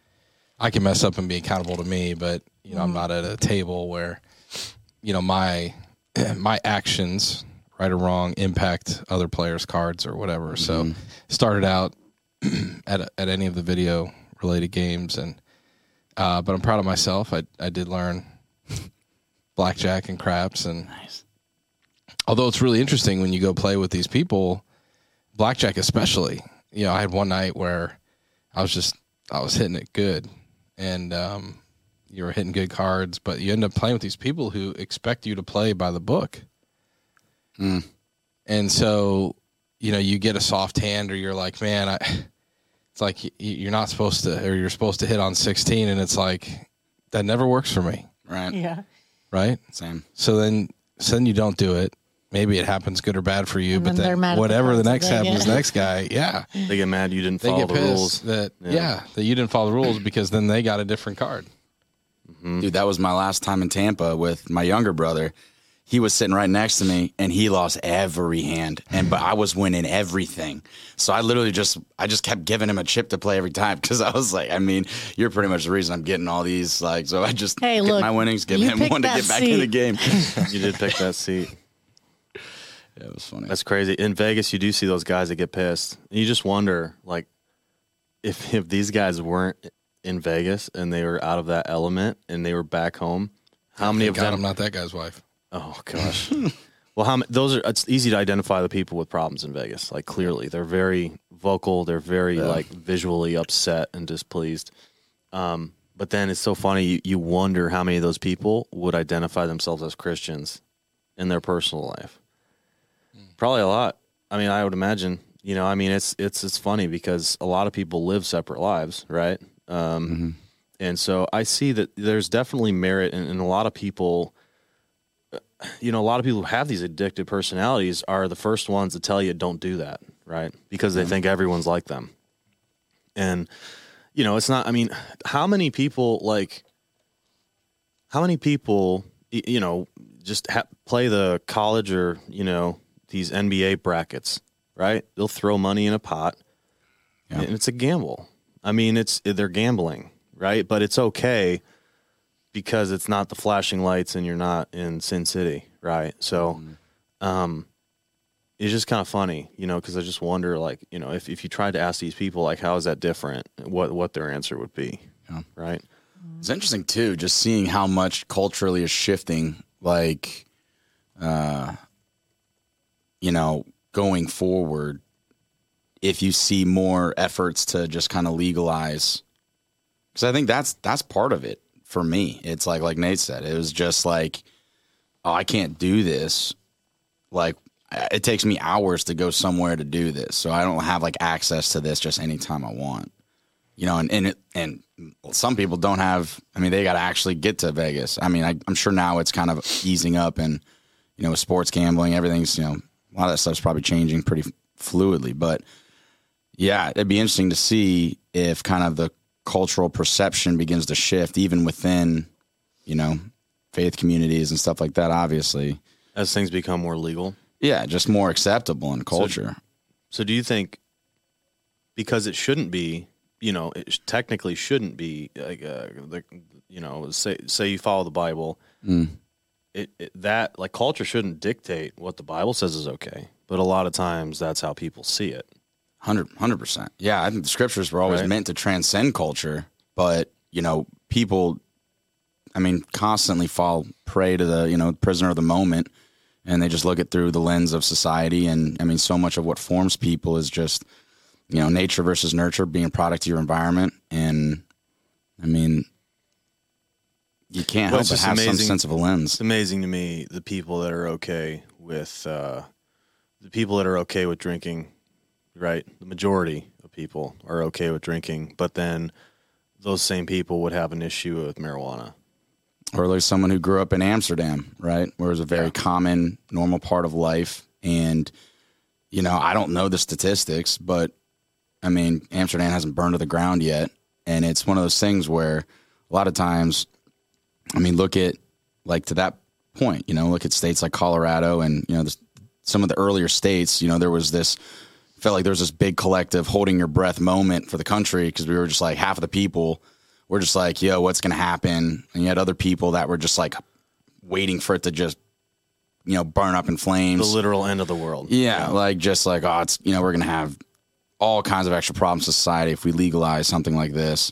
I 0.59 0.69
can 0.69 0.83
mess 0.83 1.03
up 1.03 1.17
and 1.17 1.29
be 1.29 1.37
accountable 1.37 1.77
to 1.77 1.83
me, 1.83 2.13
but 2.13 2.41
you 2.63 2.75
know, 2.75 2.81
I'm 2.81 2.93
not 2.93 3.11
at 3.11 3.23
a 3.23 3.37
table 3.37 3.87
where 3.87 4.19
you 5.01 5.13
know 5.13 5.21
my 5.21 5.73
my 6.35 6.59
actions, 6.65 7.45
right 7.79 7.91
or 7.91 7.97
wrong, 7.97 8.33
impact 8.33 9.03
other 9.09 9.27
players' 9.27 9.65
cards 9.65 10.05
or 10.05 10.15
whatever. 10.15 10.55
So 10.57 10.93
started 11.29 11.63
out 11.63 11.93
at 12.87 13.01
at 13.17 13.29
any 13.29 13.45
of 13.45 13.55
the 13.55 13.61
video 13.63 14.11
related 14.41 14.71
games 14.71 15.17
and 15.17 15.41
uh, 16.17 16.41
but 16.41 16.53
I'm 16.53 16.61
proud 16.61 16.79
of 16.79 16.85
myself. 16.85 17.33
I 17.33 17.43
I 17.59 17.69
did 17.69 17.87
learn 17.87 18.25
blackjack 19.57 20.07
and 20.07 20.17
craps, 20.17 20.63
and 20.63 20.87
although 22.27 22.47
it's 22.47 22.61
really 22.61 22.79
interesting 22.79 23.19
when 23.19 23.33
you 23.33 23.41
go 23.41 23.53
play 23.53 23.75
with 23.75 23.91
these 23.91 24.07
people, 24.07 24.63
blackjack 25.35 25.75
especially. 25.75 26.39
You 26.71 26.85
know, 26.85 26.93
I 26.93 27.01
had 27.01 27.11
one 27.11 27.27
night 27.27 27.57
where 27.57 27.99
I 28.55 28.61
was 28.61 28.73
just 28.73 28.95
I 29.29 29.41
was 29.41 29.55
hitting 29.55 29.75
it 29.75 29.91
good, 29.91 30.29
and 30.77 31.13
um, 31.13 31.57
you 32.09 32.23
were 32.23 32.31
hitting 32.31 32.53
good 32.53 32.69
cards, 32.69 33.19
but 33.19 33.39
you 33.41 33.51
end 33.51 33.65
up 33.65 33.73
playing 33.73 33.95
with 33.95 34.01
these 34.01 34.15
people 34.15 34.51
who 34.51 34.71
expect 34.71 35.25
you 35.25 35.35
to 35.35 35.43
play 35.43 35.73
by 35.73 35.91
the 35.91 35.99
book, 35.99 36.41
and 38.45 38.71
so 38.71 39.35
you 39.79 39.91
know 39.91 39.97
you 39.97 40.19
get 40.19 40.35
a 40.35 40.41
soft 40.41 40.77
hand, 40.77 41.11
or 41.11 41.15
you're 41.15 41.33
like, 41.33 41.59
man, 41.59 41.89
I. 41.89 41.97
It's 42.93 43.01
like 43.03 43.31
you're 43.37 43.69
not 43.69 43.89
supposed 43.89 44.23
to, 44.23 44.43
or 44.43 44.55
you're 44.55 44.71
supposed 44.71 45.01
to 45.01 45.05
hit 45.05 45.19
on 45.19 45.35
16, 45.35 45.87
and 45.87 46.01
it's 46.01 46.17
like 46.17 46.67
that 47.11 47.25
never 47.25 47.45
works 47.45 47.71
for 47.71 47.83
me, 47.83 48.07
Right. 48.27 48.51
Yeah. 48.51 48.81
Right? 49.31 49.57
Same. 49.71 50.03
So 50.13 50.37
then, 50.37 50.69
so 50.99 51.15
then 51.15 51.25
you 51.25 51.33
don't 51.33 51.57
do 51.57 51.75
it. 51.75 51.93
Maybe 52.31 52.59
it 52.59 52.65
happens 52.65 52.99
good 52.99 53.15
or 53.15 53.21
bad 53.21 53.47
for 53.47 53.59
you, 53.61 53.75
And 53.75 53.83
but 53.85 53.95
then 53.95 54.05
then 54.05 54.19
mad 54.19 54.31
at 54.31 54.35
the 54.35 54.41
whatever 54.41 54.75
the 54.75 54.83
next 54.83 55.07
happens, 55.07 55.45
get. 55.45 55.53
next 55.55 55.71
guy, 55.71 56.07
yeah, 56.11 56.43
They 56.67 56.75
get 56.75 56.87
mad 56.87 57.13
you 57.13 57.21
didn't 57.21 57.41
they 57.41 57.49
follow 57.49 57.65
get 57.65 57.67
the 57.69 57.73
pissed 57.79 57.87
rules. 57.87 58.21
that 58.23 58.51
Yeah. 58.59 58.71
yeah. 58.71 59.03
that 59.15 59.23
you 59.23 59.33
didn't 59.33 59.49
follow 59.51 59.69
the 59.69 59.75
rules 59.75 59.99
because 59.99 60.29
then 60.29 60.47
they 60.47 60.61
got 60.61 60.81
a 60.81 60.85
different 60.85 61.17
card. 61.17 61.45
Mm-hmm. 62.29 62.59
Dude, 62.59 62.73
that 62.73 62.85
was 62.85 62.99
my 62.99 63.13
last 63.13 63.43
time 63.43 63.61
in 63.61 63.69
Tampa 63.69 64.15
with 64.17 64.49
my 64.49 64.61
younger 64.63 64.91
brother. 64.91 65.33
He 65.89 66.01
was 66.01 66.13
sitting 66.13 66.35
right 66.35 66.49
next 66.49 66.79
to 66.79 66.85
me 66.85 67.13
and 67.17 67.31
he 67.31 67.47
lost 67.47 67.79
every 67.81 68.41
hand. 68.41 68.83
And 68.89 69.09
but 69.09 69.21
I 69.21 69.35
was 69.35 69.55
winning 69.55 69.85
everything. 69.85 70.61
So 70.97 71.13
I 71.13 71.21
literally 71.21 71.53
just 71.53 71.77
I 71.97 72.07
just 72.07 72.23
kept 72.23 72.43
giving 72.43 72.69
him 72.69 72.77
a 72.77 72.83
chip 72.83 73.07
to 73.11 73.17
play 73.17 73.37
every 73.37 73.51
time 73.51 73.79
because 73.79 74.01
I 74.01 74.11
was 74.11 74.33
like, 74.33 74.51
I 74.51 74.59
mean, 74.59 74.83
you're 75.15 75.29
pretty 75.29 75.47
much 75.47 75.63
the 75.63 75.71
reason 75.71 75.93
I'm 75.93 76.03
getting 76.03 76.27
all 76.27 76.43
these 76.43 76.81
like 76.81 77.07
so 77.07 77.23
I 77.23 77.31
just 77.31 77.61
Hey, 77.61 77.75
get 77.75 77.85
look, 77.85 78.01
my 78.01 78.11
winnings, 78.11 78.43
give 78.43 78.59
him 78.59 78.79
picked 78.79 78.91
one 78.91 79.01
to 79.03 79.07
get 79.07 79.29
back 79.29 79.41
in 79.41 79.61
the 79.61 79.67
game. 79.67 79.97
you 80.49 80.59
did 80.59 80.75
pick 80.75 80.97
that 80.97 81.15
seat. 81.15 81.55
yeah, 82.35 83.05
it 83.05 83.13
was 83.13 83.25
funny. 83.25 83.47
That's 83.47 83.63
crazy. 83.63 83.93
In 83.93 84.13
Vegas, 84.13 84.51
you 84.51 84.59
do 84.59 84.73
see 84.73 84.87
those 84.87 85.05
guys 85.05 85.29
that 85.29 85.35
get 85.35 85.53
pissed. 85.53 85.97
And 86.11 86.19
you 86.19 86.25
just 86.25 86.43
wonder, 86.43 86.95
like, 87.05 87.27
if 88.23 88.53
if 88.53 88.67
these 88.67 88.91
guys 88.91 89.21
weren't 89.21 89.55
in 90.03 90.19
Vegas 90.19 90.69
and 90.75 90.91
they 90.91 91.05
were 91.05 91.23
out 91.23 91.39
of 91.39 91.45
that 91.45 91.69
element 91.69 92.17
and 92.27 92.45
they 92.45 92.53
were 92.53 92.63
back 92.63 92.97
home, 92.97 93.31
how 93.75 93.93
many 93.93 94.07
of 94.07 94.15
God, 94.15 94.25
them? 94.25 94.33
I'm 94.33 94.41
not 94.41 94.57
that 94.57 94.73
guy's 94.73 94.93
wife. 94.93 95.21
Oh 95.51 95.79
gosh. 95.85 96.31
Well, 96.95 97.05
how 97.05 97.17
ma- 97.17 97.25
those 97.29 97.55
are? 97.55 97.61
It's 97.63 97.87
easy 97.87 98.09
to 98.09 98.17
identify 98.17 98.63
the 98.63 98.69
people 98.69 98.97
with 98.97 99.07
problems 99.07 99.43
in 99.43 99.53
Vegas. 99.53 99.91
Like 99.91 100.07
clearly, 100.07 100.47
they're 100.47 100.63
very 100.63 101.11
vocal. 101.31 101.85
They're 101.85 101.99
very 101.99 102.39
like 102.41 102.65
visually 102.65 103.37
upset 103.37 103.89
and 103.93 104.07
displeased. 104.07 104.71
Um, 105.31 105.73
but 105.95 106.09
then 106.09 106.31
it's 106.31 106.39
so 106.39 106.55
funny. 106.55 106.85
You, 106.85 107.01
you 107.03 107.19
wonder 107.19 107.69
how 107.69 107.83
many 107.83 107.97
of 107.97 108.01
those 108.01 108.17
people 108.17 108.67
would 108.71 108.95
identify 108.95 109.45
themselves 109.45 109.83
as 109.83 109.93
Christians 109.93 110.63
in 111.17 111.27
their 111.27 111.39
personal 111.39 111.85
life. 111.99 112.17
Probably 113.37 113.61
a 113.61 113.67
lot. 113.67 113.97
I 114.31 114.39
mean, 114.39 114.49
I 114.49 114.63
would 114.63 114.73
imagine. 114.73 115.19
You 115.43 115.53
know, 115.53 115.67
I 115.67 115.75
mean, 115.75 115.91
it's 115.91 116.15
it's 116.17 116.43
it's 116.43 116.57
funny 116.57 116.87
because 116.87 117.37
a 117.39 117.45
lot 117.45 117.67
of 117.67 117.73
people 117.73 118.05
live 118.07 118.25
separate 118.25 118.59
lives, 118.59 119.05
right? 119.07 119.39
Um, 119.67 120.35
And 120.79 120.97
so 120.97 121.27
I 121.31 121.43
see 121.43 121.73
that 121.73 121.95
there's 121.95 122.27
definitely 122.27 122.71
merit 122.71 123.13
in, 123.13 123.27
in 123.27 123.37
a 123.37 123.47
lot 123.47 123.67
of 123.67 123.75
people 123.75 124.33
you 125.79 125.91
know, 125.91 125.99
a 125.99 126.03
lot 126.03 126.19
of 126.19 126.25
people 126.25 126.41
who 126.41 126.47
have 126.47 126.67
these 126.67 126.83
addictive 126.83 127.25
personalities 127.25 128.03
are 128.07 128.27
the 128.27 128.35
first 128.35 128.69
ones 128.69 128.93
to 128.93 128.99
tell 128.99 129.21
you 129.21 129.33
don't 129.33 129.59
do 129.59 129.77
that, 129.77 130.01
right? 130.25 130.53
Because 130.69 130.93
they 130.93 131.01
mm-hmm. 131.01 131.09
think 131.09 131.25
everyone's 131.25 131.67
like 131.67 131.85
them. 131.85 132.11
And 133.15 133.49
you 134.13 134.23
know, 134.23 134.37
it's 134.37 134.49
not 134.49 134.67
I 134.67 134.71
mean, 134.71 134.89
how 135.25 135.47
many 135.47 135.71
people 135.71 136.19
like 136.23 136.63
how 138.09 138.21
many 138.21 138.37
people 138.37 139.03
you 139.31 139.59
know 139.59 139.87
just 140.23 140.49
ha- 140.51 140.67
play 140.85 141.07
the 141.07 141.41
college 141.47 141.91
or, 141.91 142.19
you 142.27 142.43
know, 142.43 142.79
these 143.09 143.31
NBA 143.31 143.81
brackets, 143.81 144.41
right? 144.75 145.05
They'll 145.15 145.27
throw 145.27 145.57
money 145.57 145.87
in 145.87 145.93
a 145.93 145.99
pot 145.99 146.35
and 147.29 147.49
it's 147.49 147.67
a 147.67 147.71
gamble. 147.71 148.29
I 148.63 148.71
mean, 148.71 148.97
it's 148.97 149.21
they're 149.23 149.47
gambling, 149.47 150.11
right? 150.35 150.67
But 150.67 150.81
it's 150.81 150.99
okay 150.99 151.61
because 152.57 152.89
it's 152.89 153.07
not 153.07 153.29
the 153.29 153.35
flashing 153.35 153.83
lights 153.83 154.15
and 154.15 154.25
you're 154.25 154.35
not 154.35 154.67
in 154.73 154.99
Sin 154.99 155.27
City, 155.27 155.65
right? 155.79 156.15
So, 156.17 156.59
um, 157.21 157.67
it's 158.57 158.71
just 158.71 158.87
kind 158.87 158.99
of 158.99 159.07
funny, 159.07 159.51
you 159.55 159.67
know, 159.67 159.79
because 159.79 159.95
I 159.95 160.01
just 160.01 160.23
wonder, 160.23 160.57
like, 160.57 160.79
you 160.89 160.97
know, 160.97 161.11
if, 161.11 161.29
if 161.29 161.43
you 161.43 161.51
tried 161.51 161.73
to 161.73 161.79
ask 161.79 161.99
these 161.99 162.15
people, 162.15 162.41
like, 162.41 162.57
how 162.57 162.75
is 162.75 162.85
that 162.85 162.99
different? 162.99 163.47
What 163.63 163.91
what 163.91 164.13
their 164.13 164.31
answer 164.31 164.57
would 164.57 164.73
be, 164.73 164.99
right? 165.55 165.79
It's 166.39 166.49
interesting 166.49 166.83
too, 166.83 167.15
just 167.15 167.37
seeing 167.37 167.67
how 167.67 167.85
much 167.85 168.27
culturally 168.27 168.81
is 168.81 168.89
shifting. 168.89 169.61
Like, 169.79 170.47
uh, 171.21 171.75
you 173.21 173.31
know, 173.31 173.65
going 173.91 174.25
forward, 174.25 174.99
if 176.01 176.23
you 176.23 176.31
see 176.31 176.65
more 176.65 177.13
efforts 177.17 177.65
to 177.65 177.87
just 177.87 178.09
kind 178.09 178.25
of 178.25 178.33
legalize, 178.33 179.21
because 180.11 180.23
I 180.23 180.31
think 180.31 180.47
that's 180.47 180.73
that's 180.81 181.03
part 181.03 181.33
of 181.33 181.43
it 181.43 181.61
for 181.87 182.03
me. 182.03 182.39
It's 182.43 182.67
like 182.67 182.81
like 182.81 182.97
Nate 182.97 183.19
said, 183.19 183.43
it 183.43 183.57
was 183.57 183.71
just 183.71 184.05
like, 184.05 184.43
oh, 185.25 185.33
I 185.33 185.43
can't 185.43 185.79
do 185.79 186.03
this. 186.03 186.53
Like, 187.31 187.55
it 188.11 188.23
takes 188.23 188.45
me 188.45 188.59
hours 188.59 189.05
to 189.05 189.13
go 189.13 189.31
somewhere 189.31 189.75
to 189.75 189.83
do 189.83 190.11
this, 190.11 190.35
so 190.35 190.51
I 190.51 190.63
don't 190.63 190.83
have 190.83 191.01
like 191.01 191.17
access 191.19 191.69
to 191.69 191.81
this 191.81 191.99
just 191.99 192.19
anytime 192.19 192.63
I 192.63 192.71
want 192.71 193.11
you 193.77 193.85
know, 193.85 193.99
and 193.99 194.11
and 194.11 194.27
it, 194.27 194.37
and 194.53 194.83
some 195.31 195.55
people 195.55 195.77
don't 195.77 195.99
have. 195.99 196.41
I 196.55 196.59
mean, 196.59 196.71
they 196.71 196.83
got 196.83 196.93
to 196.93 196.99
actually 196.99 197.35
get 197.35 197.59
to 197.59 197.71
Vegas. 197.71 198.19
I 198.21 198.27
mean, 198.27 198.43
I, 198.43 198.55
I'm 198.67 198.75
sure 198.75 198.91
now 198.91 199.19
it's 199.19 199.31
kind 199.31 199.51
of 199.51 199.59
easing 199.85 200.17
up, 200.17 200.39
and 200.39 200.59
you 201.15 201.23
know, 201.23 201.29
with 201.29 201.39
sports 201.39 201.71
gambling, 201.71 202.15
everything's 202.15 202.57
you 202.57 202.63
know, 202.63 202.71
a 202.71 203.17
lot 203.17 203.25
of 203.25 203.31
that 203.31 203.37
stuff's 203.37 203.61
probably 203.61 203.83
changing 203.83 204.23
pretty 204.23 204.51
fluidly. 204.79 205.37
But 205.37 205.61
yeah, 206.57 206.89
it'd 206.89 207.07
be 207.07 207.19
interesting 207.19 207.51
to 207.51 207.55
see 207.55 208.17
if 208.33 208.63
kind 208.63 208.83
of 208.83 208.95
the 208.95 209.11
cultural 209.47 209.89
perception 209.89 210.57
begins 210.57 210.85
to 210.87 210.95
shift, 210.95 211.37
even 211.37 211.65
within 211.65 212.27
you 212.87 212.95
know, 212.95 213.19
faith 213.73 213.97
communities 213.97 214.49
and 214.49 214.59
stuff 214.59 214.79
like 214.79 214.93
that. 214.93 215.11
Obviously, 215.11 215.79
As 216.15 216.33
things 216.33 216.49
become 216.49 216.79
more 216.81 216.97
legal. 216.97 217.35
yeah, 217.59 217.85
just 217.85 218.07
more 218.07 218.29
acceptable 218.29 218.93
in 218.93 219.03
culture. 219.03 219.55
So, 220.09 220.23
do 220.23 220.31
you 220.33 220.41
think 220.41 220.79
because 221.95 222.27
it 222.27 222.35
shouldn't 222.35 222.71
be, 222.71 223.07
you 223.41 223.51
know, 223.51 223.71
it 223.75 223.99
technically 224.05 224.55
shouldn't 224.55 224.95
be 224.95 225.31
like, 225.35 225.61
uh, 225.63 225.87
the, 226.07 226.23
you 226.69 226.79
know, 226.79 227.09
say 227.11 227.37
say 227.45 227.67
you 227.67 227.77
follow 227.77 228.05
the 228.05 228.11
Bible, 228.11 228.57
it, 229.73 229.89
it 229.99 230.11
that 230.15 230.57
like 230.57 230.71
culture 230.71 231.05
shouldn't 231.05 231.39
dictate 231.41 231.91
what 231.97 232.15
the 232.17 232.23
Bible 232.23 232.53
says 232.53 232.73
is 232.73 232.87
okay, 232.87 233.27
but 233.47 233.59
a 233.59 233.63
lot 233.63 233.85
of 233.85 233.91
times 233.91 234.39
that's 234.39 234.61
how 234.61 234.73
people 234.73 235.03
see 235.03 235.29
it. 235.31 235.45
Hundred 236.15 236.57
percent. 236.57 236.91
Yeah, 236.99 237.21
I 237.21 237.29
think 237.29 237.43
the 237.43 237.49
scriptures 237.49 237.91
were 237.91 238.01
always 238.01 238.21
Right. 238.21 238.29
meant 238.29 238.47
to 238.47 238.53
transcend 238.53 239.13
culture, 239.13 239.65
but 239.95 240.31
you 240.51 240.61
know, 240.61 240.87
people, 241.09 241.59
I 242.55 242.59
mean, 242.59 242.81
constantly 242.93 243.47
fall 243.47 243.85
prey 244.05 244.37
to 244.37 244.45
the 244.45 244.69
you 244.69 244.77
know 244.77 244.93
prisoner 244.93 245.29
of 245.31 245.35
the 245.35 245.41
moment, 245.41 245.87
and 246.45 246.61
they 246.61 246.69
just 246.69 246.85
look 246.85 246.97
it 246.99 247.11
through 247.11 247.31
the 247.31 247.41
lens 247.41 247.73
of 247.73 247.83
society. 247.83 248.47
And 248.47 248.77
I 248.81 248.85
mean, 248.85 248.97
so 248.97 249.17
much 249.17 249.37
of 249.37 249.45
what 249.45 249.59
forms 249.59 249.97
people 249.97 250.37
is 250.37 250.49
just 250.49 250.85
you 251.49 251.59
know 251.59 251.67
nature 251.67 252.03
versus 252.03 252.33
nurture, 252.33 252.65
being 252.65 252.85
a 252.85 252.89
product 252.89 253.23
of 253.23 253.27
your 253.27 253.39
environment, 253.39 253.93
and 254.09 254.63
I 255.43 255.45
mean, 255.45 255.83
you 257.49 257.63
can't 257.65 257.91
Well, 257.91 257.99
help 257.99 258.09
but 258.09 258.19
have 258.19 258.39
some 258.39 258.55
sense 258.55 258.85
of 258.85 258.91
a 258.91 258.95
lens. 258.95 259.33
It's 259.33 259.39
lens. 259.39 259.41
amazing 259.41 259.81
to 259.81 259.87
me 259.87 260.25
the 260.31 260.41
people 260.41 260.79
that 260.79 260.93
are 260.93 261.07
okay 261.09 261.63
with 261.77 262.25
uh, 262.25 262.61
the 263.41 263.49
people 263.49 263.75
that 263.77 263.85
are 263.85 263.97
okay 263.99 264.25
with 264.25 264.39
drinking, 264.39 264.93
right? 265.59 265.85
The 265.99 266.05
majority 266.05 266.67
of 266.83 266.91
people 266.91 267.35
are 267.45 267.63
okay 267.63 267.91
with 267.91 268.01
drinking, 268.01 268.55
but 268.57 268.73
then 268.73 269.11
those 269.79 270.01
same 270.01 270.25
people 270.25 270.61
would 270.61 270.73
have 270.73 270.91
an 270.91 271.01
issue 271.01 271.45
with 271.45 271.57
marijuana. 271.57 272.13
or 272.93 273.07
like 273.07 273.21
someone 273.21 273.49
who 273.49 273.59
grew 273.59 273.81
up 273.81 273.93
in 273.93 274.01
Amsterdam, 274.01 274.73
right, 274.79 275.11
where 275.17 275.27
it 275.27 275.31
was 275.31 275.39
a 275.39 275.45
very 275.45 275.71
common, 275.71 276.37
normal 276.51 276.79
part 276.79 277.05
of 277.05 277.13
life. 277.13 277.67
And 277.83 278.31
you 279.11 279.21
know, 279.21 279.37
I 279.37 279.53
don't 279.53 279.71
know 279.71 279.89
the 279.89 279.97
statistics, 279.97 280.77
but 280.77 281.11
I 281.83 281.89
mean, 281.89 282.27
Amsterdam 282.31 282.71
hasn't 282.71 282.95
burned 282.95 283.13
to 283.13 283.17
the 283.17 283.25
ground 283.25 283.63
yet, 283.63 283.91
and 284.25 284.43
it's 284.43 284.65
one 284.65 284.77
of 284.77 284.83
those 284.83 284.99
things 284.99 285.29
where 285.29 285.65
a 286.09 286.13
lot 286.13 286.27
of 286.27 286.33
times, 286.33 286.87
I 287.75 287.79
mean, 287.79 287.95
look 287.95 288.17
at 288.17 288.35
like 288.85 289.05
to 289.05 289.15
that 289.15 289.37
point, 289.75 290.05
you 290.07 290.13
know, 290.13 290.27
look 290.29 290.45
at 290.45 290.53
states 290.53 290.81
like 290.81 290.91
Colorado 290.91 291.61
and 291.61 291.85
you 291.87 291.95
know 291.95 292.03
this, 292.03 292.17
some 292.63 292.83
of 292.83 292.89
the 292.89 292.97
earlier 292.97 293.27
states. 293.27 293.81
You 293.81 293.89
know, 293.89 293.97
there 293.97 294.11
was 294.11 294.31
this 294.31 294.57
felt 295.19 295.33
like 295.33 295.43
there 295.43 295.51
was 295.51 295.59
this 295.59 295.71
big 295.71 295.97
collective 295.97 296.47
holding 296.47 296.77
your 296.77 296.87
breath 296.87 297.19
moment 297.19 297.69
for 297.69 297.77
the 297.77 297.83
country 297.83 298.25
because 298.27 298.47
we 298.47 298.55
were 298.55 298.67
just 298.67 298.81
like 298.81 298.97
half 298.97 299.17
of 299.17 299.21
the 299.21 299.27
people 299.27 299.81
were 300.29 300.39
just 300.39 300.55
like, 300.55 300.81
yo, 300.81 300.99
what's 301.01 301.21
going 301.21 301.31
to 301.31 301.37
happen? 301.37 302.03
And 302.13 302.21
you 302.23 302.27
had 302.27 302.37
other 302.37 302.53
people 302.53 302.91
that 302.91 303.07
were 303.09 303.17
just 303.17 303.37
like 303.37 303.55
waiting 304.21 304.59
for 304.59 304.75
it 304.75 304.83
to 304.83 304.91
just, 304.91 305.17
you 306.05 306.13
know, 306.15 306.23
burn 306.23 306.53
up 306.55 306.67
in 306.67 306.77
flames. 306.77 307.29
The 307.29 307.35
literal 307.35 307.65
end 307.65 307.81
of 307.81 307.87
the 307.87 307.95
world. 307.95 308.29
yeah, 308.29 308.67
like 308.67 308.97
just 308.97 309.25
like, 309.25 309.43
oh, 309.43 309.61
it's, 309.61 309.79
you 309.83 309.93
know, 309.93 310.01
we're 310.01 310.11
going 310.11 310.23
to 310.23 310.27
have 310.29 310.57
all 311.19 311.41
kinds 311.41 311.65
of 311.67 311.73
extra 311.73 311.95
problems 311.95 312.27
in 312.27 312.33
society 312.33 312.71
if 312.71 312.85
we 312.85 312.91
legalize 312.91 313.47
something 313.47 313.75
like 313.75 313.93
this. 313.93 314.31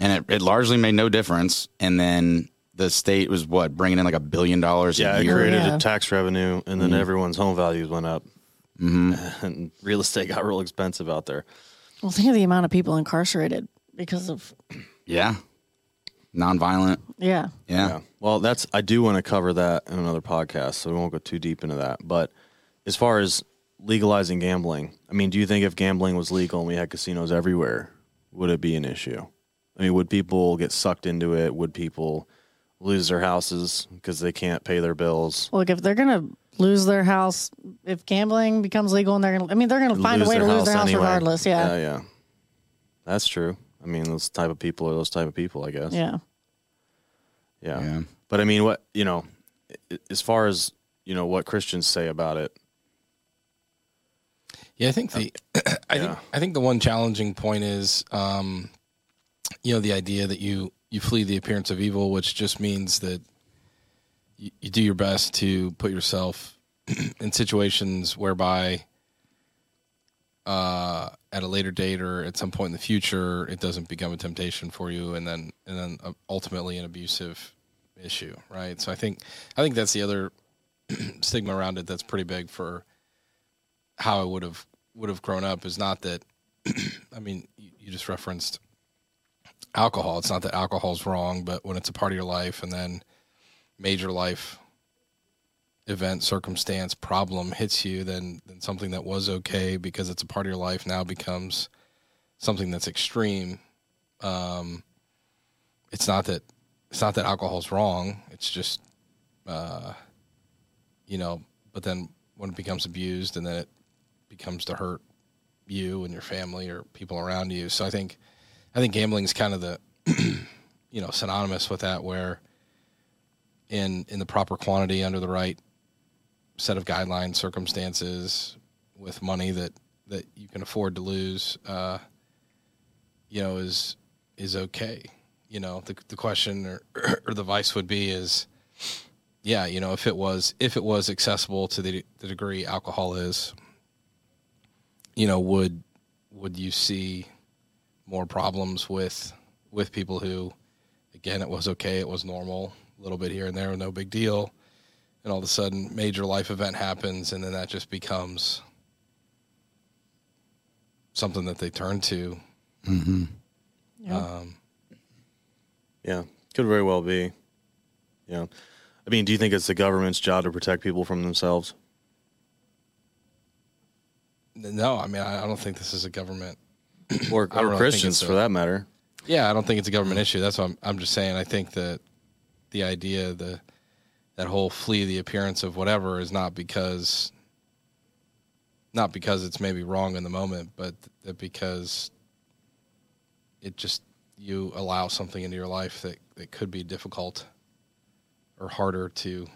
And 0.00 0.12
it, 0.12 0.34
it 0.36 0.42
largely 0.42 0.76
made 0.76 0.94
no 0.94 1.08
difference. 1.08 1.68
And 1.78 2.00
then 2.00 2.48
the 2.74 2.90
state 2.90 3.28
was 3.28 3.46
what, 3.46 3.76
bringing 3.76 3.98
in 3.98 4.04
like 4.04 4.14
a 4.14 4.20
billion 4.20 4.60
dollars 4.60 4.98
Yeah, 4.98 5.16
a 5.16 5.20
it 5.20 5.24
year? 5.24 5.34
created 5.34 5.62
Yeah. 5.62 5.76
a 5.76 5.78
tax 5.78 6.10
revenue, 6.10 6.62
and 6.66 6.80
then 6.80 6.90
mm-hmm. 6.90 7.00
everyone's 7.00 7.36
home 7.36 7.54
values 7.54 7.88
went 7.88 8.06
up, 8.06 8.24
mm-hmm. 8.80 9.14
and 9.46 9.70
real 9.82 10.00
estate 10.00 10.28
got 10.28 10.44
real 10.44 10.60
expensive 10.60 11.08
out 11.08 11.26
there. 11.26 11.44
Well, 12.02 12.10
think 12.12 12.28
of 12.28 12.34
the 12.34 12.42
amount 12.42 12.64
of 12.64 12.70
people 12.70 12.96
incarcerated 12.96 13.68
because 13.94 14.28
of 14.28 14.54
Yeah. 15.06 15.36
Nonviolent. 16.34 16.98
yeah. 17.18 17.48
Yeah. 17.68 17.88
Yeah. 17.88 18.00
Well, 18.20 18.40
that's 18.40 18.66
I 18.72 18.80
do 18.80 19.02
want 19.02 19.16
to 19.16 19.22
cover 19.22 19.52
that 19.52 19.84
in 19.86 19.98
another 19.98 20.20
podcast, 20.20 20.74
so 20.74 20.90
we 20.90 20.96
won't 20.96 21.12
go 21.12 21.18
too 21.18 21.38
deep 21.38 21.62
into 21.62 21.76
that. 21.76 22.00
But 22.02 22.32
as 22.86 22.96
far 22.96 23.20
as 23.20 23.44
legalizing 23.78 24.40
gambling, 24.40 24.94
I 25.08 25.12
mean, 25.12 25.30
do 25.30 25.38
you 25.38 25.46
think 25.46 25.64
if 25.64 25.76
gambling 25.76 26.16
was 26.16 26.32
legal 26.32 26.60
and 26.60 26.66
we 26.66 26.74
had 26.74 26.90
casinos 26.90 27.30
everywhere, 27.30 27.90
would 28.32 28.50
it 28.50 28.60
be 28.60 28.74
an 28.74 28.84
issue? 28.84 29.24
I 29.78 29.82
mean, 29.82 29.94
would 29.94 30.10
people 30.10 30.56
get 30.56 30.72
sucked 30.72 31.06
into 31.06 31.36
it? 31.36 31.54
Would 31.54 31.72
people 31.74 32.28
lose 32.80 33.08
their 33.08 33.20
houses 33.20 33.86
because 33.94 34.18
they 34.20 34.32
can't 34.32 34.64
pay 34.64 34.80
their 34.80 34.94
bills? 34.94 35.48
Look, 35.52 35.70
if 35.70 35.80
they're 35.82 35.94
gonna 35.94 36.24
lose 36.58 36.86
their 36.86 37.04
house, 37.04 37.50
if 37.84 38.04
gambling 38.06 38.62
becomes 38.62 38.92
legal, 38.92 39.14
and 39.14 39.24
they're 39.24 39.38
gonna, 39.38 39.50
I 39.52 39.54
mean, 39.54 39.68
they're 39.68 39.80
gonna 39.80 40.00
find 40.02 40.22
a 40.22 40.28
way 40.28 40.38
to 40.38 40.44
lose 40.44 40.64
their 40.64 40.74
house 40.74 40.88
anyway. 40.88 41.02
regardless. 41.02 41.46
Yeah. 41.46 41.68
yeah, 41.68 41.76
yeah. 41.76 42.00
That's 43.04 43.26
true. 43.26 43.56
I 43.82 43.86
mean, 43.86 44.04
those 44.04 44.30
type 44.30 44.50
of 44.50 44.58
people 44.58 44.88
are 44.88 44.94
those 44.94 45.10
type 45.10 45.26
of 45.28 45.34
people, 45.34 45.64
I 45.64 45.70
guess. 45.70 45.92
Yeah. 45.92 46.18
Yeah. 47.60 47.80
Yeah. 47.80 48.00
But 48.28 48.40
I 48.40 48.44
mean, 48.44 48.64
what 48.64 48.82
you 48.94 49.04
know, 49.04 49.24
as 50.10 50.20
far 50.20 50.46
as 50.46 50.72
you 51.04 51.14
know, 51.14 51.26
what 51.26 51.44
Christians 51.44 51.86
say 51.86 52.08
about 52.08 52.36
it, 52.36 52.56
Yeah, 54.76 54.88
I 54.88 54.92
think 54.92 55.12
the 55.12 55.32
I 55.90 55.98
think 55.98 56.18
I 56.32 56.38
think 56.38 56.54
the 56.54 56.60
one 56.60 56.80
challenging 56.80 57.34
point 57.34 57.64
is 57.64 58.04
um 58.10 58.70
you 59.62 59.74
know 59.74 59.80
the 59.80 59.92
idea 59.92 60.26
that 60.26 60.40
you 60.40 60.72
you 60.90 61.00
flee 61.00 61.24
the 61.24 61.36
appearance 61.36 61.70
of 61.70 61.80
evil, 61.80 62.10
which 62.10 62.34
just 62.34 62.60
means 62.60 63.00
that 63.00 63.20
you, 64.60 64.70
do 64.70 64.82
your 64.82 64.94
best 64.94 65.34
to 65.34 65.72
put 65.72 65.90
yourself 65.90 66.58
in 67.20 67.32
situations 67.32 68.16
whereby 68.16 68.84
uh 70.46 71.08
at 71.32 71.42
a 71.42 71.46
later 71.46 71.70
date 71.70 72.02
or 72.02 72.22
at 72.22 72.36
some 72.36 72.50
point 72.50 72.66
in 72.66 72.72
the 72.72 72.78
future 72.78 73.48
it 73.48 73.60
doesn't 73.60 73.88
become 73.88 74.12
a 74.12 74.16
temptation 74.16 74.68
for 74.68 74.90
you 74.90 75.14
and 75.14 75.26
then 75.26 75.50
and 75.66 75.78
then 75.78 75.98
uh, 76.04 76.12
ultimately 76.28 76.76
an 76.76 76.84
abusive 76.84 77.54
issue, 78.02 78.34
right? 78.48 78.80
So 78.80 78.92
I 78.92 78.94
think 78.94 79.20
I 79.56 79.62
think 79.62 79.74
that's 79.74 79.92
the 79.92 80.02
other 80.02 80.32
stigma 81.20 81.54
around 81.54 81.78
it 81.78 81.86
that's 81.86 82.02
pretty 82.02 82.24
big 82.24 82.50
for 82.50 82.84
how 83.96 84.20
I 84.20 84.24
would 84.24 84.42
have 84.42 84.66
would 84.94 85.08
have 85.08 85.22
grown 85.22 85.44
up 85.44 85.64
is 85.64 85.78
not 85.78 86.02
that 86.02 86.22
I 87.14 87.20
mean 87.20 87.48
you, 87.56 87.70
you 87.78 87.92
just 87.92 88.08
referenced 88.08 88.60
alcohol. 89.74 90.18
It's 90.18 90.30
not 90.30 90.42
that 90.42 90.54
alcohol's 90.54 91.06
wrong, 91.06 91.44
but 91.44 91.64
when 91.64 91.76
it's 91.76 91.88
a 91.88 91.92
part 91.92 92.12
of 92.12 92.16
your 92.16 92.24
life 92.24 92.62
and 92.62 92.72
then 92.72 93.02
major 93.78 94.10
life 94.10 94.58
event, 95.86 96.22
circumstance, 96.22 96.94
problem 96.94 97.52
hits 97.52 97.84
you, 97.84 98.04
then 98.04 98.40
then 98.46 98.60
something 98.60 98.90
that 98.92 99.04
was 99.04 99.28
okay 99.28 99.76
because 99.76 100.08
it's 100.08 100.22
a 100.22 100.26
part 100.26 100.46
of 100.46 100.50
your 100.50 100.58
life 100.58 100.86
now 100.86 101.04
becomes 101.04 101.68
something 102.38 102.70
that's 102.70 102.88
extreme. 102.88 103.58
Um, 104.20 104.82
it's 105.92 106.08
not 106.08 106.24
that 106.26 106.42
it's 106.90 107.00
not 107.00 107.14
that 107.14 107.26
alcohol's 107.26 107.72
wrong. 107.72 108.22
It's 108.30 108.50
just, 108.50 108.80
uh, 109.46 109.94
you 111.06 111.18
know. 111.18 111.42
But 111.72 111.82
then 111.82 112.08
when 112.36 112.50
it 112.50 112.56
becomes 112.56 112.86
abused, 112.86 113.36
and 113.36 113.44
then 113.44 113.56
it 113.56 113.68
becomes 114.28 114.64
to 114.66 114.74
hurt 114.74 115.00
you 115.66 116.04
and 116.04 116.12
your 116.12 116.22
family 116.22 116.68
or 116.68 116.82
people 116.92 117.18
around 117.18 117.50
you. 117.50 117.68
So 117.68 117.84
I 117.84 117.90
think, 117.90 118.18
I 118.74 118.80
think 118.80 118.92
gambling 118.92 119.24
is 119.24 119.32
kind 119.32 119.54
of 119.54 119.60
the, 119.60 119.80
you 120.90 121.00
know, 121.00 121.10
synonymous 121.10 121.68
with 121.68 121.80
that. 121.80 122.04
Where 122.04 122.40
in 123.74 124.06
in 124.08 124.20
the 124.20 124.26
proper 124.26 124.56
quantity, 124.56 125.02
under 125.02 125.18
the 125.18 125.28
right 125.28 125.58
set 126.56 126.76
of 126.76 126.84
guidelines, 126.84 127.34
circumstances, 127.34 128.56
with 128.96 129.20
money 129.20 129.50
that 129.50 129.72
that 130.06 130.24
you 130.36 130.46
can 130.46 130.62
afford 130.62 130.94
to 130.94 131.00
lose, 131.00 131.58
uh, 131.66 131.98
you 133.28 133.42
know, 133.42 133.56
is 133.56 133.96
is 134.36 134.54
okay. 134.54 135.02
You 135.48 135.58
know, 135.58 135.82
the 135.84 135.96
the 136.06 136.14
question 136.14 136.66
or 136.66 136.82
or 137.26 137.34
the 137.34 137.42
vice 137.42 137.74
would 137.74 137.88
be 137.88 138.10
is, 138.10 138.46
yeah, 139.42 139.66
you 139.66 139.80
know, 139.80 139.92
if 139.92 140.06
it 140.06 140.16
was 140.16 140.54
if 140.60 140.76
it 140.76 140.84
was 140.84 141.10
accessible 141.10 141.66
to 141.68 141.82
the 141.82 142.04
the 142.20 142.28
degree 142.28 142.64
alcohol 142.64 143.16
is, 143.16 143.54
you 145.16 145.26
know, 145.26 145.40
would 145.40 145.82
would 146.30 146.56
you 146.56 146.70
see 146.70 147.26
more 148.06 148.24
problems 148.24 148.88
with 148.88 149.32
with 149.72 149.90
people 149.90 150.20
who, 150.20 150.52
again, 151.12 151.42
it 151.42 151.48
was 151.48 151.66
okay, 151.66 151.98
it 151.98 152.06
was 152.06 152.24
normal, 152.24 152.72
little 153.04 153.18
bit 153.18 153.30
here 153.30 153.46
and 153.46 153.56
there, 153.56 153.76
no 153.76 153.92
big 153.92 154.10
deal, 154.10 154.52
and 155.22 155.32
all 155.32 155.38
of 155.38 155.44
a 155.44 155.48
sudden, 155.48 155.94
major 155.94 156.24
life 156.24 156.50
event 156.50 156.74
happens, 156.74 157.32
and 157.32 157.44
then 157.44 157.52
that 157.52 157.68
just 157.68 157.90
becomes 157.90 158.62
something 161.12 161.44
that 161.44 161.58
they 161.58 161.70
turn 161.70 162.00
to. 162.00 162.38
Yeah. 162.86 164.16
Um, 164.16 164.56
Yeah, 166.02 166.24
could 166.54 166.66
very 166.66 166.82
well 166.82 167.02
be. 167.02 167.32
Yeah, 168.26 168.46
I 169.06 169.10
mean, 169.10 169.24
do 169.24 169.32
you 169.32 169.38
think 169.38 169.54
it's 169.54 169.66
the 169.66 169.74
government's 169.74 170.18
job 170.20 170.44
to 170.44 170.50
protect 170.50 170.82
people 170.82 171.04
from 171.04 171.22
themselves? 171.22 171.74
no, 174.56 174.98
I 174.98 175.06
mean, 175.06 175.20
I, 175.20 175.42
I 175.42 175.46
don't 175.46 175.58
think 175.58 175.78
this 175.78 175.92
is 175.92 176.04
a 176.04 176.10
government 176.10 176.58
or, 177.32 177.44
or 177.56 177.76
Christians 177.76 178.22
it's 178.22 178.26
for 178.26 178.34
that 178.34 178.50
matter. 178.50 178.86
Yeah, 179.26 179.50
I 179.50 179.52
don't 179.52 179.66
think 179.66 179.78
it's 179.78 179.88
a 179.88 179.90
government 179.90 180.20
issue. 180.20 180.40
That's 180.40 180.58
what 180.58 180.64
I'm, 180.64 180.78
I'm 180.82 180.98
just 180.98 181.12
saying. 181.12 181.36
I 181.36 181.44
think 181.44 181.72
that 181.72 182.00
the 182.74 182.82
idea, 182.82 183.32
the 183.32 183.60
that 184.34 184.48
whole 184.48 184.68
flee 184.68 185.04
the 185.04 185.18
appearance 185.18 185.62
of 185.62 185.76
whatever 185.76 186.18
is 186.18 186.32
not 186.32 186.56
because 186.56 187.30
not 188.92 189.12
because 189.12 189.44
it's 189.44 189.60
maybe 189.60 189.84
wrong 189.84 190.16
in 190.16 190.24
the 190.24 190.30
moment, 190.30 190.70
but 190.74 190.94
that 191.22 191.38
because 191.38 192.10
it 193.62 193.76
just 193.76 194.02
you 194.36 194.72
allow 194.74 195.06
something 195.06 195.44
into 195.44 195.56
your 195.56 195.68
life 195.68 196.02
that, 196.02 196.18
that 196.34 196.50
could 196.50 196.70
be 196.72 196.82
difficult 196.82 197.46
or 198.58 198.68
harder 198.68 199.08
to 199.08 199.46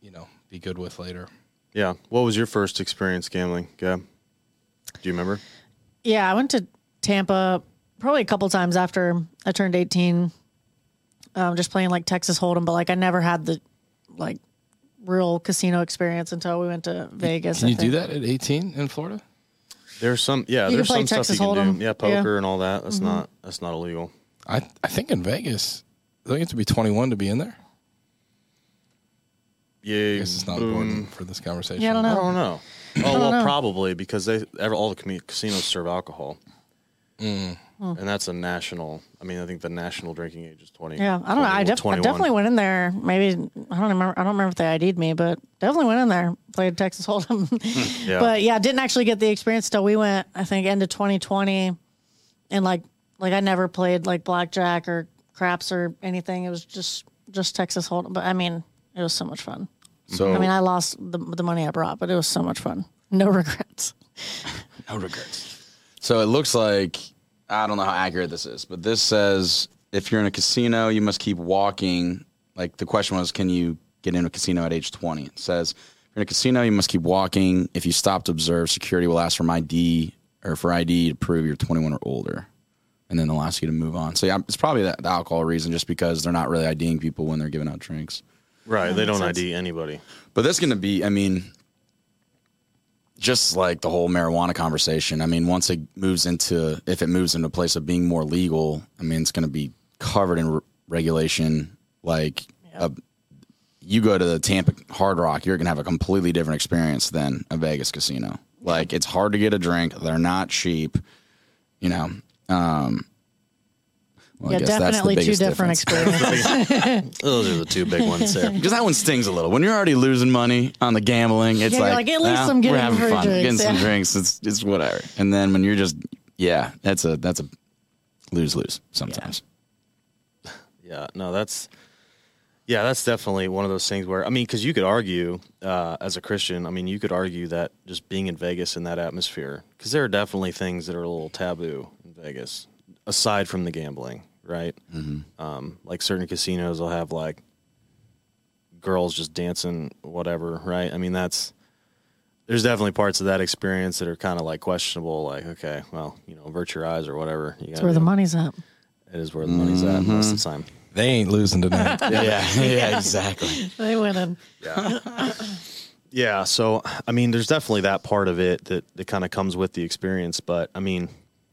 you 0.00 0.10
know 0.12 0.28
be 0.48 0.60
good 0.60 0.78
with 0.78 1.00
later. 1.00 1.26
Yeah. 1.72 1.94
What 2.08 2.20
was 2.20 2.36
your 2.36 2.46
first 2.46 2.78
experience 2.78 3.28
gambling, 3.28 3.66
Gab? 3.78 3.98
Do 3.98 5.08
you 5.08 5.12
remember? 5.12 5.40
Yeah, 6.04 6.30
I 6.30 6.34
went 6.34 6.52
to 6.52 6.68
Tampa 7.02 7.64
probably 7.98 8.22
a 8.22 8.26
couple 8.26 8.48
times 8.48 8.76
after 8.76 9.20
I 9.44 9.50
turned 9.50 9.74
18. 9.74 10.30
Um, 11.36 11.54
just 11.54 11.70
playing 11.70 11.90
like 11.90 12.06
Texas 12.06 12.38
Hold'em, 12.38 12.64
but 12.64 12.72
like 12.72 12.88
I 12.90 12.94
never 12.94 13.20
had 13.20 13.44
the 13.46 13.60
like 14.16 14.38
real 15.04 15.38
casino 15.38 15.82
experience 15.82 16.32
until 16.32 16.58
we 16.60 16.66
went 16.66 16.84
to 16.84 17.08
Vegas. 17.12 17.58
Can 17.60 17.68
I 17.68 17.70
you 17.72 17.76
do 17.76 17.90
that 17.92 18.10
at 18.10 18.24
18 18.24 18.72
in 18.74 18.88
Florida? 18.88 19.20
There's 20.00 20.22
some, 20.22 20.44
yeah. 20.48 20.64
You 20.64 20.70
can 20.70 20.76
there's 20.76 20.86
play 20.88 20.96
some 21.00 21.06
stuff 21.06 21.16
Texas 21.18 21.38
you 21.40 21.46
can 21.46 21.54
Hold'em. 21.56 21.78
do. 21.78 21.84
Yeah, 21.84 21.88
Yeah. 21.88 21.92
poker 21.92 22.36
and 22.38 22.44
all 22.46 22.58
that. 22.58 22.82
That's 22.84 22.98
Mhm. 23.00 23.02
not 23.02 23.30
that's 23.42 23.60
not 23.62 23.72
illegal. 23.74 24.10
I 24.46 24.62
I 24.82 24.88
think 24.88 25.10
in 25.10 25.22
Vegas, 25.22 25.84
I 26.24 26.28
think 26.30 26.38
you 26.38 26.40
have 26.40 26.48
to 26.48 26.56
be 26.56 26.64
21 26.64 27.10
to 27.10 27.16
be 27.16 27.28
in 27.28 27.38
there. 27.38 27.56
Yeah, 29.82 30.14
I 30.14 30.18
guess 30.18 30.34
it's 30.34 30.46
not 30.46 30.58
important 30.60 31.12
for 31.14 31.24
this 31.24 31.38
conversation. 31.40 31.82
Yeah, 31.82 31.90
I 31.90 31.92
don't 31.94 32.02
know. 32.02 32.10
I 32.10 32.14
don't 32.14 32.34
know. 32.34 32.60
Oh 32.96 33.02
don't 33.02 33.20
well, 33.20 33.30
know. 33.32 33.42
probably 33.42 33.94
because 33.94 34.24
they 34.24 34.44
ever 34.58 34.74
all 34.74 34.92
the 34.94 35.20
casinos 35.26 35.64
serve 35.64 35.86
alcohol, 35.86 36.38
Mm. 37.18 37.56
Hmm. 37.78 37.92
and 37.98 38.08
that's 38.08 38.26
a 38.28 38.32
national. 38.32 39.02
I 39.20 39.24
mean, 39.24 39.38
I 39.38 39.44
think 39.46 39.60
the 39.60 39.68
national 39.68 40.14
drinking 40.14 40.44
age 40.46 40.62
is 40.62 40.70
twenty. 40.70 40.96
Yeah, 40.96 41.16
I 41.22 41.34
don't 41.34 41.42
know. 41.42 41.48
I, 41.48 41.62
def- 41.62 41.84
I 41.84 41.96
definitely 42.00 42.30
went 42.30 42.46
in 42.46 42.56
there. 42.56 42.90
Maybe 42.90 43.26
I 43.70 43.76
don't 43.78 43.88
remember. 43.88 44.14
I 44.16 44.22
don't 44.24 44.32
remember 44.32 44.48
if 44.48 44.54
they 44.54 44.66
ID'd 44.66 44.98
me, 44.98 45.12
but 45.12 45.38
definitely 45.60 45.86
went 45.86 46.00
in 46.00 46.08
there. 46.08 46.34
Played 46.54 46.78
Texas 46.78 47.06
Hold'em, 47.08 47.48
Yeah. 48.06 48.18
but 48.20 48.40
yeah, 48.40 48.58
didn't 48.58 48.78
actually 48.78 49.04
get 49.04 49.18
the 49.20 49.28
experience 49.28 49.68
till 49.68 49.84
we 49.84 49.94
went. 49.96 50.26
I 50.34 50.44
think 50.44 50.66
into 50.66 50.86
2020, 50.86 51.76
and 52.50 52.64
like 52.64 52.82
like 53.18 53.32
I 53.34 53.40
never 53.40 53.68
played 53.68 54.06
like 54.06 54.24
blackjack 54.24 54.88
or 54.88 55.06
craps 55.34 55.70
or 55.70 55.94
anything. 56.02 56.44
It 56.44 56.50
was 56.50 56.64
just 56.64 57.04
just 57.30 57.54
Texas 57.56 57.88
Hold'em. 57.88 58.12
But 58.14 58.24
I 58.24 58.32
mean, 58.32 58.64
it 58.94 59.02
was 59.02 59.12
so 59.12 59.26
much 59.26 59.42
fun. 59.42 59.68
So 60.06 60.32
I 60.32 60.38
mean, 60.38 60.50
I 60.50 60.60
lost 60.60 60.96
the 60.98 61.18
the 61.18 61.42
money 61.42 61.66
I 61.68 61.72
brought, 61.72 61.98
but 61.98 62.10
it 62.10 62.14
was 62.14 62.26
so 62.26 62.42
much 62.42 62.60
fun. 62.60 62.86
No 63.10 63.26
regrets. 63.28 63.92
No 64.88 64.96
regrets. 64.96 65.52
So 66.00 66.20
it 66.20 66.26
looks 66.26 66.54
like 66.54 66.96
I 67.48 67.66
don't 67.66 67.76
know 67.76 67.84
how 67.84 67.92
accurate 67.94 68.30
this 68.30 68.46
is, 68.46 68.64
but 68.64 68.82
this 68.82 69.02
says 69.02 69.68
if 69.92 70.10
you're 70.10 70.20
in 70.20 70.26
a 70.26 70.30
casino, 70.30 70.88
you 70.88 71.00
must 71.00 71.20
keep 71.20 71.38
walking. 71.38 72.24
Like 72.54 72.76
the 72.76 72.86
question 72.86 73.16
was, 73.16 73.32
can 73.32 73.48
you 73.48 73.78
get 74.02 74.14
into 74.14 74.26
a 74.26 74.30
casino 74.30 74.64
at 74.64 74.72
age 74.72 74.90
20? 74.90 75.24
It 75.24 75.38
says 75.38 75.72
if 75.72 75.76
you're 76.14 76.20
in 76.20 76.22
a 76.22 76.26
casino, 76.26 76.62
you 76.62 76.72
must 76.72 76.88
keep 76.88 77.02
walking. 77.02 77.68
If 77.74 77.86
you 77.86 77.92
stop 77.92 78.24
to 78.24 78.32
observe, 78.32 78.70
security 78.70 79.06
will 79.06 79.20
ask 79.20 79.36
for 79.36 79.44
my 79.44 79.56
ID 79.56 80.14
or 80.44 80.56
for 80.56 80.72
ID 80.72 81.10
to 81.10 81.14
prove 81.14 81.46
you're 81.46 81.56
21 81.56 81.92
or 81.92 81.98
older, 82.02 82.46
and 83.10 83.18
then 83.18 83.28
they'll 83.28 83.42
ask 83.42 83.62
you 83.62 83.66
to 83.66 83.72
move 83.72 83.96
on. 83.96 84.16
So 84.16 84.26
yeah, 84.26 84.38
it's 84.48 84.56
probably 84.56 84.82
that 84.82 85.02
the 85.02 85.08
alcohol 85.08 85.44
reason, 85.44 85.72
just 85.72 85.86
because 85.86 86.22
they're 86.22 86.32
not 86.32 86.48
really 86.48 86.66
IDing 86.66 86.98
people 86.98 87.26
when 87.26 87.38
they're 87.38 87.48
giving 87.48 87.68
out 87.68 87.78
drinks. 87.78 88.22
right. 88.66 88.92
They 88.94 89.04
don't 89.04 89.18
sense. 89.18 89.38
ID 89.38 89.54
anybody. 89.54 90.00
But 90.34 90.42
that's 90.42 90.60
going 90.60 90.70
to 90.70 90.76
be, 90.76 91.04
I 91.04 91.08
mean, 91.08 91.44
just 93.18 93.56
like 93.56 93.80
the 93.80 93.90
whole 93.90 94.08
marijuana 94.08 94.54
conversation. 94.54 95.20
I 95.20 95.26
mean, 95.26 95.46
once 95.46 95.70
it 95.70 95.80
moves 95.96 96.26
into, 96.26 96.80
if 96.86 97.02
it 97.02 97.06
moves 97.08 97.34
into 97.34 97.46
a 97.46 97.50
place 97.50 97.76
of 97.76 97.86
being 97.86 98.06
more 98.06 98.24
legal, 98.24 98.82
I 99.00 99.02
mean, 99.02 99.22
it's 99.22 99.32
going 99.32 99.46
to 99.46 99.50
be 99.50 99.72
covered 99.98 100.38
in 100.38 100.48
re- 100.48 100.60
regulation. 100.88 101.76
Like, 102.02 102.46
uh, 102.74 102.90
you 103.80 104.00
go 104.00 104.18
to 104.18 104.24
the 104.24 104.38
Tampa 104.38 104.74
Hard 104.92 105.18
Rock, 105.18 105.46
you're 105.46 105.56
going 105.56 105.64
to 105.64 105.70
have 105.70 105.78
a 105.78 105.84
completely 105.84 106.32
different 106.32 106.56
experience 106.56 107.10
than 107.10 107.44
a 107.50 107.56
Vegas 107.56 107.90
casino. 107.90 108.38
Like, 108.60 108.92
it's 108.92 109.06
hard 109.06 109.32
to 109.32 109.38
get 109.38 109.54
a 109.54 109.58
drink. 109.58 109.94
They're 109.94 110.18
not 110.18 110.48
cheap, 110.48 110.98
you 111.80 111.88
know. 111.88 112.10
Um, 112.48 113.06
well, 114.38 114.50
I 114.50 114.52
yeah, 114.54 114.58
guess 114.60 114.68
that's 114.68 114.84
the 114.84 114.90
definitely 114.92 115.24
two 115.24 115.34
different 115.36 115.78
difference. 115.78 116.50
experiences. 116.50 117.18
Those 117.22 117.48
are 117.48 117.56
the 117.58 117.64
two 117.64 117.86
big 117.86 118.02
ones 118.02 118.34
there. 118.34 118.50
Because 118.56 118.72
that 118.72 118.84
one 118.84 118.94
stings 118.94 119.26
a 119.26 119.32
little. 119.32 119.50
When 119.50 119.62
you're 119.62 119.74
already 119.74 119.94
losing 119.94 120.30
money 120.30 120.72
on 120.80 120.94
the 120.94 121.00
gambling, 121.00 121.60
it's 121.60 121.74
Yeah, 121.74 121.80
like, 121.80 121.94
like, 121.94 122.08
at 122.10 122.20
least 122.20 122.34
"Nah, 122.42 122.48
I'm 122.50 122.60
getting 122.60 122.72
we're 122.76 122.80
having 122.82 122.98
fun, 122.98 123.24
drinks," 123.26 123.42
getting 123.42 123.58
some 123.58 123.74
yeah. 123.76 123.80
drinks. 123.80 124.16
It's 124.16 124.40
it's 124.42 124.62
whatever. 124.64 125.00
And 125.18 125.32
then 125.32 125.52
when 125.52 125.64
you're 125.64 125.76
just, 125.76 125.96
yeah, 126.36 126.72
that's 126.82 127.04
a 127.04 127.16
that's 127.16 127.40
a 127.40 127.48
lose 128.32 128.54
lose 128.56 128.80
sometimes. 128.92 129.42
Yeah, 130.82 131.08
no, 131.14 131.32
that's 131.32 131.68
yeah, 132.66 132.82
that's 132.82 133.04
definitely 133.04 133.48
one 133.48 133.64
of 133.64 133.70
those 133.70 133.88
things 133.88 134.06
where 134.06 134.24
I 134.26 134.28
mean, 134.30 134.44
because 134.44 134.64
you 134.64 134.74
could 134.74 134.84
argue 134.84 135.40
uh, 135.62 135.96
as 136.00 136.16
a 136.16 136.20
Christian, 136.20 136.66
I 136.66 136.70
mean, 136.70 136.86
you 136.86 136.98
could 136.98 137.12
argue 137.12 137.46
that 137.48 137.72
just 137.86 138.08
being 138.08 138.26
in 138.26 138.36
Vegas 138.36 138.76
in 138.76 138.84
that 138.84 138.98
atmosphere, 138.98 139.64
because 139.76 139.92
there 139.92 140.04
are 140.04 140.08
definitely 140.08 140.52
things 140.52 140.86
that 140.86 140.94
are 140.96 141.02
a 141.02 141.08
little 141.08 141.28
taboo 141.30 141.88
in 142.04 142.12
Vegas, 142.14 142.66
aside 143.06 143.48
from 143.48 143.64
the 143.64 143.70
gambling, 143.70 144.22
right? 144.42 144.74
Mm-hmm. 144.94 145.42
Um, 145.42 145.78
like 145.84 146.02
certain 146.02 146.26
casinos 146.26 146.80
will 146.80 146.90
have 146.90 147.12
like 147.12 147.42
girls 148.80 149.14
just 149.14 149.32
dancing, 149.34 149.90
whatever, 150.02 150.60
right? 150.64 150.92
I 150.92 150.98
mean, 150.98 151.12
that's 151.12 151.52
there's 152.46 152.62
definitely 152.62 152.92
parts 152.92 153.20
of 153.20 153.26
that 153.26 153.40
experience 153.40 153.98
that 153.98 154.08
are 154.08 154.16
kind 154.16 154.38
of 154.38 154.46
like 154.46 154.60
questionable. 154.60 155.24
Like, 155.24 155.44
okay, 155.46 155.82
well, 155.92 156.18
you 156.26 156.36
know, 156.36 156.44
avert 156.44 156.74
your 156.74 156.86
eyes 156.86 157.08
or 157.08 157.16
whatever. 157.16 157.56
You 157.60 157.66
That's 157.66 157.80
gotta 157.80 157.86
where 157.86 157.94
the 157.94 158.00
money's 158.00 158.34
at. 158.34 158.54
It 159.12 159.20
is 159.20 159.34
where 159.34 159.46
the 159.46 159.52
money's 159.52 159.82
at 159.82 160.02
most 160.02 160.32
of 160.32 160.38
the 160.38 160.44
time. 160.44 160.64
They 160.94 161.08
ain't 161.08 161.30
losing 161.30 161.62
tonight. 161.62 162.00
Yeah, 162.10 162.20
yeah, 162.60 162.96
exactly. 162.96 163.70
They 163.76 163.96
went 163.96 164.16
in. 164.16 164.36
Yeah, 166.10 166.44
so 166.44 166.82
I 167.06 167.12
mean, 167.12 167.30
there's 167.30 167.48
definitely 167.48 167.82
that 167.82 168.02
part 168.02 168.28
of 168.28 168.40
it 168.40 168.64
that, 168.66 168.84
that 168.96 169.06
kind 169.06 169.22
of 169.22 169.30
comes 169.30 169.54
with 169.54 169.74
the 169.74 169.82
experience. 169.82 170.40
But 170.40 170.70
I 170.74 170.80
mean, 170.80 171.10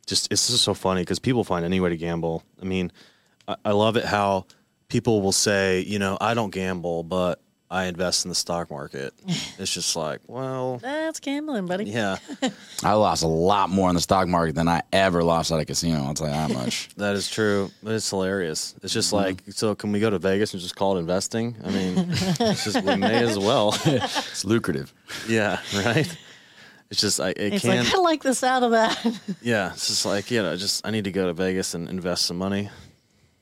just 0.08 0.32
it's 0.32 0.48
just 0.48 0.64
so 0.64 0.74
funny 0.74 1.02
because 1.02 1.20
people 1.20 1.44
find 1.44 1.66
any 1.66 1.80
way 1.80 1.90
to 1.90 1.98
gamble. 1.98 2.44
I 2.62 2.66
mean, 2.66 2.92
I, 3.48 3.56
I 3.66 3.72
love 3.72 3.98
it 3.98 4.06
how 4.06 4.46
people 4.90 5.22
will 5.22 5.32
say, 5.32 5.82
you 5.82 6.00
know, 6.00 6.18
I 6.22 6.34
don't 6.34 6.52
gamble, 6.52 7.04
but 7.04 7.40
I 7.72 7.86
invest 7.86 8.26
in 8.26 8.30
the 8.30 8.36
stock 8.36 8.70
market. 8.70 9.14
It's 9.60 9.72
just 9.74 9.96
like, 9.96 10.20
well, 10.28 10.78
That's 10.80 11.20
gambling, 11.20 11.68
buddy. 11.68 11.86
yeah, 11.86 12.18
I 12.84 12.94
lost 12.94 13.24
a 13.24 13.28
lot 13.28 13.70
more 13.70 13.88
in 13.90 13.96
the 13.96 14.02
stock 14.02 14.28
market 14.28 14.56
than 14.56 14.68
I 14.68 14.82
ever 14.92 15.24
lost 15.24 15.52
at 15.52 15.60
a 15.60 15.66
casino. 15.66 16.04
I'll 16.04 16.14
tell 16.16 16.28
you 16.28 16.34
that 16.34 16.52
much. 16.52 16.90
that 16.98 17.16
is 17.16 17.30
true. 17.30 17.70
But 17.84 17.94
it's 17.94 18.10
hilarious. 18.10 18.76
It's 18.84 18.92
just 18.94 19.14
Mm-hmm. 19.14 19.24
like, 19.26 19.44
so 19.52 19.74
can 19.76 19.92
we 19.92 20.00
go 20.00 20.10
to 20.10 20.18
Vegas 20.20 20.54
and 20.54 20.62
just 20.62 20.76
call 20.76 20.98
it 20.98 21.00
investing? 21.00 21.56
I 21.64 21.70
mean, 21.70 22.08
it's 22.10 22.64
just 22.66 22.82
we 22.84 22.96
may 22.96 23.24
as 23.24 23.38
well. 23.40 23.74
it's 23.86 24.44
lucrative. 24.44 24.92
yeah, 25.30 25.60
right. 25.76 26.18
It's 26.94 27.02
just 27.02 27.20
I 27.20 27.30
it 27.30 27.54
It's 27.56 27.64
can't. 27.64 27.86
like 27.88 27.96
I 27.96 27.98
like 27.98 28.22
the 28.22 28.36
sound 28.36 28.64
of 28.64 28.70
that. 28.72 29.04
Yeah, 29.42 29.72
it's 29.74 29.88
just 29.88 30.06
like 30.06 30.30
you 30.30 30.44
know, 30.44 30.56
just 30.56 30.86
I 30.86 30.92
need 30.92 31.06
to 31.06 31.12
go 31.12 31.26
to 31.26 31.34
Vegas 31.34 31.74
and 31.74 31.90
invest 31.90 32.28
some 32.28 32.38
money. 32.38 32.70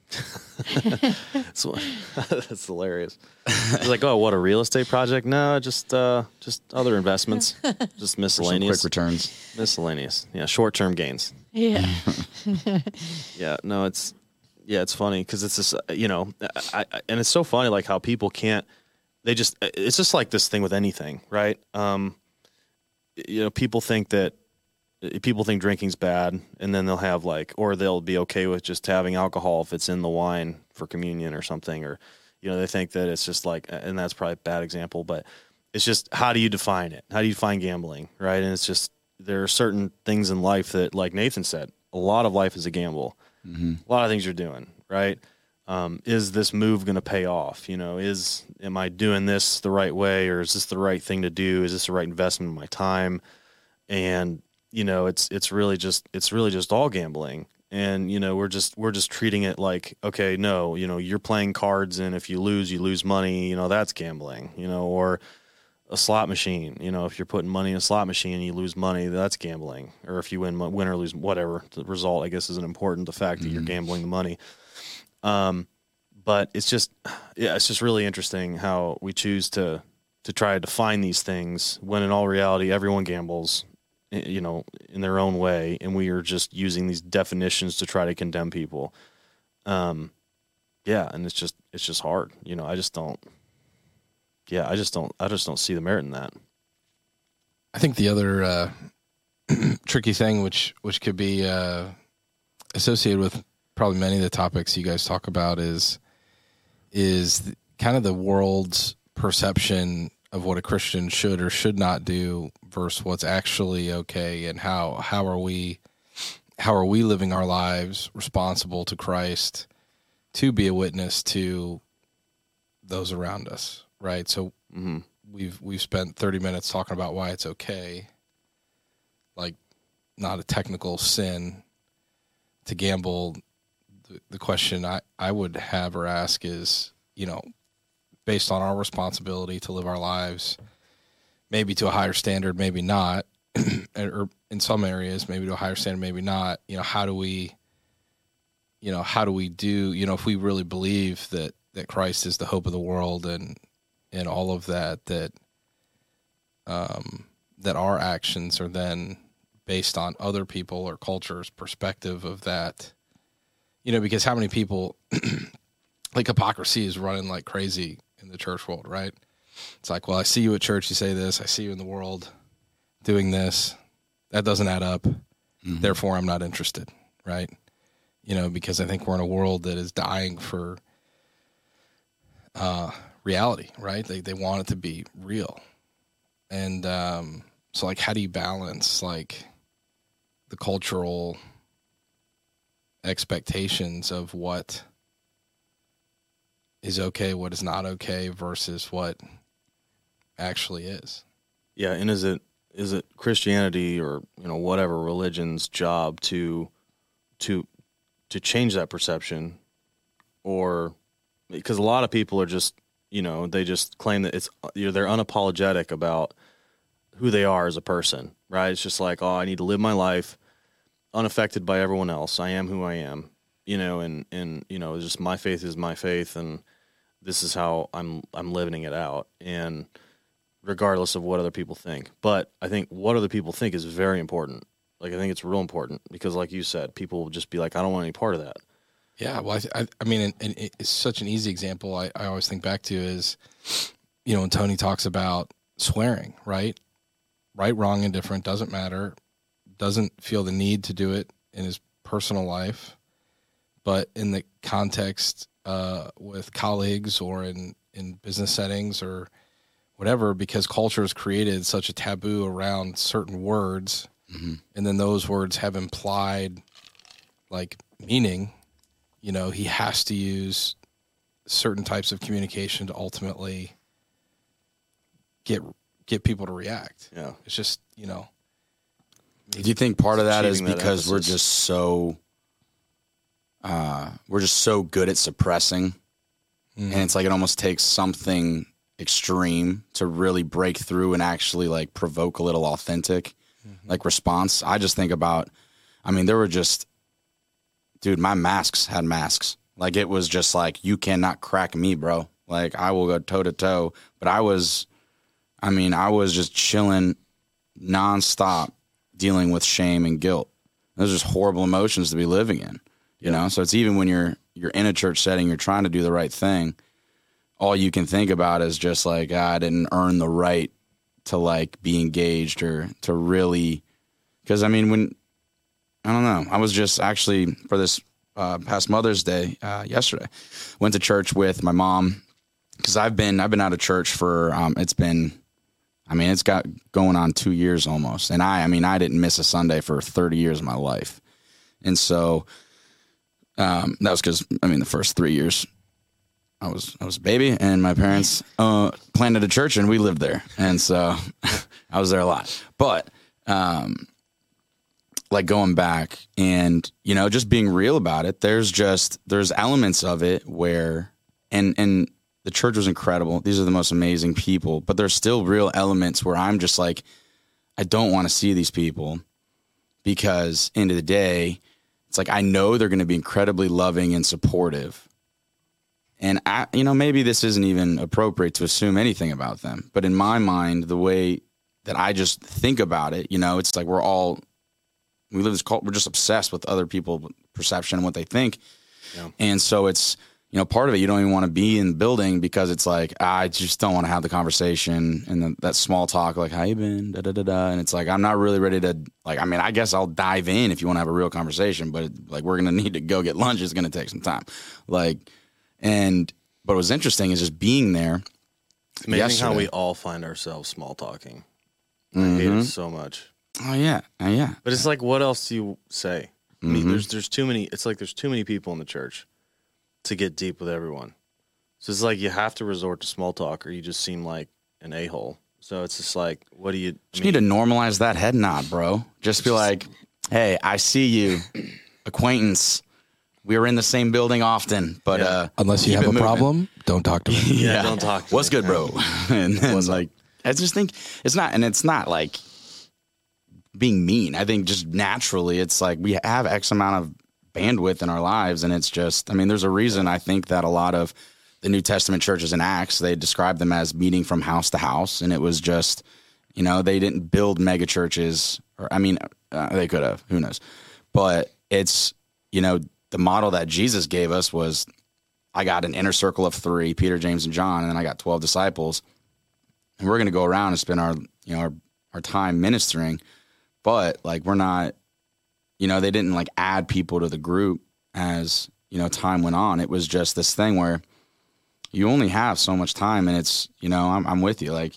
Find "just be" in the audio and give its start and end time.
237.30-237.60, 429.22-429.52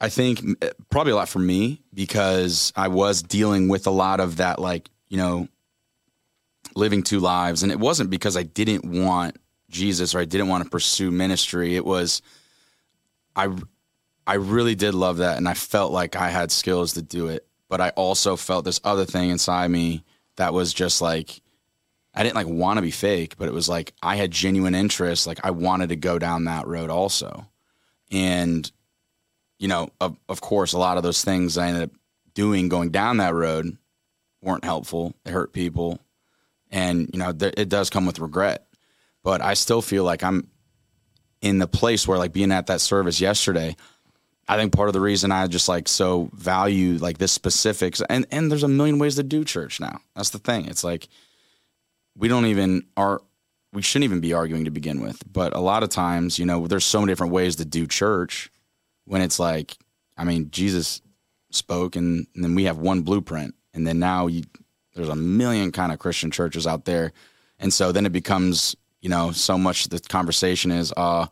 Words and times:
I 0.00 0.08
think 0.08 0.40
eh, 0.62 0.70
probably 0.88 1.10
a 1.10 1.16
lot 1.16 1.28
for 1.28 1.40
me 1.40 1.82
because 1.92 2.72
I 2.76 2.86
was 2.86 3.24
dealing 3.24 3.66
with 3.66 3.88
a 3.88 3.90
lot 3.90 4.20
of 4.20 4.36
that, 4.36 4.60
like, 4.60 4.88
you 5.08 5.16
know, 5.16 5.48
living 6.76 7.02
two 7.02 7.18
lives. 7.18 7.64
And 7.64 7.72
it 7.72 7.80
wasn't 7.80 8.08
because 8.08 8.36
I 8.36 8.44
didn't 8.44 8.84
want 8.84 9.36
Jesus 9.68 10.14
or 10.14 10.20
I 10.20 10.26
didn't 10.26 10.46
want 10.46 10.62
to 10.62 10.70
pursue 10.70 11.10
ministry. 11.10 11.74
It 11.74 11.84
was, 11.84 12.22
I, 13.34 13.48
I 14.28 14.34
really 14.34 14.76
did 14.76 14.94
love 14.94 15.16
that. 15.16 15.38
And 15.38 15.48
I 15.48 15.54
felt 15.54 15.90
like 15.90 16.14
I 16.14 16.28
had 16.28 16.52
skills 16.52 16.92
to 16.92 17.02
do 17.02 17.26
it. 17.26 17.47
But 17.68 17.80
I 17.80 17.90
also 17.90 18.36
felt 18.36 18.64
this 18.64 18.80
other 18.82 19.04
thing 19.04 19.30
inside 19.30 19.70
me 19.70 20.04
that 20.36 20.54
was 20.54 20.72
just 20.72 21.00
like, 21.02 21.42
I 22.14 22.22
didn't 22.22 22.36
like 22.36 22.46
want 22.46 22.78
to 22.78 22.82
be 22.82 22.90
fake, 22.90 23.36
but 23.36 23.48
it 23.48 23.54
was 23.54 23.68
like 23.68 23.92
I 24.02 24.16
had 24.16 24.30
genuine 24.30 24.74
interest. 24.74 25.26
Like 25.26 25.40
I 25.44 25.50
wanted 25.50 25.90
to 25.90 25.96
go 25.96 26.18
down 26.18 26.44
that 26.44 26.66
road 26.66 26.90
also. 26.90 27.46
And, 28.10 28.70
you 29.58 29.68
know, 29.68 29.90
of, 30.00 30.16
of 30.28 30.40
course, 30.40 30.72
a 30.72 30.78
lot 30.78 30.96
of 30.96 31.02
those 31.02 31.22
things 31.22 31.58
I 31.58 31.68
ended 31.68 31.84
up 31.84 31.90
doing 32.34 32.68
going 32.68 32.90
down 32.90 33.18
that 33.18 33.34
road 33.34 33.76
weren't 34.40 34.64
helpful. 34.64 35.12
They 35.24 35.32
hurt 35.32 35.52
people. 35.52 35.98
And, 36.70 37.10
you 37.12 37.18
know, 37.18 37.32
th- 37.32 37.54
it 37.56 37.68
does 37.68 37.90
come 37.90 38.06
with 38.06 38.18
regret. 38.18 38.66
But 39.22 39.42
I 39.42 39.54
still 39.54 39.82
feel 39.82 40.04
like 40.04 40.22
I'm 40.22 40.48
in 41.40 41.58
the 41.58 41.66
place 41.66 42.06
where, 42.06 42.18
like, 42.18 42.32
being 42.32 42.52
at 42.52 42.66
that 42.68 42.80
service 42.80 43.20
yesterday, 43.20 43.76
I 44.48 44.56
think 44.56 44.72
part 44.72 44.88
of 44.88 44.94
the 44.94 45.00
reason 45.00 45.30
I 45.30 45.46
just 45.46 45.68
like 45.68 45.88
so 45.88 46.30
value 46.32 46.98
like 46.98 47.18
this 47.18 47.32
specifics 47.32 48.00
and 48.08 48.26
and 48.30 48.50
there's 48.50 48.62
a 48.62 48.68
million 48.68 48.98
ways 48.98 49.16
to 49.16 49.22
do 49.22 49.44
church 49.44 49.78
now. 49.80 50.00
That's 50.16 50.30
the 50.30 50.38
thing. 50.38 50.66
It's 50.66 50.84
like 50.84 51.08
we 52.16 52.28
don't 52.28 52.46
even 52.46 52.84
are 52.96 53.20
we 53.72 53.82
shouldn't 53.82 54.04
even 54.04 54.20
be 54.20 54.32
arguing 54.32 54.64
to 54.64 54.70
begin 54.70 55.00
with. 55.00 55.22
But 55.30 55.54
a 55.54 55.60
lot 55.60 55.82
of 55.82 55.90
times, 55.90 56.38
you 56.38 56.46
know, 56.46 56.66
there's 56.66 56.84
so 56.84 57.00
many 57.00 57.10
different 57.10 57.32
ways 57.32 57.56
to 57.56 57.64
do 57.64 57.86
church 57.86 58.50
when 59.04 59.20
it's 59.20 59.38
like, 59.38 59.76
I 60.16 60.24
mean, 60.24 60.50
Jesus 60.50 61.02
spoke 61.50 61.96
and, 61.96 62.26
and 62.34 62.44
then 62.44 62.54
we 62.54 62.64
have 62.64 62.78
one 62.78 63.02
blueprint. 63.02 63.54
And 63.74 63.86
then 63.86 63.98
now 63.98 64.26
you, 64.26 64.44
there's 64.94 65.08
a 65.08 65.16
million 65.16 65.70
kind 65.70 65.92
of 65.92 65.98
Christian 65.98 66.30
churches 66.30 66.66
out 66.66 66.84
there. 66.84 67.12
And 67.58 67.72
so 67.72 67.92
then 67.92 68.06
it 68.06 68.12
becomes, 68.12 68.74
you 69.00 69.08
know, 69.08 69.32
so 69.32 69.58
much 69.58 69.88
the 69.88 70.00
conversation 70.00 70.70
is, 70.70 70.92
uh, 70.96 71.26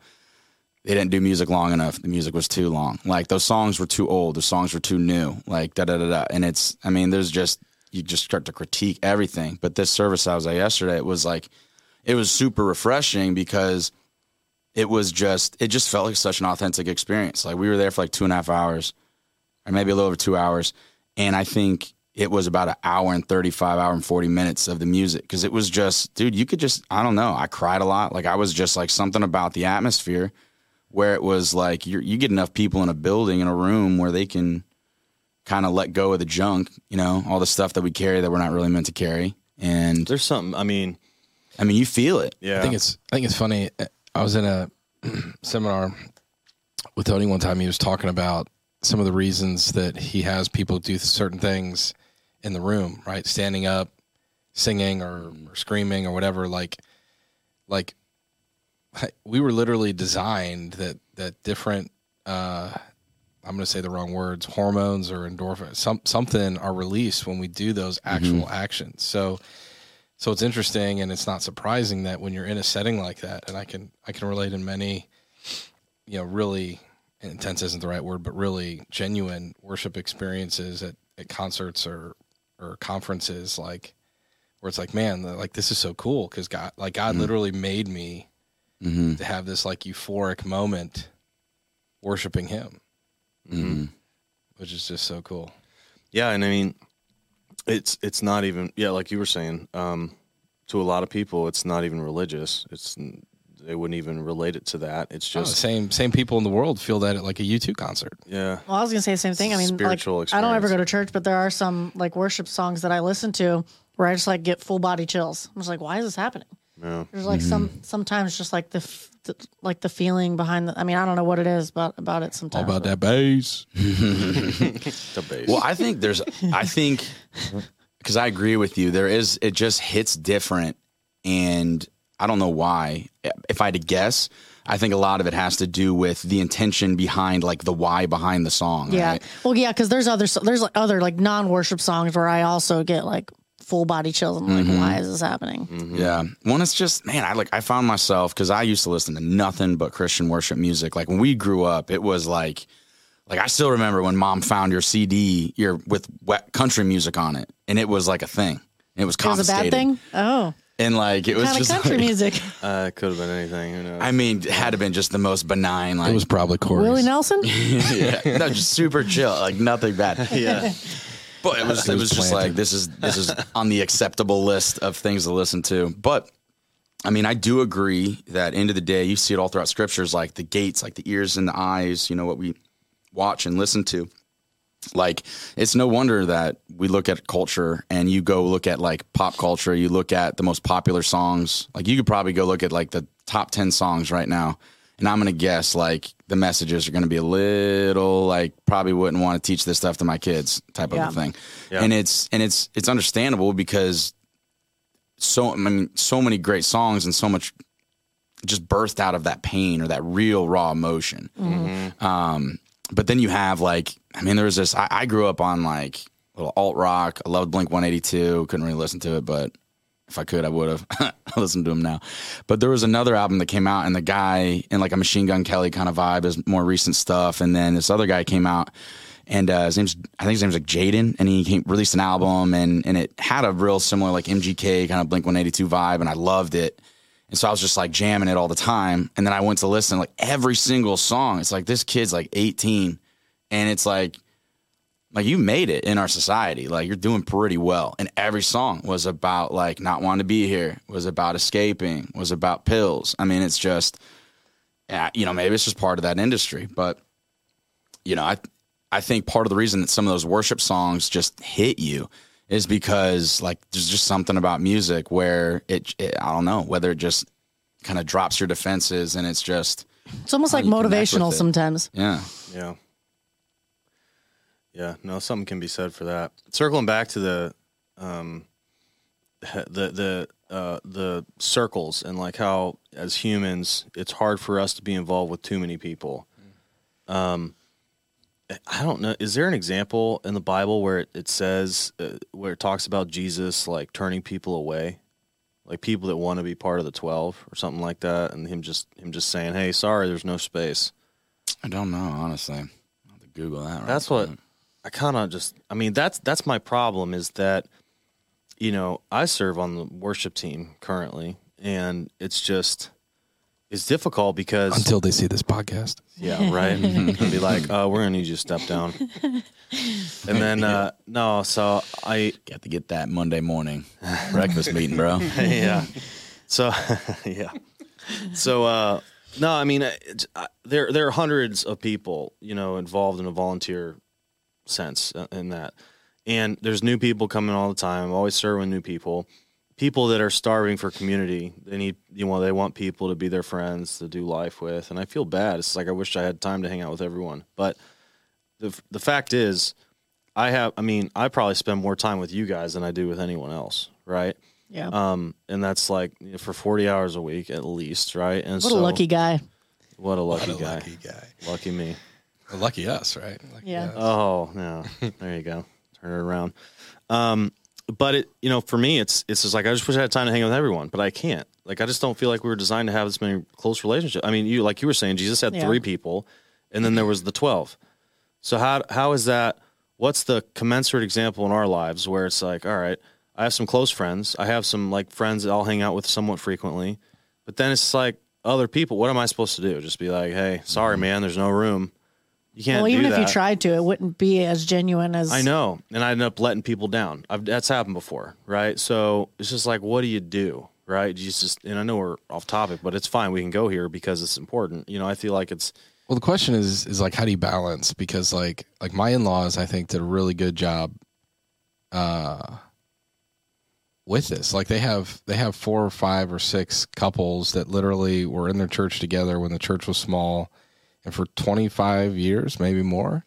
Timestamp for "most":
165.18-165.48, 190.43-190.62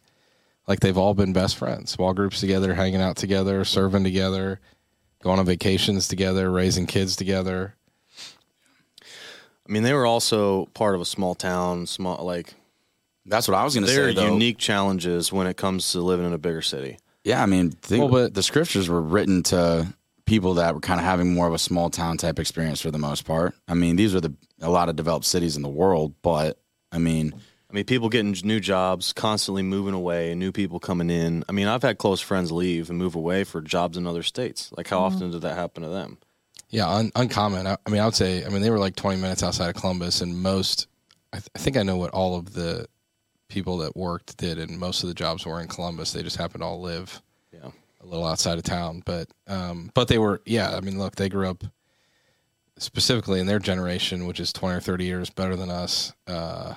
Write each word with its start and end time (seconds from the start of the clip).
Like 0.68 0.82
they've 0.82 0.98
all 0.98 1.16
been 1.16 1.34
best 1.34 1.56
friends, 1.58 1.90
small 1.90 2.14
groups 2.14 2.40
together, 2.42 2.76
hanging 2.76 3.02
out 3.02 3.16
together, 3.16 3.64
serving 3.64 4.04
together, 4.04 4.60
going 5.24 5.40
on 5.40 5.46
vacations 5.46 6.08
together, 6.08 6.52
raising 6.52 6.86
kids 6.86 7.16
together. 7.16 7.74
I 9.02 9.72
mean, 9.72 9.84
they 9.84 9.94
were 9.94 10.06
also 10.06 10.66
part 10.68 10.94
of 10.94 11.02
a 11.02 11.06
small 11.06 11.34
town, 11.34 11.88
small 11.88 12.24
like 12.24 12.54
That's 13.26 13.48
what 13.48 13.56
I 13.56 13.64
was 13.64 13.74
going 13.74 13.86
to 13.86 13.90
say. 13.90 13.96
there 13.96 14.06
are 14.08 14.10
say. 14.10 14.16
Though. 14.16 14.34
unique 14.34 14.58
challenges 14.58 15.32
when 15.34 15.48
it 15.48 15.58
comes 15.58 15.92
to 15.94 16.02
living 16.02 16.26
in 16.26 16.34
a 16.34 16.38
bigger 16.38 16.62
city. 16.62 16.98
Yeah, 17.24 17.42
I 17.42 17.46
mean, 17.46 17.72
think, 17.72 18.02
Well, 18.04 18.26
but- 18.26 18.34
the 18.34 18.44
scriptures 18.44 18.90
were 18.90 19.02
written 19.02 19.42
to 19.44 19.88
people 20.26 20.56
that 20.56 20.76
were 20.76 20.82
kind 20.82 21.00
of 21.00 21.06
having 21.06 21.34
more 21.34 21.48
of 21.48 21.54
a 21.54 21.58
small 21.60 21.90
town 21.90 22.18
type 22.18 22.38
experience 22.40 22.82
for 22.82 22.92
the 22.92 23.00
most 23.00 23.26
part. 23.26 23.56
I 23.68 23.74
mean, 23.74 23.96
these 23.96 24.14
are 24.14 24.22
the 24.22 24.34
a 24.62 24.70
lot 24.70 24.90
of 24.90 24.96
developed 24.96 25.26
cities 25.26 25.56
in 25.56 25.62
the 25.64 25.70
world, 25.70 26.14
but 26.22 26.60
I 26.92 26.98
mean, 26.98 27.34
I 27.70 27.76
mean, 27.76 27.86
people 27.86 28.10
getting 28.10 28.36
new 28.44 28.60
jobs, 28.60 29.14
constantly 29.14 29.62
moving 29.62 29.94
away, 29.94 30.34
new 30.34 30.52
people 30.52 30.80
coming 30.80 31.10
in. 31.12 31.44
I 31.48 31.52
mean, 31.52 31.68
I've 31.68 31.84
had 31.84 32.00
close 32.00 32.20
friends 32.20 32.52
leave 32.52 32.90
and 32.90 32.98
move 32.98 33.14
away 33.16 33.44
for 33.44 33.62
jobs 33.62 33.96
in 33.96 34.08
other 34.08 34.24
states. 34.24 34.72
Like, 34.76 34.88
how 34.88 35.00
often 35.00 35.30
did 35.32 35.42
that 35.42 35.54
happen 35.56 35.84
to 35.84 35.90
them? 35.90 36.18
Yeah, 36.70 36.88
un- 36.90 37.12
uncommon. 37.16 37.68
I, 37.68 37.78
I 37.86 37.90
mean, 37.92 38.02
I 38.02 38.06
would 38.06 38.16
say, 38.16 38.44
I 38.44 38.50
mean, 38.50 38.62
they 38.64 38.72
were 38.72 38.80
like 38.80 38.96
20 38.96 39.22
minutes 39.22 39.44
outside 39.44 39.70
of 39.70 39.76
Columbus, 39.80 40.22
and 40.22 40.42
most, 40.42 40.88
I, 41.32 41.38
th- 41.38 41.50
I 41.56 41.60
think 41.60 41.78
I 41.78 41.84
know 41.84 41.98
what 41.98 42.10
all 42.12 42.36
of 42.38 42.54
the 42.54 42.88
people 43.50 43.78
that 43.80 43.96
worked 43.96 44.38
did, 44.38 44.58
and 44.58 44.80
most 44.80 45.04
of 45.04 45.10
the 45.10 45.16
jobs 45.16 45.46
were 45.46 45.62
in 45.62 45.68
Columbus. 45.68 46.12
They 46.12 46.24
just 46.24 46.38
happened 46.38 46.62
to 46.62 46.66
all 46.68 46.82
live 46.82 47.22
Yeah. 47.54 47.70
a 48.02 48.06
little 48.06 48.26
outside 48.26 48.58
of 48.58 48.64
town, 48.64 49.04
but, 49.06 49.28
um, 49.48 49.92
but 49.94 50.08
they 50.08 50.18
were, 50.18 50.42
yeah. 50.46 50.76
I 50.76 50.82
mean, 50.82 50.98
look, 50.98 51.16
they 51.16 51.30
grew 51.30 51.48
up 51.48 51.64
specifically 52.78 53.40
in 53.40 53.46
their 53.48 53.60
generation, 53.60 54.26
which 54.26 54.40
is 54.40 54.54
20 54.54 54.78
or 54.78 54.82
30 54.82 55.06
years 55.06 55.30
better 55.30 55.56
than 55.56 55.70
us. 55.70 56.14
Uh, 56.28 56.74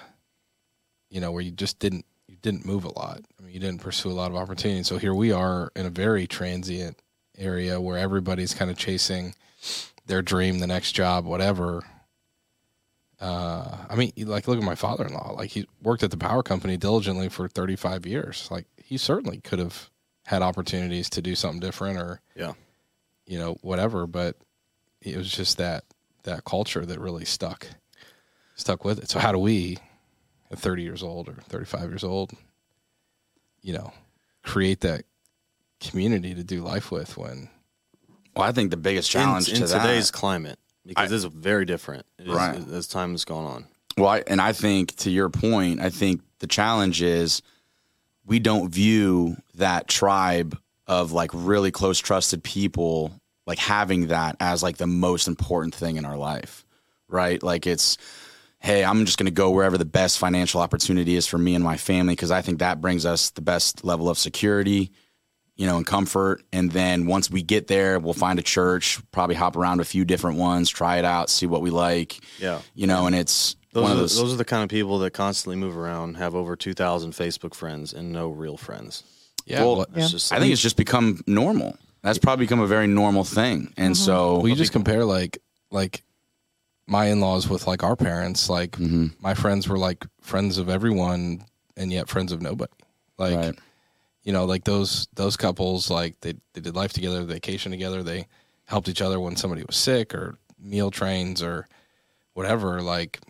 you 1.13 1.21
know, 1.21 1.31
where 1.31 1.43
you 1.43 1.51
just 1.51 1.79
didn't, 1.79 2.07
you 2.27 2.37
didn't 2.41 2.65
move 2.65 2.85
a 2.85 2.99
lot. 2.99 3.21
I 3.39 3.43
mean, 3.45 3.53
you 3.53 3.61
didn't 3.61 3.83
pursue 3.83 4.11
a 4.11 4.13
lot 4.15 4.31
of 4.31 4.37
opportunity. 4.37 4.83
So 4.83 4.97
here 4.97 5.15
we 5.15 5.31
are 5.31 5.71
in 5.77 5.85
a 5.85 5.91
very 5.91 6.27
transient 6.27 6.99
area 7.37 7.79
where 7.81 7.99
everybody's 7.99 8.55
kind 8.55 8.71
of 8.71 8.79
chasing 8.79 9.35
their 10.07 10.23
dream, 10.23 10.59
the 10.59 10.67
next 10.67 10.93
job, 10.93 11.27
whatever. 11.27 11.83
Uh, 13.21 13.77
I 13.89 13.95
mean, 13.95 14.13
like, 14.17 14.49
look 14.49 14.59
at 14.59 14.65
my 14.65 14.75
father 14.75 15.05
in 15.07 15.13
law. 15.13 15.33
Like, 15.37 15.51
he 15.51 15.69
worked 15.83 16.03
at 16.03 16.11
the 16.11 16.17
power 16.17 16.43
company 16.43 16.77
diligently 16.79 17.29
for 17.29 17.47
35 17.47 18.07
years. 18.07 18.49
Like, 18.51 18.67
he 18.83 18.97
certainly 18.97 19.39
could 19.39 19.59
have 19.59 19.91
had 20.25 20.43
opportunities 20.43 21.09
to 21.11 21.23
do 21.23 21.35
something 21.35 21.61
different 21.61 21.99
or, 21.99 22.21
Yeah. 22.35 22.55
you 23.27 23.39
know, 23.39 23.59
whatever. 23.61 24.07
But 24.07 24.37
it 25.03 25.17
was 25.17 25.31
just 25.31 25.59
that, 25.59 25.85
that 26.25 26.45
culture 26.45 26.85
that 26.87 26.99
really 26.99 27.25
stuck, 27.25 27.67
stuck 28.57 28.85
with 28.85 28.99
it. 28.99 29.09
So, 29.11 29.19
how 29.21 29.31
do 29.31 29.39
we, 29.39 29.79
at 30.53 30.59
30 30.59 30.83
years 30.83 31.03
old 31.03 31.29
or 31.29 31.35
35 31.49 31.89
years 31.91 32.05
old, 32.05 32.33
you 33.63 33.73
know, 33.73 33.93
create 34.45 34.81
that 34.81 35.05
community 35.81 36.35
to 36.35 36.45
do 36.45 36.63
life 36.63 36.91
with 36.91 37.17
when, 37.17 37.49
well, 38.37 38.45
I 38.49 38.53
think 38.53 38.71
the 38.71 38.77
biggest 38.77 39.11
challenge 39.11 39.49
in, 39.49 39.57
to 39.57 39.65
in 39.65 39.71
that, 39.71 39.81
today's 39.83 40.11
climate 40.11 40.59
because 40.87 41.05
I- 41.05 41.09
this 41.09 41.25
is 41.25 41.31
very 41.33 41.65
different 41.65 42.07
as, 42.19 42.27
Right. 42.27 42.69
as 42.69 42.87
time 42.87 43.13
has 43.13 43.25
gone 43.25 43.45
on. 43.45 43.67
Well, 43.97 44.09
I, 44.09 44.19
and 44.27 44.41
I 44.41 44.53
think 44.53 44.97
to 44.97 45.11
your 45.11 45.29
point, 45.29 45.81
I 45.81 45.91
think 45.91 46.23
the 46.39 46.47
challenge 46.47 47.03
is 47.03 47.43
we 48.25 48.39
don't 48.39 48.71
view 48.71 49.37
that 49.55 49.87
tribe 49.89 50.59
of 50.87 51.13
like 51.13 51.31
really 51.35 51.71
close, 51.71 51.99
trusted 51.99 52.43
people, 52.43 53.13
like 53.47 53.59
having 53.59 54.07
that 54.09 54.37
as 54.41 54.63
like 54.63 54.79
the 54.79 54.87
most 54.87 55.29
important 55.29 55.75
thing 55.75 55.97
in 55.97 56.05
our 56.05 56.17
life, 56.17 56.65
right? 57.09 57.43
Like 57.43 57.67
it's, 57.67 57.99
hey, 58.63 58.85
I'm 58.85 59.05
just 59.05 59.19
going 59.19 59.27
to 59.27 59.33
go 59.33 59.51
wherever 59.51 59.77
the 59.77 59.85
best 59.85 60.19
financial 60.19 60.61
opportunity 60.61 61.17
is 61.17 61.27
for 61.27 61.37
me 61.37 61.57
and 61.57 61.65
my 61.65 61.77
family 61.77 62.13
because 62.13 62.31
I 62.31 62.43
think 62.43 62.61
that 62.61 62.81
brings 62.81 63.05
us 63.05 63.31
the 63.31 63.41
best 63.41 63.85
level 63.85 64.09
of 64.09 64.19
security, 64.19 64.93
you 65.57 65.67
know, 65.67 65.79
and 65.79 65.85
comfort. 65.87 66.45
And 66.53 66.71
then 66.71 67.07
once 67.07 67.29
we 67.29 67.43
get 67.43 67.67
there, 67.67 67.99
we'll 67.99 68.15
find 68.15 68.39
a 68.39 68.43
church, 68.43 69.01
probably 69.11 69.35
hop 69.35 69.57
around 69.57 69.81
a 69.81 69.85
few 69.85 70.05
different 70.05 70.39
ones, 70.39 70.71
try 70.71 70.99
it 70.99 71.05
out, 71.05 71.29
see 71.29 71.47
what 71.47 71.61
we 71.61 71.71
like. 71.71 72.21
Yeah. 72.39 72.61
You 72.75 72.87
know, 72.87 73.07
and 73.07 73.17
it's 73.17 73.57
Those 73.73 73.83
one 73.83 73.91
are, 73.91 73.95
of 73.95 73.99
the, 73.99 74.03
those. 74.05 74.17
those 74.17 74.33
are 74.33 74.37
the 74.37 74.45
kind 74.45 74.63
of 74.63 74.69
people 74.69 75.01
that 75.01 75.11
constantly 75.11 75.57
move 75.57 75.77
around, 75.77 76.17
have 76.19 76.37
over 76.37 76.55
2,000 76.55 77.11
Facebook 77.13 77.55
friends, 77.55 77.93
and 77.93 78.13
no 78.13 78.29
real 78.31 78.57
friends. 78.57 79.03
yeah, 79.45 79.61
Well, 79.61 79.77
what- 79.77 79.89
It's 79.97 80.13
just 80.13 80.33
I 80.33 80.39
think 80.39 80.53
it's 80.53 80.63
just 80.63 80.77
become 80.77 81.21
normal. 81.27 81.77
That's 82.03 82.19
probably 82.19 82.45
become 82.45 82.61
a 82.61 82.67
very 82.69 82.87
normal 82.87 83.25
thing. 83.25 83.73
And 83.77 83.95
mm-hmm. 83.95 84.05
so, 84.05 84.39
Well, 84.39 84.49
you 84.49 84.55
just 84.55 84.73
compare 84.73 85.05
like 85.05 85.39
like 85.73 86.05
my 86.87 87.07
in 87.07 87.21
laws 87.21 87.49
with 87.49 87.67
like 87.67 87.83
our 87.83 87.97
parents. 87.97 88.49
Like 88.49 88.73
mm-hmm. 88.73 89.09
my 89.21 89.35
friends 89.35 89.69
were 89.69 89.79
like 89.79 90.07
friends 90.21 90.59
of 90.59 90.69
everyone, 90.69 91.45
and 91.77 91.93
yet 91.93 92.09
friends 92.09 92.33
of 92.33 92.43
nobody. 92.43 92.73
Like 93.19 93.37
Right. 93.37 93.59
you 94.25 94.33
know, 94.33 94.45
like 94.45 94.65
those 94.65 95.09
those 95.15 95.37
couples, 95.37 95.91
like 95.91 96.21
they 96.21 96.35
they 96.55 96.61
did 96.61 96.75
life 96.77 96.93
together, 96.93 97.23
vacation 97.25 97.73
together. 97.73 98.03
They 98.03 98.27
helped 98.67 98.89
each 98.89 99.03
other 99.03 99.21
when 99.21 99.37
somebody 99.37 99.65
was 99.67 99.77
sick 99.77 100.15
or 100.15 100.39
meal 100.59 100.91
trains 100.91 101.43
or 101.43 101.67
whatever. 102.35 102.81
Like 102.83 103.21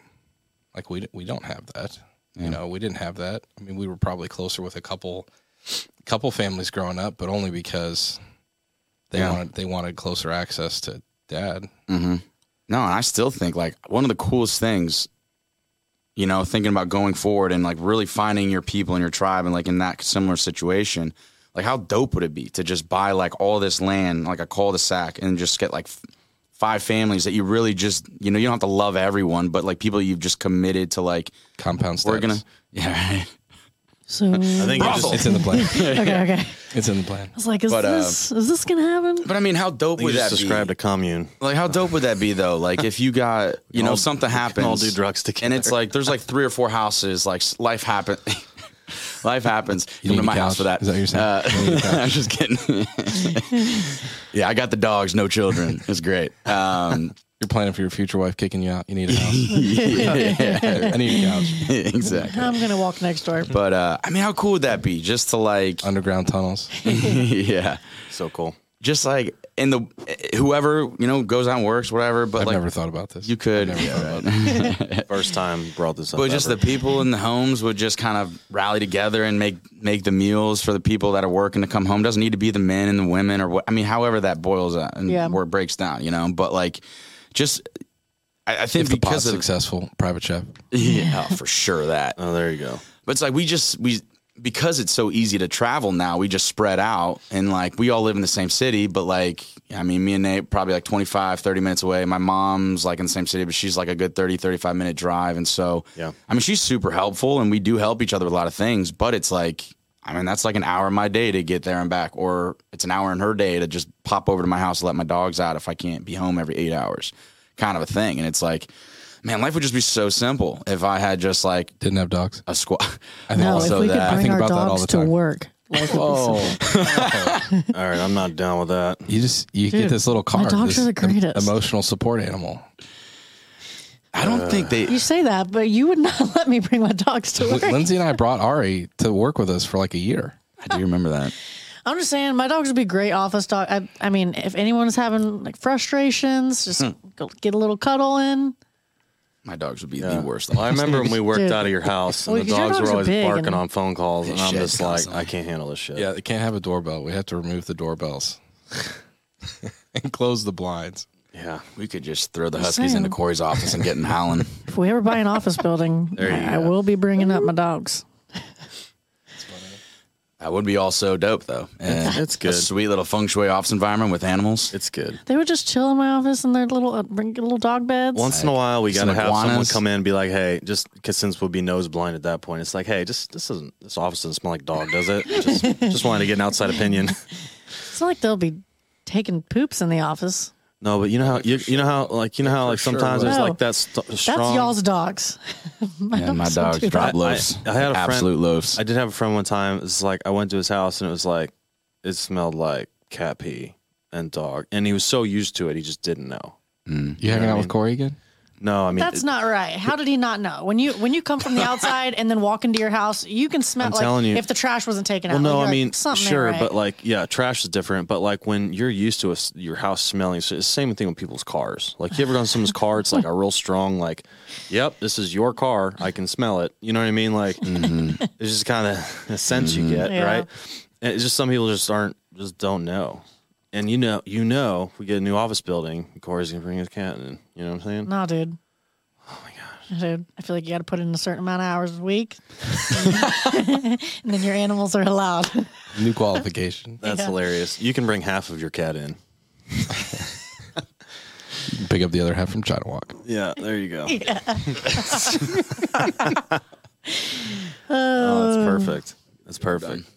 like 0.75 0.89
we 0.91 1.07
we 1.13 1.25
don't 1.25 1.45
have 1.45 1.67
that. 1.75 1.99
You 2.35 2.49
know, 2.49 2.67
we 2.67 2.79
didn't 2.79 2.97
have 2.97 3.17
that. 3.17 3.45
I 3.61 3.63
mean, 3.63 3.77
we 3.77 3.87
were 3.87 3.97
probably 3.99 4.27
closer 4.27 4.63
with 4.63 4.77
a 4.77 4.81
couple 4.81 5.29
couple 6.07 6.31
families 6.31 6.71
growing 6.71 6.99
up, 6.99 7.19
but 7.19 7.29
only 7.29 7.51
because 7.51 8.19
they 9.11 9.19
Yeah. 9.19 9.31
wanted 9.33 9.55
they 9.55 9.67
wanted 9.67 9.97
closer 9.97 10.31
access 10.31 10.81
to 10.83 11.03
dad. 11.29 11.69
Mm-hmm. 11.91 12.17
No, 12.73 12.83
and 12.83 12.95
I 12.95 13.03
still 13.03 13.31
think 13.31 13.55
like 13.55 13.77
one 13.91 14.03
of 14.03 14.09
the 14.09 14.15
coolest 14.15 14.59
things, 14.59 15.07
you 16.17 16.27
know, 16.27 16.43
thinking 16.43 16.71
about 16.73 16.89
going 16.89 17.13
forward 17.13 17.53
and 17.53 17.63
like 17.63 17.77
really 17.79 18.07
finding 18.07 18.49
your 18.49 18.63
people 18.63 18.95
and 18.95 19.03
your 19.03 19.11
tribe 19.11 19.45
and 19.45 19.53
like 19.53 19.69
in 19.69 19.77
that 19.79 20.01
similar 20.01 20.39
situation, 20.39 21.13
like 21.55 21.67
how 21.67 21.77
dope 21.77 22.15
would 22.15 22.25
it 22.25 22.33
be 22.33 22.47
to 22.47 22.65
just 22.65 22.89
buy 22.89 23.13
like 23.13 23.39
all 23.39 23.61
this 23.61 23.83
land, 23.83 24.25
like 24.25 24.41
a 24.41 24.47
cul-de-sac 24.47 25.19
and 25.21 25.37
just 25.37 25.59
get 25.59 25.71
like 25.71 25.85
f- 25.85 26.01
five 26.51 26.83
families 26.83 27.25
that 27.25 27.33
you 27.33 27.45
really 27.45 27.75
just 27.75 28.09
you 28.21 28.31
know 28.31 28.39
you 28.39 28.47
don't 28.47 28.55
have 28.55 28.61
to 28.61 28.67
love 28.67 28.97
everyone, 28.97 29.51
but 29.51 29.65
like 29.65 29.79
people 29.79 30.01
you've 30.01 30.19
just 30.19 30.39
committed 30.39 30.93
to 30.93 31.03
like 31.03 31.31
Compound 31.59 32.01
steps. 32.01 32.11
we're 32.11 32.21
gonna 32.21 32.43
yeah 32.73 33.19
right. 33.19 33.27
So 34.13 34.27
I 34.31 34.37
think 34.39 34.85
you 34.85 34.91
just, 34.91 35.15
It's 35.15 35.25
in 35.27 35.33
the 35.33 35.39
plan. 35.39 35.61
okay, 36.01 36.23
okay. 36.35 36.47
It's 36.75 36.87
in 36.89 36.99
the 36.99 37.03
plan. 37.03 37.29
I 37.33 37.35
was 37.35 37.47
like, 37.47 37.65
is 37.65 37.73
But, 37.73 37.85
uh, 37.87 37.97
this 37.99 38.31
is 38.31 38.47
this 38.47 38.65
gonna 38.67 38.83
happen? 38.83 39.25
But 39.27 39.37
I 39.37 39.41
mean, 39.41 39.55
how 39.55 39.71
dope 39.71 40.01
you 40.01 40.07
would 40.07 40.15
just 40.15 40.31
that 40.31 40.37
described 40.37 40.69
be? 40.69 40.73
a 40.73 40.75
commune. 40.75 41.29
Like 41.41 41.57
how 41.57 41.67
dope 41.67 41.93
would 41.93 42.03
that 42.03 42.21
be 42.21 42.35
though? 42.35 42.59
Like 42.59 42.85
if 42.85 43.01
you 43.01 43.11
got 43.11 43.55
you 43.71 43.83
know 43.83 43.91
all- 43.91 43.97
something 43.97 44.29
we 44.29 44.33
happens, 44.35 44.67
all 44.67 44.77
do 44.77 44.91
drugs 44.91 45.23
together. 45.23 45.47
and 45.47 45.55
it's 45.55 45.73
like 45.73 45.93
there's 45.93 46.09
like 46.11 46.21
three 46.21 46.45
or 46.45 46.51
four 46.51 46.69
houses. 46.69 47.25
Like 47.25 47.41
s- 47.41 47.59
life 47.59 47.83
happen. 47.83 48.19
Life 49.25 49.45
happens. 49.45 49.87
You 50.03 50.11
Come 50.11 50.17
need 50.17 50.17
to 50.17 50.23
a 50.23 50.27
my 50.27 50.35
house 50.37 50.53
couch? 50.53 50.57
for 50.59 50.63
that. 50.65 50.83
Is 50.83 50.89
that 50.89 50.93
what 50.93 50.99
you're 50.99 51.07
saying? 51.07 51.25
Uh, 51.25 51.99
I'm 52.03 52.09
just 52.11 52.29
kidding. 52.29 52.59
yeah, 54.33 54.49
I 54.49 54.55
got 54.55 54.71
the 54.71 54.77
dogs, 54.77 55.15
no 55.15 55.29
children. 55.29 55.81
It's 55.89 56.01
great. 56.01 56.33
Um, 56.47 57.15
You're 57.43 57.49
planning 57.49 57.73
for 57.73 57.81
your 57.81 57.91
future 57.91 58.19
wife 58.19 58.37
kicking 58.37 58.63
you 58.63 58.71
out. 58.71 58.85
You 58.89 58.95
need 58.95 59.11
a 59.11 59.15
house. 59.15 59.35
yeah, 59.35 60.93
I 60.95 60.97
need 60.97 61.25
a 61.25 61.29
couch. 61.29 61.71
exactly. 61.95 62.41
I'm 62.41 62.61
gonna 62.61 62.77
walk 62.77 63.03
next 63.03 63.23
door. 63.25 63.43
But 63.45 63.73
uh, 63.73 63.99
I 64.05 64.11
mean, 64.11 64.23
how 64.23 64.33
cool 64.33 64.53
would 64.53 64.63
that 64.63 64.81
be? 64.81 65.01
Just 65.03 65.31
to 65.31 65.39
like, 65.39 65.85
Underground 65.85 66.29
tunnels. 66.29 66.71
yeah, 66.85 67.79
So 68.11 68.31
cool. 68.31 68.55
just 68.81 69.05
like 69.05 69.35
in 69.57 69.71
the 69.71 69.81
whoever 70.37 70.83
you 71.01 71.07
know 71.09 71.25
goes 71.25 71.49
out 71.49 71.57
and 71.57 71.67
works, 71.67 71.91
whatever. 71.91 72.27
But 72.27 72.43
I've 72.43 72.47
like 72.47 72.55
never 72.55 72.71
thought 72.71 72.89
about 72.89 73.09
this. 73.09 73.29
you 73.29 73.37
could, 73.37 73.71
I've 73.71 73.77
never 73.77 73.83
yeah, 73.83 74.21
thought 74.21 74.25
right. 74.81 74.91
about. 74.93 75.09
First 75.09 75.35
time 75.35 75.69
brought 75.77 75.97
this 75.97 76.15
up. 76.15 76.19
But 76.19 76.31
just 76.31 76.47
ever. 76.47 76.55
the 76.55 76.65
people 76.65 77.01
in 77.01 77.11
the 77.11 77.19
homes 77.19 77.61
would 77.61 77.77
just 77.77 77.99
kind 77.99 78.19
of 78.19 78.41
rally 78.53 78.79
together 78.79 79.25
and 79.25 79.37
make 79.41 79.57
make 79.83 80.05
the 80.05 80.13
meals 80.13 80.63
for 80.63 80.73
the 80.73 80.79
people 80.81 81.11
that 81.13 81.25
are 81.25 81.29
working 81.29 81.63
to 81.63 81.69
come 81.69 81.87
home. 81.87 82.05
Doesn't 82.05 82.21
need 82.21 82.33
to 82.33 82.39
be 82.39 82.53
the 82.53 82.61
men 82.61 82.89
and 82.89 83.01
the 83.01 83.07
women 83.07 83.41
or 83.41 83.49
what. 83.49 83.65
I 83.67 83.73
mean, 83.73 83.85
however 83.85 84.21
that 84.21 84.41
boils 84.41 84.77
out 84.77 84.97
and 84.97 85.11
Yeah. 85.11 85.27
where 85.27 85.43
it 85.43 85.47
breaks 85.47 85.75
down, 85.75 86.05
you 86.05 86.13
know. 86.13 86.31
But 86.33 86.53
like, 86.53 86.83
just 87.33 87.69
I, 88.47 88.63
I 88.65 88.67
think 88.67 88.85
If 88.85 88.89
the 88.91 88.97
because 88.97 89.25
pod's 89.25 89.27
of 89.27 89.33
successful, 89.33 89.89
private 89.99 90.23
chef. 90.23 90.45
yeah, 90.71 91.27
for 91.29 91.47
sure 91.47 91.87
that. 91.87 92.15
Oh, 92.19 92.33
there 92.33 92.51
you 92.51 92.59
go. 92.59 92.79
But 93.05 93.13
it's 93.13 93.23
like 93.23 93.35
we 93.35 93.47
just 93.47 93.79
we 93.79 94.01
because 94.41 94.81
it's 94.81 94.91
so 94.91 95.11
easy 95.13 95.39
to 95.39 95.47
travel 95.47 95.93
now. 95.93 96.17
We 96.19 96.27
just 96.27 96.47
spread 96.47 96.81
out 96.81 97.21
and 97.31 97.53
like 97.53 97.79
we 97.79 97.91
all 97.91 98.03
live 98.03 98.17
in 98.17 98.23
the 98.23 98.27
same 98.29 98.49
city, 98.49 98.87
but 98.87 99.05
like 99.05 99.45
I 99.75 99.83
mean, 99.83 100.05
me 100.05 100.15
and 100.15 100.23
Nate 100.23 100.51
probably 100.51 100.75
like 100.75 100.85
25, 100.85 101.41
30 101.41 101.61
minutes 101.61 101.83
away. 101.83 102.05
My 102.07 102.19
mom's 102.19 102.85
like 102.85 102.99
in 102.99 103.05
the 103.07 103.11
same 103.13 103.27
city, 103.27 103.45
but 103.45 103.55
she's 103.55 103.77
like 103.77 103.89
a 103.89 103.95
good 103.95 104.15
30, 104.17 104.39
35 104.39 104.75
minute 104.77 104.97
drive. 104.97 105.37
And 105.37 105.47
so, 105.47 105.85
Yeah. 105.97 106.13
I 106.29 106.35
mean, 106.35 106.41
she's 106.41 106.61
super 106.61 106.91
helpful 106.91 107.41
and 107.41 107.51
we 107.51 107.61
do 107.61 107.77
help 107.77 108.03
each 108.03 108.13
other 108.15 108.25
with 108.25 108.33
a 108.33 108.37
lot 108.37 108.47
of 108.47 108.55
things, 108.55 108.91
but 108.93 109.15
it's 109.15 109.31
like, 109.31 109.65
I 110.05 110.15
mean, 110.15 110.25
that's 110.25 110.45
like 110.45 110.57
an 110.57 110.65
hour 110.65 110.89
of 110.89 110.93
my 110.93 111.09
day 111.09 111.31
to 111.33 111.43
get 111.43 111.63
there 111.63 111.81
and 111.81 111.89
back, 111.89 112.11
or 112.17 112.57
it's 112.73 112.85
an 112.85 112.91
hour 112.91 113.13
in 113.13 113.21
her 113.21 113.35
day 113.35 113.59
to 113.61 113.67
just 113.69 113.89
pop 114.03 114.29
over 114.29 114.43
to 114.43 114.49
my 114.49 114.59
house 114.59 114.81
and 114.81 114.87
let 114.87 114.97
my 114.97 115.05
dogs 115.05 115.39
out 115.39 115.57
if 115.57 115.69
I 115.69 115.75
can't 115.75 116.05
be 116.05 116.15
home 116.15 116.39
every 116.39 116.57
eight 116.57 116.73
hours, 116.73 117.13
kind 117.57 117.77
of 117.77 117.83
a 117.83 117.87
thing. 117.87 118.19
And 118.19 118.27
it's 118.27 118.43
like, 118.43 118.67
man, 119.23 119.41
life 119.41 119.55
would 119.55 119.63
just 119.63 119.75
be 119.75 119.81
so 119.81 120.09
simple 120.09 120.61
if 120.67 120.83
I 120.83 120.99
had 120.99 121.21
just 121.21 121.45
like 121.45 121.79
Didn't 121.79 121.99
have 121.99 122.11
dogs. 122.11 122.43
a 122.49 122.55
squad. 122.55 122.83
I 122.83 122.87
think 123.37 123.41
no, 123.41 123.57
if 123.59 123.63
also 123.63 123.81
we 123.81 123.87
could 123.89 123.97
that- 123.97 124.11
I 124.11 124.15
bring 124.15 124.23
think 124.27 124.33
our 124.33 124.39
about 124.41 124.49
that 124.49 124.59
all 124.59 124.69
dogs 124.71 124.81
the 124.83 124.87
to 124.89 124.97
time. 124.99 125.07
work, 125.09 125.49
life 125.71 125.95
would 125.95 126.35
be 126.35 126.41
simple. 126.41 127.75
All 127.75 127.89
right, 127.89 127.99
I'm 128.01 128.15
not 128.15 128.35
down 128.35 128.59
with 128.59 128.69
that. 128.69 128.99
You 129.09 129.21
just 129.21 129.49
you 129.55 129.71
Dude, 129.71 129.83
get 129.83 129.91
this 129.91 130.07
little 130.09 130.23
car. 130.25 130.49
dogs 130.49 130.75
this 130.75 130.79
are 130.81 130.85
the 130.87 130.93
greatest. 130.93 131.37
emotional 131.49 131.83
support 131.83 132.21
animal. 132.21 132.61
I 134.15 134.25
don't 134.27 134.51
think 134.51 134.69
they. 134.69 134.87
You 134.89 134.99
say 134.99 135.23
that, 135.23 135.51
but 135.51 135.69
you 135.71 135.89
would 135.89 135.99
not 135.99 136.21
let 136.37 136.49
me 136.49 136.61
bring 136.61 136.83
my 136.83 136.93
dogs 136.93 137.33
to 137.35 137.51
work. 137.51 137.63
Lindsay 137.63 137.97
and 137.97 138.05
I 138.05 138.13
brought 138.13 138.41
Ari 138.41 138.89
to 138.99 139.13
work 139.13 139.39
with 139.39 139.49
us 139.51 139.65
for 139.65 139.79
like 139.79 139.95
a 139.95 139.99
year. 139.99 140.39
I 140.59 140.77
do 140.77 140.83
remember 140.83 141.09
that. 141.11 141.35
I'm 141.87 141.99
just 141.99 142.11
saying, 142.11 142.37
my 142.37 142.47
dogs 142.47 142.69
would 142.69 142.77
be 142.77 142.85
great 142.85 143.11
office 143.11 143.47
dog. 143.49 143.67
I, 143.69 143.89
I 144.01 144.11
mean, 144.11 144.35
if 144.37 144.55
anyone's 144.55 144.95
having 144.95 145.43
like 145.43 145.57
frustrations, 145.57 146.65
just 146.65 146.81
Hmm. 146.83 146.91
go 147.17 147.29
get 147.41 147.55
a 147.55 147.59
little 147.59 147.77
cuddle 147.77 148.19
in. 148.19 148.55
My 149.45 149.57
dogs 149.57 149.81
would 149.83 149.91
be 149.91 149.99
Yeah. 149.99 150.15
the 150.17 150.21
worst. 150.21 150.51
Well, 150.51 150.61
I 150.61 150.69
remember 150.69 151.03
when 151.03 151.11
we 151.11 151.19
worked 151.19 151.41
Dude. 151.41 151.51
out 151.51 151.65
of 151.67 151.73
your 151.73 151.81
house 151.81 152.29
and 152.29 152.35
Well, 152.37 152.45
the 152.45 152.51
'cause 152.51 152.59
your 152.59 152.69
dogs 152.69 152.77
dogs 152.79 152.87
were 152.87 152.91
are 152.91 152.93
always 152.93 153.07
big 153.09 153.25
barking 153.27 153.47
and- 153.47 153.55
on 153.57 153.69
phone 153.69 153.97
calls, 153.97 154.29
and 154.29 154.39
I'm 154.41 154.53
shed 154.53 154.61
just 154.61 154.81
like, 154.81 154.89
constantly. 154.91 155.21
I 155.21 155.25
can't 155.25 155.49
handle 155.49 155.71
this 155.71 155.81
shit. 155.81 155.99
Yeah, 155.99 156.13
they 156.13 156.21
can't 156.21 156.43
have 156.43 156.55
a 156.55 156.61
doorbell. 156.61 157.03
We 157.03 157.11
have 157.11 157.27
to 157.27 157.37
remove 157.37 157.65
the 157.67 157.75
doorbells 157.75 158.39
and 159.95 160.13
close 160.13 160.45
the 160.45 160.53
blinds. 160.53 161.09
Yeah. 161.35 161.61
We 161.77 161.87
could 161.89 162.03
just 162.03 162.33
throw 162.33 162.49
the 162.51 162.59
Just 162.59 162.77
Huskies 162.77 162.93
saying. 162.93 163.05
into 163.05 163.15
Corey's 163.15 163.41
office 163.41 163.75
and 163.75 163.83
get 163.83 163.97
in 163.97 164.05
howling. 164.05 164.45
If 164.69 164.79
we 164.79 164.89
ever 164.89 165.01
buy 165.03 165.19
an 165.19 165.27
office 165.27 165.57
building, 165.59 166.17
I, 166.19 166.55
I 166.55 166.59
will 166.59 166.83
be 166.83 166.95
bringing 166.95 167.31
up 167.31 167.43
my 167.43 167.53
dogs. 167.53 168.05
That 170.39 170.53
would 170.53 170.65
be 170.65 170.77
all 170.77 170.91
so 170.91 171.17
dope, 171.17 171.45
though. 171.45 171.69
And 171.79 172.17
It's 172.17 172.35
A 172.35 172.39
good. 172.39 172.55
sweet 172.55 172.89
little 172.89 173.05
feng 173.05 173.29
shui 173.29 173.47
office 173.47 173.71
environment 173.71 174.11
with 174.11 174.25
animals. 174.25 174.75
It's 174.75 174.91
good. 174.91 175.21
They 175.27 175.37
would 175.37 175.47
just 175.47 175.69
chill 175.69 175.93
in 175.93 175.99
my 175.99 176.09
office 176.09 176.43
in 176.43 176.53
their 176.53 176.67
little 176.67 176.95
uh, 176.95 177.05
bring 177.05 177.33
little 177.35 177.59
dog 177.59 177.87
beds. 177.87 178.19
Once 178.19 178.43
in 178.43 178.49
a 178.49 178.53
while, 178.53 178.83
we 178.83 178.93
gotta 178.93 179.15
have 179.15 179.27
someone 179.27 179.47
iguanas. 179.51 179.71
come 179.71 179.87
in 179.87 179.93
and 179.93 180.05
be 180.05 180.11
like, 180.13 180.33
"Hey, 180.33 180.59
just 180.65 180.93
because 180.95 181.17
since 181.17 181.41
we'll 181.41 181.49
be 181.49 181.63
nose 181.63 181.87
blind 181.87 182.17
at 182.17 182.25
that 182.25 182.41
point, 182.41 182.61
it's 182.61 182.75
like, 182.75 182.87
hey, 182.87 183.05
just 183.05 183.31
this 183.31 183.47
doesn't 183.47 183.73
this 183.81 183.97
office 183.97 184.23
doesn't 184.23 184.35
smell 184.35 184.51
like 184.51 184.65
dog, 184.65 184.91
does 184.91 185.09
it? 185.09 185.27
Just 185.27 185.63
just 185.81 186.05
wanted 186.05 186.21
to 186.21 186.27
get 186.27 186.33
an 186.35 186.41
outside 186.41 186.71
opinion. 186.71 187.09
It's 187.11 188.01
not 188.01 188.09
like 188.09 188.19
they'll 188.21 188.37
be 188.37 188.55
taking 189.05 189.43
poops 189.43 189.81
in 189.81 189.91
the 189.91 190.01
office. 190.01 190.53
No, 190.85 190.99
but 190.99 191.11
you 191.11 191.19
know 191.21 191.27
how 191.27 191.41
you, 191.45 191.59
you 191.67 191.77
know 191.77 191.85
how 191.85 192.07
like 192.09 192.39
you 192.41 192.45
know 192.45 192.51
how 192.51 192.67
like 192.67 192.81
sure 192.81 192.93
sometimes 192.93 193.23
there's 193.23 193.39
like 193.39 193.57
that 193.59 193.75
st- 193.77 194.05
That's 194.09 194.27
y'all's 194.27 194.83
dogs. 194.83 195.39
my 196.01 196.19
Yeah, 196.19 196.33
my 196.33 196.45
dogs 196.45 196.55
don't 196.57 196.65
dogs 196.65 196.79
do 196.81 196.91
drop 196.91 197.13
that. 197.13 197.15
loafs. 197.17 197.57
I 197.65 197.73
had 197.73 197.93
a 197.93 197.95
friend- 197.95 198.11
absolute 198.13 198.39
loafs. 198.41 198.79
I 198.81 198.83
did 198.83 198.97
have 198.97 199.09
a 199.09 199.13
friend 199.13 199.35
one 199.35 199.45
time. 199.45 199.79
It's 199.79 200.03
like 200.03 200.21
I 200.27 200.31
went 200.31 200.51
to 200.51 200.57
his 200.57 200.69
house 200.69 201.01
and 201.01 201.07
it 201.09 201.13
was 201.13 201.25
like 201.25 201.53
it 202.03 202.15
smelled 202.15 202.57
like 202.57 202.89
cat 203.11 203.39
pee 203.39 203.77
and 204.11 204.29
dog, 204.33 204.67
and 204.73 204.85
he 204.85 204.93
was 204.93 205.05
so 205.05 205.23
used 205.23 205.55
to 205.57 205.69
it, 205.69 205.77
he 205.77 205.83
just 205.83 206.03
didn't 206.03 206.29
know. 206.29 206.57
Mm. 206.89 207.23
You 207.23 207.31
hanging 207.31 207.49
out 207.49 207.59
with 207.59 207.69
Corey 207.69 207.93
again? 207.93 208.17
No, 208.63 208.87
I 208.87 208.93
mean 208.93 209.01
That's 209.01 209.23
it- 209.23 209.27
not 209.27 209.45
right. 209.45 209.77
How 209.77 209.97
did 209.97 210.07
he 210.07 210.17
not 210.17 210.41
know? 210.41 210.65
When 210.65 210.79
you 210.79 210.93
when 210.95 211.13
you 211.13 211.21
come 211.21 211.41
from 211.41 211.57
the 211.57 211.63
outside 211.63 212.15
and 212.15 212.31
then 212.31 212.41
walk 212.41 212.65
into 212.65 212.79
your 212.79 212.91
house, 212.91 213.27
you 213.27 213.49
can 213.49 213.61
smell 213.61 213.89
I'm 213.89 213.93
like 213.93 214.01
telling 214.01 214.25
you. 214.25 214.37
if 214.37 214.47
the 214.47 214.55
trash 214.55 214.87
wasn't 214.87 215.07
taken 215.07 215.31
Well, 215.31 215.39
out. 215.39 215.43
no, 215.43 215.59
like, 215.59 215.69
I 215.69 215.71
mean, 215.73 215.89
like, 215.89 215.95
something 215.95 216.27
sure, 216.27 216.45
right. 216.47 216.61
but 216.61 216.73
like, 216.73 217.05
yeah, 217.05 217.27
trash 217.27 217.65
is 217.65 217.71
different. 217.71 218.07
But 218.07 218.21
like 218.21 218.47
when 218.47 218.73
you're 218.73 218.89
used 218.89 219.21
to 219.23 219.31
a 219.31 219.33
s 219.33 219.53
your 219.57 219.77
house 219.77 220.01
smelling, 220.01 220.41
so 220.41 220.55
it's 220.55 220.67
the 220.67 220.73
same 220.73 220.95
thing 220.95 221.09
with 221.09 221.17
people's 221.17 221.43
cars. 221.45 221.97
Like, 221.99 222.17
you 222.17 222.23
ever 222.25 222.33
gone 222.33 222.45
to 222.45 222.49
someone's 222.49 222.73
car? 222.73 223.01
It's 223.01 223.13
like 223.13 223.25
a 223.25 223.33
real 223.33 223.51
strong, 223.51 223.99
like, 223.99 224.23
yep, 224.69 225.01
this 225.01 225.19
is 225.19 225.35
your 225.35 225.53
car. 225.53 225.95
I 225.99 226.13
can 226.13 226.27
smell 226.29 226.61
it. 226.61 226.73
You 226.81 226.93
know 226.93 227.01
what 227.01 227.07
I 227.07 227.11
mean? 227.11 227.35
Like, 227.35 227.57
mm-hmm. 227.57 228.23
it's 228.39 228.51
just 228.51 228.67
kind 228.67 228.87
of 228.87 229.27
a 229.29 229.39
sense 229.39 229.75
you 229.75 229.83
mm-hmm. 229.85 229.95
get, 229.95 230.13
Yeah. 230.13 230.25
right? 230.25 230.47
And 231.01 231.13
it's 231.15 231.25
just 231.25 231.35
some 231.37 231.49
people 231.49 231.67
just 231.69 231.91
aren't, 231.91 232.17
just 232.37 232.59
don't 232.59 232.85
know. 232.85 233.23
And 233.73 233.89
you 233.91 233.97
know, 233.97 234.21
you 234.27 234.45
know, 234.45 234.91
if 234.93 234.99
we 234.99 235.07
get 235.07 235.17
a 235.17 235.21
new 235.21 235.35
office 235.35 235.61
building, 235.63 236.07
Corey's 236.21 236.53
gonna 236.53 236.63
bring 236.63 236.79
his 236.79 236.89
cat 236.91 237.17
in. 237.17 237.39
You 237.55 237.65
know 237.65 237.71
what 237.71 237.75
I'm 237.77 237.81
saying? 237.81 238.09
no, 238.09 238.27
dude. 238.27 238.59
Oh 239.29 239.41
my 239.45 239.51
gosh, 239.51 240.01
dude. 240.01 240.27
I 240.37 240.43
feel 240.43 240.57
like 240.57 240.65
you 240.65 240.71
got 240.71 240.79
to 240.79 240.85
put 240.85 241.01
in 241.01 241.15
a 241.15 241.19
certain 241.19 241.39
amount 241.39 241.63
of 241.63 241.67
hours 241.67 241.97
a 241.99 242.03
week, 242.03 242.37
and 243.07 243.99
then 244.25 244.43
your 244.43 244.55
animals 244.55 244.95
are 244.95 245.03
allowed. 245.03 245.49
New 245.99 246.13
qualification. 246.13 246.99
That's 247.01 247.21
Yeah. 247.21 247.27
hilarious. 247.27 247.81
You 247.81 247.95
can 247.95 248.05
bring 248.05 248.21
half 248.21 248.51
of 248.51 248.61
your 248.61 248.69
cat 248.71 248.95
in. 248.97 249.17
Pick 251.89 252.03
up 252.03 252.11
the 252.11 252.21
other 252.21 252.35
half 252.35 252.51
from 252.51 252.63
China 252.63 252.83
Wok. 252.87 253.15
Yeah, 253.25 253.55
there 253.57 253.79
you 253.79 253.89
go. 253.89 254.07
oh, 257.89 258.47
that's 258.47 258.67
perfect. 258.85 259.15
That's 259.45 259.59
perfect. 259.59 260.09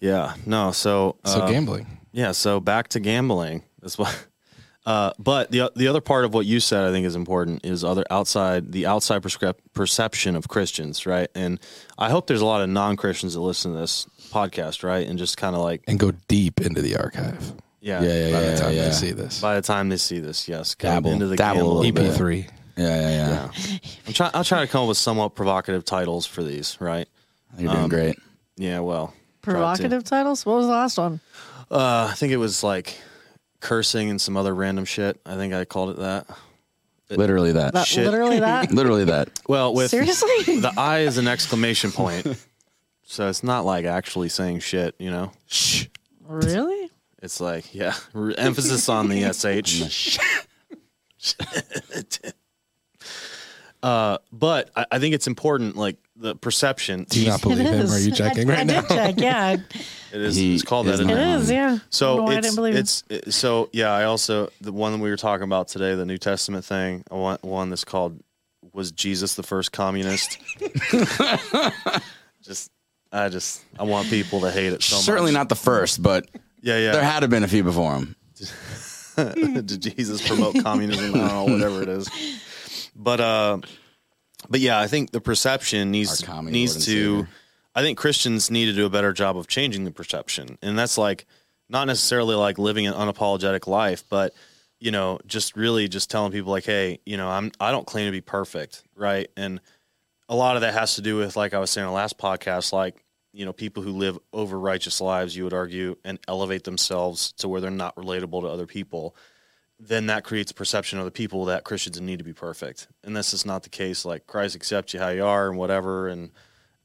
Yeah. 0.00 0.34
No. 0.44 0.72
So. 0.72 1.16
So 1.24 1.40
uh, 1.42 1.50
gambling. 1.50 1.95
Yeah. 2.16 2.32
So 2.32 2.58
back 2.60 2.88
to 2.88 3.00
gambling. 3.00 3.62
That's 3.80 3.96
what. 3.98 4.26
Uh, 4.86 5.10
but 5.18 5.50
the 5.50 5.68
the 5.74 5.88
other 5.88 6.00
part 6.00 6.24
of 6.24 6.32
what 6.32 6.46
you 6.46 6.60
said, 6.60 6.84
I 6.84 6.92
think, 6.92 7.04
is 7.06 7.16
important. 7.16 7.66
Is 7.66 7.82
other 7.82 8.04
outside 8.08 8.70
the 8.70 8.86
outside 8.86 9.20
prescrip- 9.20 9.58
perception 9.74 10.36
of 10.36 10.46
Christians, 10.46 11.06
right? 11.06 11.28
And 11.34 11.58
I 11.98 12.08
hope 12.08 12.28
there's 12.28 12.40
a 12.40 12.46
lot 12.46 12.62
of 12.62 12.68
non 12.68 12.94
Christians 12.94 13.34
that 13.34 13.40
listen 13.40 13.72
to 13.72 13.78
this 13.78 14.06
podcast, 14.30 14.84
right? 14.84 15.04
And 15.04 15.18
just 15.18 15.36
kind 15.38 15.56
of 15.56 15.62
like, 15.62 15.82
And 15.88 15.98
go 15.98 16.12
deep 16.28 16.60
into 16.60 16.82
the 16.82 16.98
archive. 16.98 17.52
yeah, 17.80 18.00
Yeah, 18.00 18.28
yeah, 18.28 18.30
By 18.32 18.42
yeah. 18.44 18.50
the 18.52 18.56
time 18.60 18.74
yeah. 18.76 18.84
they 18.84 18.90
see 18.92 19.10
this. 19.10 19.40
By 19.40 19.56
the 19.56 19.62
time 19.62 19.88
they 19.88 19.96
see 19.96 20.20
this, 20.20 20.46
yes, 20.48 20.76
go 20.76 20.88
Dabble- 20.88 21.10
into 21.10 21.26
the 21.26 21.34
dabble 21.34 21.80
a 21.80 21.82
gambling. 21.82 21.94
little 22.06 22.28
bit. 22.28 22.46
EP3. 22.46 22.50
Yeah, 22.76 22.86
yeah, 22.86 23.10
yeah. 23.10 23.50
Yeah. 23.72 23.78
I'm 24.06 24.12
trying. 24.12 24.30
I'll 24.34 24.44
try 24.44 24.60
to 24.60 24.68
come 24.70 24.82
up 24.82 24.88
with 24.88 24.98
somewhat 24.98 25.34
provocative 25.34 25.84
titles 25.84 26.26
for 26.26 26.44
these, 26.44 26.76
right? 26.80 27.08
You're 27.58 27.72
doing 27.72 27.84
Um, 27.86 27.90
great. 27.90 28.16
Yeah. 28.56 28.78
Well. 28.78 29.12
Provocative 29.42 30.04
titles. 30.04 30.46
What 30.46 30.58
was 30.58 30.66
the 30.66 30.72
last 30.72 30.96
one? 30.96 31.18
Uh, 31.70 32.08
I 32.10 32.14
think 32.14 32.32
it 32.32 32.36
was 32.36 32.62
like 32.62 32.98
cursing 33.60 34.10
and 34.10 34.20
some 34.20 34.36
other 34.36 34.54
random 34.54 34.84
shit. 34.84 35.20
I 35.26 35.34
think 35.36 35.52
I 35.54 35.64
called 35.64 35.90
it 35.90 35.96
that. 35.98 36.26
Literally 37.08 37.52
that. 37.52 37.72
That 37.72 37.86
Shit. 37.86 38.04
literally 38.04 38.40
that. 38.40 38.72
Literally 38.72 39.04
that. 39.04 39.40
Well, 39.48 39.72
with 39.74 39.90
Seriously? 39.90 40.60
the 40.60 40.72
I 40.76 41.00
is 41.00 41.18
an 41.18 41.28
exclamation 41.28 41.92
point, 41.92 42.26
so 43.04 43.28
it's 43.28 43.44
not 43.44 43.64
like 43.64 43.84
actually 43.84 44.28
saying 44.28 44.58
shit. 44.58 44.96
You 44.98 45.12
know, 45.12 45.32
Shh. 45.46 45.86
really? 46.26 46.90
it's 47.22 47.40
like 47.40 47.72
yeah, 47.72 47.94
r- 48.12 48.34
emphasis 48.36 48.88
on 48.88 49.08
the 49.08 49.32
sh. 49.88 50.18
Uh, 53.82 54.18
but 54.32 54.70
I, 54.74 54.86
I 54.92 54.98
think 54.98 55.14
it's 55.14 55.28
important, 55.28 55.76
like 55.76 55.96
the 56.18 56.34
perception. 56.34 57.04
Do 57.08 57.20
you 57.20 57.28
not 57.28 57.42
believe 57.42 57.60
It 57.60 57.66
him? 57.66 57.80
is. 57.80 57.94
Are 57.94 58.00
you 58.08 58.14
checking 58.14 58.48
I, 58.50 58.52
right 58.54 58.60
I 58.60 58.64
now? 58.64 58.80
did 58.82 58.88
check. 58.88 59.14
Yeah, 59.18 59.56
It 60.12 60.20
is. 60.20 60.36
He 60.36 60.54
it's 60.54 60.62
called 60.62 60.86
is 60.86 60.98
that. 60.98 61.04
not. 61.04 61.12
isn't 61.16 61.28
it 61.28 61.32
it? 61.32 61.40
is. 61.42 61.50
Yeah. 61.50 61.64
I 61.66 61.68
don't 61.70 61.82
So 61.90 62.26
I 62.26 62.34
it's 62.34 62.42
didn't 62.46 62.56
believe 62.56 62.74
it's 62.76 63.04
it- 63.10 63.34
so 63.34 63.68
yeah. 63.72 63.90
I 63.92 64.04
also 64.04 64.48
the 64.60 64.72
one 64.72 64.92
that 64.92 64.98
we 64.98 65.10
were 65.10 65.16
talking 65.16 65.44
about 65.44 65.68
today, 65.68 65.94
the 65.94 66.06
New 66.06 66.18
Testament 66.18 66.64
thing. 66.64 67.04
I 67.10 67.14
want 67.16 67.42
one 67.44 67.68
that's 67.70 67.84
called 67.84 68.20
"Was 68.72 68.92
Jesus 68.92 69.34
the 69.34 69.42
first 69.42 69.72
communist?" 69.72 70.38
just 72.42 72.70
I 73.12 73.28
just 73.28 73.62
I 73.78 73.82
want 73.84 74.08
people 74.08 74.40
to 74.40 74.50
hate 74.50 74.72
it 74.72 74.82
so 74.82 74.96
Certainly 74.96 75.32
much. 75.32 75.38
not 75.40 75.48
the 75.48 75.54
first, 75.56 76.02
but 76.02 76.26
Yeah, 76.62 76.78
yeah. 76.78 76.92
there 76.92 77.02
had 77.04 77.20
to 77.20 77.24
have 77.24 77.30
been 77.30 77.44
a 77.44 77.48
few 77.48 77.62
before 77.64 77.94
him. 77.94 78.16
Did 79.16 79.80
Jesus 79.80 80.26
promote 80.26 80.62
communism? 80.62 81.14
I 81.14 81.18
don't 81.18 81.28
know, 81.28 81.44
whatever 81.54 81.82
it 81.82 81.88
is. 81.88 82.08
But 82.94 83.20
uh, 83.20 83.58
but 84.48 84.60
yeah, 84.60 84.78
I 84.78 84.86
think 84.86 85.10
the 85.10 85.20
perception 85.20 85.90
needs 85.90 86.26
needs 86.42 86.74
to. 86.86 87.20
Savior. 87.20 87.28
I 87.74 87.82
think 87.82 87.98
Christians 87.98 88.50
need 88.50 88.66
to 88.66 88.72
do 88.72 88.86
a 88.86 88.90
better 88.90 89.12
job 89.12 89.36
of 89.36 89.48
changing 89.48 89.84
the 89.84 89.90
perception, 89.90 90.58
and 90.62 90.78
that's 90.78 90.96
like 90.96 91.26
not 91.68 91.86
necessarily 91.86 92.34
like 92.34 92.58
living 92.58 92.86
an 92.86 92.94
unapologetic 92.94 93.66
life, 93.66 94.04
but 94.08 94.32
you 94.80 94.90
know, 94.90 95.18
just 95.26 95.56
really 95.56 95.88
just 95.88 96.10
telling 96.10 96.32
people 96.32 96.52
like, 96.52 96.64
hey, 96.64 97.00
you 97.04 97.16
know, 97.16 97.28
I'm 97.28 97.52
I 97.60 97.72
don't 97.72 97.86
claim 97.86 98.06
to 98.06 98.12
be 98.12 98.20
perfect, 98.20 98.82
right? 98.94 99.28
And 99.36 99.60
a 100.28 100.36
lot 100.36 100.56
of 100.56 100.62
that 100.62 100.74
has 100.74 100.96
to 100.96 101.02
do 101.02 101.16
with 101.16 101.36
like 101.36 101.54
I 101.54 101.58
was 101.58 101.70
saying 101.70 101.86
in 101.86 101.90
the 101.90 101.94
last 101.94 102.18
podcast, 102.18 102.72
like 102.72 103.02
you 103.32 103.44
know, 103.44 103.52
people 103.52 103.82
who 103.82 103.92
live 103.92 104.18
over 104.32 104.58
righteous 104.58 105.00
lives, 105.00 105.36
you 105.36 105.44
would 105.44 105.52
argue, 105.52 105.96
and 106.04 106.18
elevate 106.26 106.64
themselves 106.64 107.32
to 107.32 107.48
where 107.48 107.60
they're 107.60 107.70
not 107.70 107.94
relatable 107.96 108.42
to 108.42 108.48
other 108.48 108.66
people 108.66 109.14
then 109.78 110.06
that 110.06 110.24
creates 110.24 110.50
a 110.50 110.54
perception 110.54 110.98
of 110.98 111.04
the 111.04 111.10
people 111.10 111.44
that 111.46 111.64
Christians 111.64 112.00
need 112.00 112.18
to 112.18 112.24
be 112.24 112.32
perfect. 112.32 112.88
And 113.04 113.14
this 113.14 113.34
is 113.34 113.44
not 113.44 113.62
the 113.62 113.68
case. 113.68 114.06
Like 114.06 114.26
Christ 114.26 114.56
accepts 114.56 114.94
you 114.94 115.00
how 115.00 115.10
you 115.10 115.24
are 115.24 115.50
and 115.50 115.58
whatever. 115.58 116.08
And, 116.08 116.30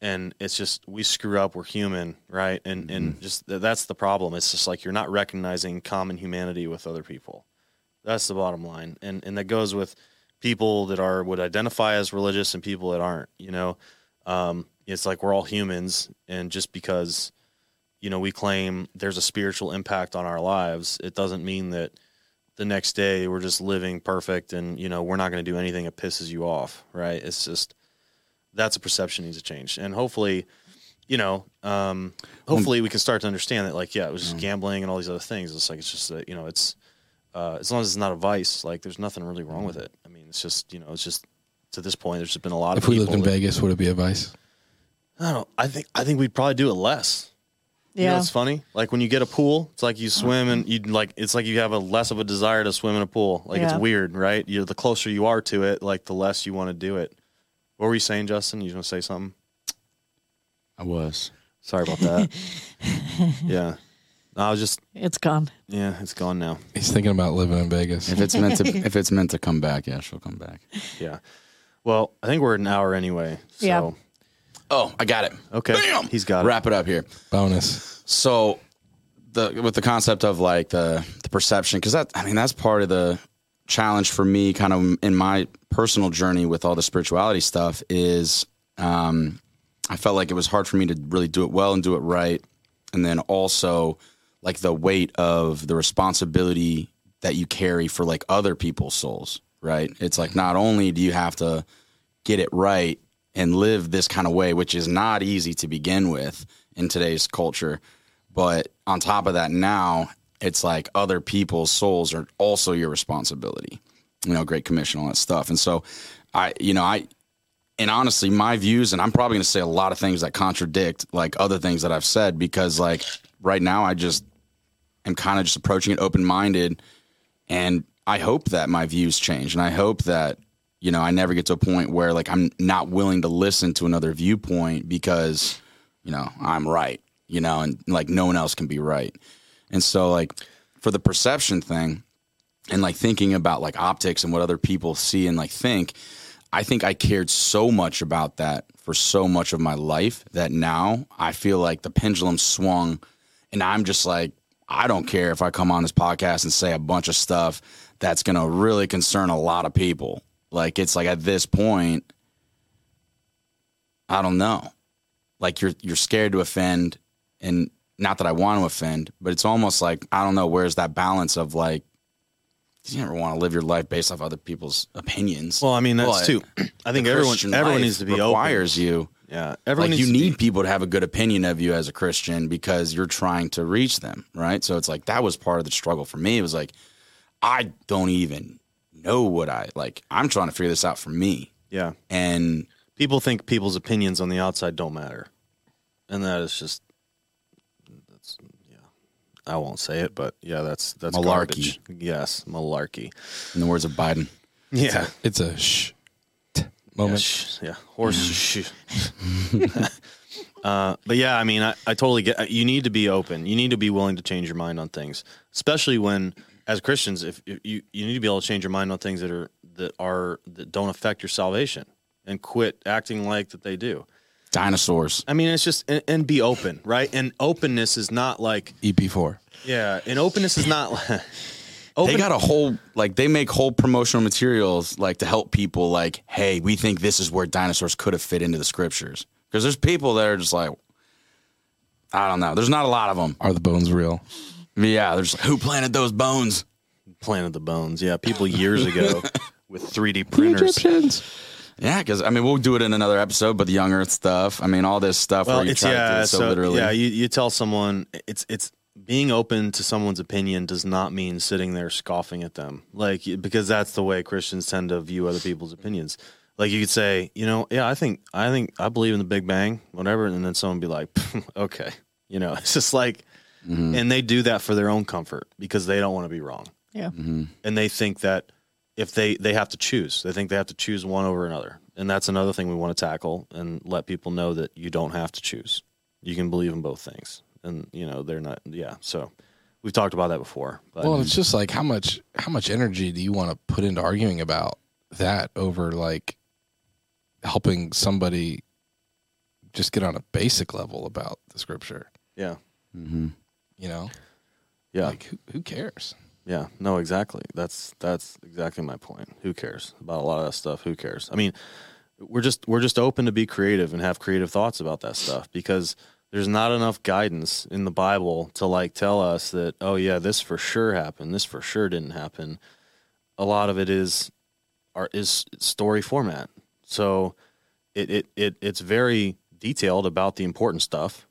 and 0.01 0.35
it's 0.41 0.57
just, 0.57 0.85
we 0.89 1.03
screw 1.03 1.39
up. 1.39 1.55
We're 1.55 1.63
human. 1.63 2.17
Right. 2.29 2.61
And, 2.65 2.91
and 2.91 3.21
just 3.21 3.43
that's 3.47 3.85
the 3.85 3.95
problem. 3.95 4.33
It's 4.33 4.51
just 4.51 4.67
like, 4.67 4.83
you're 4.83 4.91
not 4.91 5.09
recognizing 5.09 5.79
common 5.79 6.17
humanity 6.17 6.67
with 6.67 6.85
other 6.85 7.01
people. 7.01 7.45
That's 8.03 8.27
the 8.27 8.33
bottom 8.33 8.65
line. 8.65 8.97
And, 9.01 9.23
and 9.25 9.37
that 9.37 9.45
goes 9.45 9.73
with 9.73 9.95
people 10.41 10.87
that 10.87 10.99
are, 10.99 11.23
would 11.23 11.39
identify 11.39 11.93
as 11.93 12.11
religious 12.11 12.53
and 12.53 12.61
people 12.61 12.91
that 12.91 12.99
aren't, 12.99 13.29
you 13.37 13.51
know, 13.51 13.77
um, 14.25 14.65
it's 14.85 15.05
like 15.05 15.23
we're 15.23 15.33
all 15.33 15.43
humans. 15.43 16.09
And 16.27 16.51
just 16.51 16.73
because, 16.73 17.31
you 18.01 18.09
know, 18.09 18.19
we 18.19 18.33
claim 18.33 18.89
there's 18.95 19.17
a 19.17 19.21
spiritual 19.21 19.71
impact 19.71 20.15
on 20.15 20.25
our 20.25 20.41
lives, 20.41 20.97
it 21.01 21.15
doesn't 21.15 21.45
mean 21.45 21.69
that, 21.69 21.93
the 22.61 22.65
next 22.65 22.93
day 22.93 23.27
we're 23.27 23.39
just 23.39 23.59
living 23.59 23.99
perfect 23.99 24.53
and 24.53 24.79
you 24.79 24.87
know 24.87 25.01
we're 25.01 25.15
not 25.15 25.31
going 25.31 25.43
to 25.43 25.51
do 25.51 25.57
anything 25.57 25.85
that 25.85 25.95
pisses 25.97 26.29
you 26.29 26.43
off 26.43 26.83
right? 26.93 27.19
It's 27.23 27.43
just 27.45 27.73
that's 28.53 28.75
a 28.75 28.79
perception 28.79 29.25
needs 29.25 29.37
to 29.37 29.43
change. 29.43 29.79
And 29.79 29.95
hopefully 29.95 30.45
you 31.07 31.17
know 31.17 31.45
um 31.63 32.13
hopefully 32.47 32.79
we 32.81 32.89
can 32.89 32.99
start 32.99 33.21
to 33.21 33.27
understand 33.27 33.65
that 33.65 33.73
like 33.73 33.95
yeah 33.95 34.07
it 34.07 34.13
was 34.13 34.21
just 34.21 34.37
gambling 34.37 34.83
and 34.83 34.91
all 34.91 34.97
these 34.97 35.09
other 35.09 35.17
things. 35.33 35.55
It's 35.55 35.69
like 35.71 35.79
it's 35.79 35.89
just 35.91 36.09
that 36.09 36.29
you 36.29 36.35
know 36.35 36.45
it's 36.45 36.75
uh 37.33 37.57
as 37.59 37.71
long 37.71 37.81
as 37.81 37.87
it's 37.87 37.97
not 37.97 38.11
a 38.11 38.15
vice 38.15 38.63
like 38.63 38.83
there's 38.83 38.99
nothing 38.99 39.23
really 39.23 39.43
wrong 39.43 39.65
with 39.65 39.77
it. 39.77 39.91
I 40.05 40.09
mean 40.09 40.25
it's 40.29 40.41
just 40.43 40.71
you 40.71 40.79
know 40.79 40.91
it's 40.93 41.03
just 41.03 41.25
to 41.71 41.81
this 41.81 41.95
point 41.95 42.19
there's 42.19 42.29
just 42.33 42.43
been 42.43 42.51
a 42.51 42.59
lot 42.59 42.77
of 42.77 42.83
If 42.83 42.89
we 42.89 42.99
lived 42.99 43.11
in 43.13 43.21
that- 43.21 43.29
Vegas, 43.31 43.59
would 43.59 43.71
it 43.71 43.77
be 43.79 43.87
a 43.87 43.95
vice? 43.95 44.33
i 45.19 45.23
don't 45.23 45.33
know. 45.33 45.47
I 45.57 45.67
think 45.67 45.87
i 45.95 46.03
think 46.03 46.19
we'd 46.19 46.33
probably 46.35 46.53
do 46.53 46.69
it 46.69 46.73
less 46.75 47.30
you 47.93 48.05
know, 48.05 48.11
Yeah. 48.11 48.19
it's 48.19 48.29
funny. 48.29 48.63
Like 48.73 48.91
when 48.91 49.01
you 49.01 49.07
get 49.07 49.21
a 49.21 49.25
pool, 49.25 49.69
it's 49.73 49.83
like 49.83 49.99
you 49.99 50.09
swim 50.09 50.47
and 50.49 50.67
you 50.67 50.79
like. 50.79 51.13
It's 51.17 51.35
like 51.35 51.45
you 51.45 51.59
have 51.59 51.71
a 51.71 51.77
less 51.77 52.11
of 52.11 52.19
a 52.19 52.23
desire 52.23 52.63
to 52.63 52.71
swim 52.73 52.95
in 52.95 53.01
a 53.01 53.07
pool. 53.07 53.43
Like 53.45 53.59
Yeah. 53.61 53.71
it's 53.71 53.79
weird, 53.79 54.15
right? 54.15 54.43
You're 54.47 54.65
the 54.65 54.75
closer 54.75 55.09
you 55.09 55.25
are 55.25 55.41
to 55.41 55.63
it, 55.63 55.81
like 55.83 56.05
the 56.05 56.13
less 56.13 56.45
you 56.45 56.53
want 56.53 56.69
to 56.69 56.73
do 56.73 56.97
it. 56.97 57.17
What 57.77 57.87
were 57.87 57.93
you 57.93 57.99
saying, 57.99 58.27
Justin? 58.27 58.61
You 58.61 58.73
want 58.73 58.83
to 58.85 58.87
say 58.89 59.01
something? 59.01 59.33
I 60.77 60.83
was. 60.83 61.31
Sorry 61.61 61.83
about 61.83 61.99
that. 61.99 62.29
yeah, 63.45 63.75
No, 64.35 64.43
I 64.43 64.51
was 64.51 64.59
just 64.59 64.79
It's 64.95 65.17
gone. 65.19 65.49
yeah, 65.67 65.95
it's 66.01 66.13
gone 66.15 66.39
now. 66.39 66.57
He's 66.73 66.91
thinking 66.91 67.11
about 67.11 67.33
living 67.33 67.57
in 67.59 67.69
Vegas. 67.69 68.09
If 68.09 68.19
it's 68.19 68.35
meant 68.35 68.57
to, 68.57 68.67
if 68.85 68.95
it's 68.95 69.11
meant 69.11 69.31
to 69.31 69.39
come 69.39 69.61
back, 69.61 69.85
yeah, 69.85 69.99
she'll 69.99 70.19
come 70.19 70.37
back. 70.37 70.61
Yeah. 70.99 71.19
Well, 71.83 72.13
I 72.23 72.27
think 72.27 72.41
we're 72.41 72.53
at 72.55 72.59
an 72.59 72.67
hour 72.67 72.93
anyway. 72.95 73.37
So 73.49 73.65
Yeah. 73.65 73.91
Oh, 74.71 74.95
I 74.97 75.03
got 75.03 75.25
it. 75.25 75.33
okay, 75.53 75.73
Bam! 75.73 76.07
he's 76.07 76.23
got 76.23 76.45
it. 76.45 76.47
Wrap 76.47 76.65
it 76.65 76.71
up 76.71 76.87
here. 76.87 77.05
Bonus. 77.29 78.01
So, 78.05 78.59
the 79.33 79.61
with 79.61 79.75
the 79.75 79.81
concept 79.81 80.23
of 80.23 80.39
like 80.39 80.69
the 80.69 81.05
the 81.23 81.29
perception, 81.29 81.77
because 81.77 81.91
that 81.91 82.09
I 82.15 82.23
mean 82.23 82.35
that's 82.35 82.53
part 82.53 82.81
of 82.81 82.89
the 82.89 83.19
challenge 83.67 84.11
for 84.11 84.23
me, 84.23 84.53
kind 84.53 84.71
of 84.71 84.97
in 85.03 85.13
my 85.13 85.47
personal 85.69 86.09
journey 86.09 86.45
with 86.45 86.63
all 86.63 86.75
the 86.75 86.81
spirituality 86.81 87.41
stuff. 87.41 87.83
Is 87.89 88.45
um, 88.77 89.41
I 89.89 89.97
felt 89.97 90.15
like 90.15 90.31
it 90.31 90.35
was 90.35 90.47
hard 90.47 90.69
for 90.69 90.77
me 90.77 90.85
to 90.85 90.95
really 91.09 91.27
do 91.27 91.43
it 91.43 91.51
well 91.51 91.73
and 91.73 91.83
do 91.83 91.95
it 91.95 91.99
right, 91.99 92.41
and 92.93 93.05
then 93.05 93.19
also 93.19 93.97
like 94.41 94.59
the 94.59 94.73
weight 94.73 95.11
of 95.17 95.67
the 95.67 95.75
responsibility 95.75 96.89
that 97.19 97.35
you 97.35 97.45
carry 97.45 97.89
for 97.89 98.05
like 98.05 98.23
other 98.29 98.55
people's 98.55 98.93
souls. 98.93 99.41
Right? 99.61 99.91
It's 99.99 100.17
like 100.17 100.33
not 100.33 100.55
only 100.55 100.93
do 100.93 101.01
you 101.01 101.11
have 101.11 101.35
to 101.35 101.65
get 102.23 102.39
it 102.39 102.49
right 102.51 102.99
and 103.35 103.55
live 103.55 103.91
this 103.91 104.07
kind 104.07 104.27
of 104.27 104.33
way, 104.33 104.53
which 104.53 104.75
is 104.75 104.87
not 104.87 105.23
easy 105.23 105.53
to 105.55 105.67
begin 105.67 106.09
with 106.09 106.45
in 106.75 106.89
today's 106.89 107.27
culture. 107.27 107.79
But 108.33 108.69
on 108.87 108.99
top 108.99 109.27
of 109.27 109.33
that, 109.33 109.51
now 109.51 110.09
it's 110.41 110.63
like 110.63 110.89
other 110.95 111.21
people's 111.21 111.71
souls 111.71 112.13
are 112.13 112.27
also 112.37 112.71
your 112.71 112.89
responsibility. 112.89 113.79
You 114.25 114.33
know, 114.33 114.43
Great 114.43 114.65
Commission, 114.65 114.99
all 114.99 115.07
that 115.07 115.17
stuff. 115.17 115.49
And 115.49 115.57
so, 115.57 115.83
I, 116.33 116.53
you 116.59 116.73
know, 116.73 116.83
I, 116.83 117.07
and 117.79 117.89
honestly, 117.89 118.29
my 118.29 118.57
views, 118.57 118.93
and 118.93 119.01
I'm 119.01 119.11
probably 119.11 119.35
going 119.35 119.43
to 119.43 119.49
say 119.49 119.59
a 119.59 119.65
lot 119.65 119.91
of 119.91 119.97
things 119.97 120.21
that 120.21 120.33
contradict 120.33 121.07
like 121.13 121.35
other 121.39 121.57
things 121.57 121.81
that 121.81 121.91
I've 121.91 122.05
said 122.05 122.37
because, 122.37 122.79
like, 122.79 123.03
right 123.41 123.61
now, 123.61 123.83
I 123.83 123.95
just 123.95 124.23
am 125.05 125.15
kind 125.15 125.39
of 125.39 125.45
just 125.45 125.57
approaching 125.57 125.93
it 125.93 125.99
open 125.99 126.23
minded. 126.23 126.81
And 127.49 127.83
I 128.05 128.19
hope 128.19 128.49
that 128.49 128.69
my 128.69 128.85
views 128.85 129.17
change. 129.17 129.55
And 129.55 129.61
I 129.61 129.71
hope 129.71 130.03
that, 130.03 130.37
you 130.81 130.91
know, 130.91 130.99
I 130.99 131.11
never 131.11 131.33
get 131.33 131.45
to 131.45 131.53
a 131.53 131.57
point 131.57 131.91
where 131.91 132.11
like 132.11 132.29
I'm 132.29 132.49
not 132.59 132.89
willing 132.89 133.21
to 133.21 133.27
listen 133.27 133.73
to 133.75 133.85
another 133.85 134.11
viewpoint 134.13 134.89
because, 134.89 135.61
you 136.03 136.11
know, 136.11 136.27
I'm 136.41 136.67
right, 136.67 136.99
you 137.27 137.39
know, 137.39 137.61
and 137.61 137.79
like 137.87 138.09
no 138.09 138.25
one 138.25 138.35
else 138.35 138.55
can 138.55 138.67
be 138.67 138.79
right. 138.79 139.15
And 139.69 139.81
so, 139.81 140.11
like, 140.11 140.33
for 140.79 140.91
the 140.91 140.99
perception 140.99 141.61
thing 141.61 142.03
and 142.71 142.81
like 142.81 142.95
thinking 142.95 143.35
about 143.35 143.61
like 143.61 143.79
optics 143.79 144.23
and 144.23 144.33
what 144.33 144.41
other 144.41 144.57
people 144.57 144.95
see 144.95 145.27
and 145.27 145.37
like 145.37 145.51
think, 145.51 145.93
I 146.51 146.63
think 146.63 146.83
I 146.83 146.95
cared 146.95 147.29
so 147.29 147.71
much 147.71 148.01
about 148.01 148.37
that 148.37 148.65
for 148.77 148.95
so 148.95 149.27
much 149.27 149.53
of 149.53 149.61
my 149.61 149.75
life 149.75 150.25
that 150.31 150.51
now 150.51 151.05
I 151.17 151.31
feel 151.31 151.59
like 151.59 151.83
the 151.83 151.91
pendulum 151.91 152.39
swung 152.39 152.99
and 153.53 153.61
I'm 153.61 153.83
just 153.83 154.05
like, 154.05 154.31
I 154.67 154.87
don't 154.87 155.05
care 155.05 155.31
if 155.31 155.41
I 155.41 155.51
come 155.51 155.71
on 155.71 155.83
this 155.83 155.91
podcast 155.91 156.43
and 156.43 156.51
say 156.51 156.73
a 156.73 156.79
bunch 156.79 157.07
of 157.07 157.15
stuff 157.15 157.61
that's 157.99 158.23
going 158.23 158.37
to 158.37 158.47
really 158.47 158.87
concern 158.87 159.29
a 159.29 159.39
lot 159.39 159.65
of 159.65 159.73
people. 159.73 160.23
Like, 160.51 160.77
it's 160.79 160.95
like 160.95 161.07
at 161.07 161.21
this 161.21 161.45
point, 161.45 162.11
I 164.09 164.21
don't 164.21 164.37
know. 164.37 164.67
Like 165.39 165.61
you're 165.61 165.73
you're 165.81 165.95
scared 165.95 166.33
to 166.33 166.41
offend 166.41 166.97
and 167.39 167.71
not 167.97 168.17
that 168.19 168.27
I 168.27 168.31
want 168.31 168.59
to 168.59 168.65
offend, 168.65 169.11
but 169.21 169.31
it's 169.31 169.45
almost 169.45 169.81
like 169.81 170.05
I 170.11 170.23
don't 170.23 170.35
know 170.35 170.47
where's 170.47 170.75
that 170.75 170.93
balance 170.93 171.37
of 171.37 171.55
like 171.55 171.83
do 172.83 172.95
you 172.95 173.01
never 173.01 173.13
want 173.13 173.35
to 173.35 173.39
live 173.39 173.53
your 173.53 173.61
life 173.61 173.89
based 173.89 174.11
off 174.11 174.21
other 174.21 174.37
people's 174.37 174.87
opinions. 174.95 175.61
Well, 175.61 175.73
I 175.73 175.79
mean 175.79 175.97
that's 175.97 176.19
But 176.21 176.25
too. 176.25 176.41
I 176.85 176.91
think 176.91 177.07
everyone 177.07 177.31
Christian 177.33 177.53
everyone 177.53 177.81
needs 177.81 177.99
to 177.99 178.05
be 178.05 178.13
requires 178.13 178.77
open. 178.77 178.87
you. 178.87 179.09
Yeah, 179.29 179.55
everyone 179.65 179.91
like 179.91 179.97
needs 179.97 180.07
you 180.09 180.13
to 180.13 180.19
be- 180.19 180.29
need 180.29 180.37
people 180.37 180.61
to 180.63 180.67
have 180.67 180.81
a 180.81 180.87
good 180.87 181.03
opinion 181.03 181.45
of 181.45 181.61
you 181.61 181.73
as 181.73 181.87
a 181.87 181.93
Christian 181.93 182.49
because 182.49 182.93
you're 182.93 183.05
trying 183.07 183.49
to 183.51 183.63
reach 183.65 184.01
them, 184.01 184.25
right? 184.35 184.63
So 184.63 184.77
it's 184.77 184.89
like 184.89 185.05
that 185.05 185.23
was 185.23 185.37
part 185.37 185.59
of 185.59 185.65
the 185.65 185.71
struggle 185.71 186.03
for 186.05 186.17
me. 186.17 186.37
It 186.37 186.41
was 186.41 186.53
like 186.53 186.73
I 187.41 187.71
don't 187.87 188.09
even 188.09 188.59
know 189.03 189.23
what 189.23 189.49
I 189.49 189.69
like. 189.75 190.01
I'm 190.11 190.29
trying 190.29 190.47
to 190.49 190.53
figure 190.53 190.69
this 190.69 190.85
out 190.85 190.97
for 190.99 191.09
me, 191.09 191.51
Yeah, 191.69 191.93
and 192.09 192.67
people 192.95 193.19
think 193.19 193.45
people's 193.45 193.75
opinions 193.75 194.21
on 194.21 194.29
the 194.29 194.39
outside 194.39 194.75
don't 194.75 194.93
matter, 194.93 195.27
and 196.09 196.23
that 196.23 196.41
is 196.41 196.57
just 196.57 196.81
that's 198.09 198.37
yeah. 198.69 198.77
I 199.47 199.57
won't 199.57 199.79
say 199.79 199.99
it, 199.99 200.13
but 200.15 200.35
yeah, 200.41 200.61
that's 200.61 200.93
that's 200.93 201.15
Malarkey. 201.17 201.23
garbage. 201.25 201.79
Yes, 201.99 202.45
malarkey. 202.47 203.11
in 203.55 203.61
the 203.61 203.67
words 203.67 203.85
of 203.85 203.91
Biden, 203.91 204.27
Yeah, 204.71 205.07
It's 205.23 205.39
a 205.39 205.57
shh 205.57 205.93
t- 206.53 206.63
yeah, 206.63 206.67
moment. 206.95 207.21
sh- 207.21 207.57
yeah. 207.61 207.75
horse. 207.87 208.15
sh- 208.17 208.69
uh, 210.63 210.95
but 211.05 211.17
yeah, 211.17 211.37
I 211.37 211.43
mean, 211.43 211.61
I, 211.61 211.71
I 211.87 211.93
totally 211.93 212.21
get. 212.21 212.49
You 212.51 212.65
need 212.65 212.83
to 212.85 212.89
be 212.89 213.09
open. 213.09 213.45
You 213.45 213.55
need 213.55 213.71
to 213.71 213.77
be 213.77 213.89
willing 213.89 214.15
to 214.15 214.21
change 214.21 214.47
your 214.47 214.55
mind 214.55 214.79
on 214.79 214.89
things, 214.89 215.23
especially 215.53 215.97
when, 215.97 216.33
as 216.71 216.81
Christians, 216.81 217.23
if, 217.23 217.41
if 217.45 217.59
you 217.63 217.81
you 217.93 218.05
need 218.05 218.13
to 218.15 218.19
be 218.19 218.27
able 218.27 218.41
to 218.41 218.47
change 218.47 218.63
your 218.63 218.71
mind 218.71 218.91
on 218.91 218.97
things 218.97 219.21
that 219.21 219.31
are 219.31 219.49
that 219.75 219.93
are 219.99 220.39
that 220.47 220.71
don't 220.71 220.89
affect 220.89 221.21
your 221.21 221.29
salvation, 221.29 221.85
and 222.25 222.41
quit 222.41 222.81
acting 222.85 223.27
like 223.27 223.49
that 223.49 223.61
they 223.63 223.75
do. 223.75 224.05
dinosaurs. 224.51 225.23
I 225.27 225.33
mean, 225.33 225.49
it's 225.49 225.63
just 225.63 225.89
and, 225.89 226.01
and 226.07 226.27
be 226.27 226.41
open, 226.41 226.79
right? 226.83 227.09
And 227.13 227.31
openness 227.39 227.97
is 227.97 228.11
not 228.11 228.39
like 228.39 228.73
EP4. 228.81 229.37
yeah, 229.65 229.99
and 230.05 230.17
openness 230.19 230.57
is 230.57 230.67
not 230.67 230.91
open, 230.91 231.21
they 232.13 232.17
got 232.17 232.31
a 232.31 232.37
whole 232.37 232.77
like 232.95 233.15
they 233.15 233.27
make 233.27 233.49
whole 233.49 233.71
promotional 233.71 234.23
materials 234.23 234.97
like 234.99 235.17
to 235.17 235.25
help 235.25 235.51
people 235.51 235.89
like 235.91 236.23
hey 236.27 236.59
we 236.61 236.75
think 236.75 237.01
this 237.01 237.19
is 237.19 237.29
where 237.31 237.45
dinosaurs 237.45 237.95
could 237.95 238.13
have 238.13 238.21
fit 238.21 238.41
into 238.41 238.57
the 238.57 238.63
scriptures 238.63 239.25
because 239.49 239.63
there's 239.63 239.75
people 239.77 240.13
that 240.15 240.25
are 240.27 240.37
just 240.37 240.53
like 240.53 240.69
i 242.13 242.27
don't 242.29 242.39
know 242.39 242.55
there's 242.55 242.69
not 242.69 242.85
a 242.85 242.87
lot 242.87 243.09
of 243.09 243.17
them 243.17 243.35
Are 243.41 243.53
the 243.53 243.59
bones 243.59 243.91
real? 243.91 244.21
Yeah 244.75 245.15
there's 245.15 245.33
like, 245.33 245.43
who 245.43 245.57
planted 245.57 245.93
those 245.93 246.11
bones 246.11 246.65
Planted 247.19 247.53
the 247.53 247.59
Bones. 247.59 248.01
Yeah, 248.01 248.17
people 248.17 248.47
years 248.47 248.83
ago 248.83 249.21
with 249.69 249.83
3D 249.83 250.31
printers. 250.31 251.23
yeah 251.77 251.99
because 251.99 252.21
i 252.21 252.29
mean 252.29 252.43
we'll 252.43 252.57
do 252.57 252.75
it 252.75 252.81
in 252.81 252.93
another 252.93 253.17
episode 253.19 253.57
but 253.57 253.67
the 253.67 253.73
young 253.73 253.93
earth 253.93 254.09
stuff 254.09 254.61
i 254.61 254.67
mean 254.67 254.85
all 254.85 254.99
this 254.99 255.17
stuff 255.17 255.47
Well, 255.47 255.57
where 255.57 255.65
you 255.67 255.73
try 255.75 255.91
to 255.91 255.95
do 255.95 255.99
yeah, 256.01 256.21
it 256.23 256.27
so, 256.27 256.39
so 256.39 256.49
literally 256.49 256.77
yeah. 256.79 256.91
You, 256.91 257.07
you 257.07 257.27
tell 257.27 257.49
someone 257.49 258.07
it's 258.27 258.45
it's 258.49 258.71
being 259.05 259.31
open 259.31 259.71
to 259.73 259.83
someone's 259.83 260.19
opinion 260.19 260.65
does 260.65 260.85
not 260.85 261.13
mean 261.13 261.39
sitting 261.39 261.73
there 261.73 261.89
scoffing 261.89 262.43
at 262.43 262.55
them, 262.55 262.83
like 262.93 263.21
because 263.39 263.67
that's 263.67 263.93
the 263.93 264.03
way 264.03 264.21
Christians 264.21 264.67
tend 264.67 264.89
to 264.89 264.99
view 265.01 265.27
other 265.27 265.39
people's 265.39 265.73
opinions. 265.73 266.17
Like 266.57 266.71
you 266.71 266.81
could 266.81 266.89
say, 266.89 267.31
you 267.33 267.45
know, 267.45 267.67
yeah, 267.71 267.87
I 267.87 267.95
think 267.95 268.19
I 268.33 268.49
think 268.49 268.73
I 268.79 268.89
believe 268.89 269.13
in 269.13 269.19
the 269.19 269.25
Big 269.25 269.47
Bang, 269.47 269.81
whatever, 269.91 270.25
and 270.27 270.45
then 270.45 270.53
someone 270.53 270.79
be 270.79 270.87
like, 270.87 271.09
okay, 271.57 271.89
you 272.27 272.39
know, 272.39 272.53
it's 272.57 272.73
just 272.73 272.93
like, 272.93 273.25
Mm-hmm. 273.67 273.93
and 273.95 274.11
they 274.11 274.21
do 274.21 274.41
that 274.43 274.61
for 274.61 274.73
their 274.73 274.89
own 274.89 275.05
comfort 275.05 275.47
because 275.59 275.85
they 275.85 275.99
don't 275.99 276.13
want 276.13 276.25
to 276.25 276.29
be 276.29 276.41
wrong. 276.41 276.65
Yeah. 276.93 277.09
Mm-hmm. 277.09 277.43
and 277.63 277.77
they 277.77 277.87
think 277.87 278.19
that 278.21 278.51
if 278.97 279.11
they 279.11 279.35
they 279.35 279.53
have 279.53 279.69
to 279.69 279.77
choose 279.77 280.23
they 280.23 280.31
think 280.33 280.49
they 280.49 280.57
have 280.57 280.65
to 280.67 280.73
choose 280.73 281.05
one 281.05 281.25
over 281.25 281.45
another. 281.45 281.79
And 281.95 282.09
that's 282.09 282.29
another 282.29 282.53
thing 282.53 282.69
we 282.69 282.75
want 282.75 282.95
to 282.95 283.05
tackle 283.05 283.47
and 283.51 283.81
let 283.85 284.05
people 284.07 284.31
know 284.31 284.53
that 284.53 284.71
you 284.75 284.89
don't 284.89 285.11
have 285.11 285.31
to 285.33 285.41
choose. 285.41 285.83
You 286.21 286.35
can 286.35 286.49
believe 286.49 286.73
in 286.73 286.81
both 286.81 287.01
things. 287.01 287.43
And 287.63 287.87
you 287.93 288.05
know 288.07 288.23
they're 288.23 288.39
not 288.41 288.59
yeah. 288.65 288.95
So 289.01 289.31
we've 289.83 289.93
talked 289.93 290.13
about 290.13 290.29
that 290.29 290.39
before 290.39 290.81
but 290.93 291.05
Well, 291.05 291.21
it's 291.21 291.35
just 291.35 291.53
like 291.53 291.69
how 291.71 291.83
much 291.83 292.19
how 292.35 292.51
much 292.51 292.69
energy 292.69 293.11
do 293.11 293.21
you 293.21 293.31
want 293.31 293.51
to 293.51 293.73
put 293.73 293.83
into 293.83 294.01
arguing 294.01 294.41
about 294.41 294.79
that 295.17 295.51
over 295.55 295.91
like 295.91 296.35
helping 297.43 297.91
somebody 297.91 298.63
just 299.73 299.91
get 299.91 300.03
on 300.03 300.15
a 300.15 300.23
basic 300.31 300.73
level 300.73 301.05
about 301.05 301.39
the 301.53 301.59
scripture? 301.59 302.09
yeah 302.35 302.55
mm-hmm. 302.97 303.27
You 303.81 303.89
know, 303.89 304.11
yeah. 304.93 305.07
Like 305.07 305.23
who, 305.23 305.37
who 305.51 305.61
cares? 305.63 306.13
yeah. 306.45 306.67
No 306.79 306.97
exactly. 306.97 307.41
That's 307.55 307.95
that's 307.99 308.37
exactly 308.43 308.83
my 308.83 308.95
point. 308.97 309.29
Who 309.41 309.55
cares 309.55 309.95
about 309.99 310.21
a 310.21 310.23
lot 310.23 310.39
of 310.39 310.45
that 310.45 310.53
stuff? 310.53 310.83
Who 310.83 310.95
cares? 310.95 311.29
I 311.33 311.35
mean 311.35 311.51
we're 312.19 312.41
just 312.41 312.67
we're 312.67 312.79
just 312.79 312.99
open 312.99 313.25
to 313.25 313.31
be 313.31 313.47
creative 313.47 313.91
and 313.91 314.01
have 314.03 314.19
creative 314.19 314.51
thoughts 314.51 314.79
about 314.79 314.99
that 315.01 315.15
stuff 315.15 315.51
because 315.51 315.95
there's 316.31 316.47
not 316.47 316.71
enough 316.71 317.01
guidance 317.01 317.65
in 317.65 317.83
the 317.83 317.91
bible 317.91 318.51
to 318.53 318.67
like 318.67 318.93
tell 318.93 319.19
us 319.19 319.49
that 319.49 319.73
oh 319.81 319.95
yeah 319.95 320.19
this 320.19 320.39
for 320.39 320.59
sure 320.59 320.93
happened 320.93 321.33
this 321.33 321.45
for 321.45 321.61
sure 321.61 321.89
didn't 321.89 322.11
happen. 322.11 322.59
A 323.39 323.45
lot 323.45 323.71
of 323.71 323.79
it 323.79 323.89
is 323.89 324.31
are 324.93 325.09
is 325.11 325.45
story 325.57 326.03
format. 326.03 326.51
So 326.85 327.33
it, 327.95 328.11
it 328.11 328.25
it 328.35 328.55
it's 328.61 328.81
very 328.81 329.37
detailed 329.57 330.05
about 330.05 330.35
the 330.35 330.43
important 330.43 330.83
stuff 330.83 331.27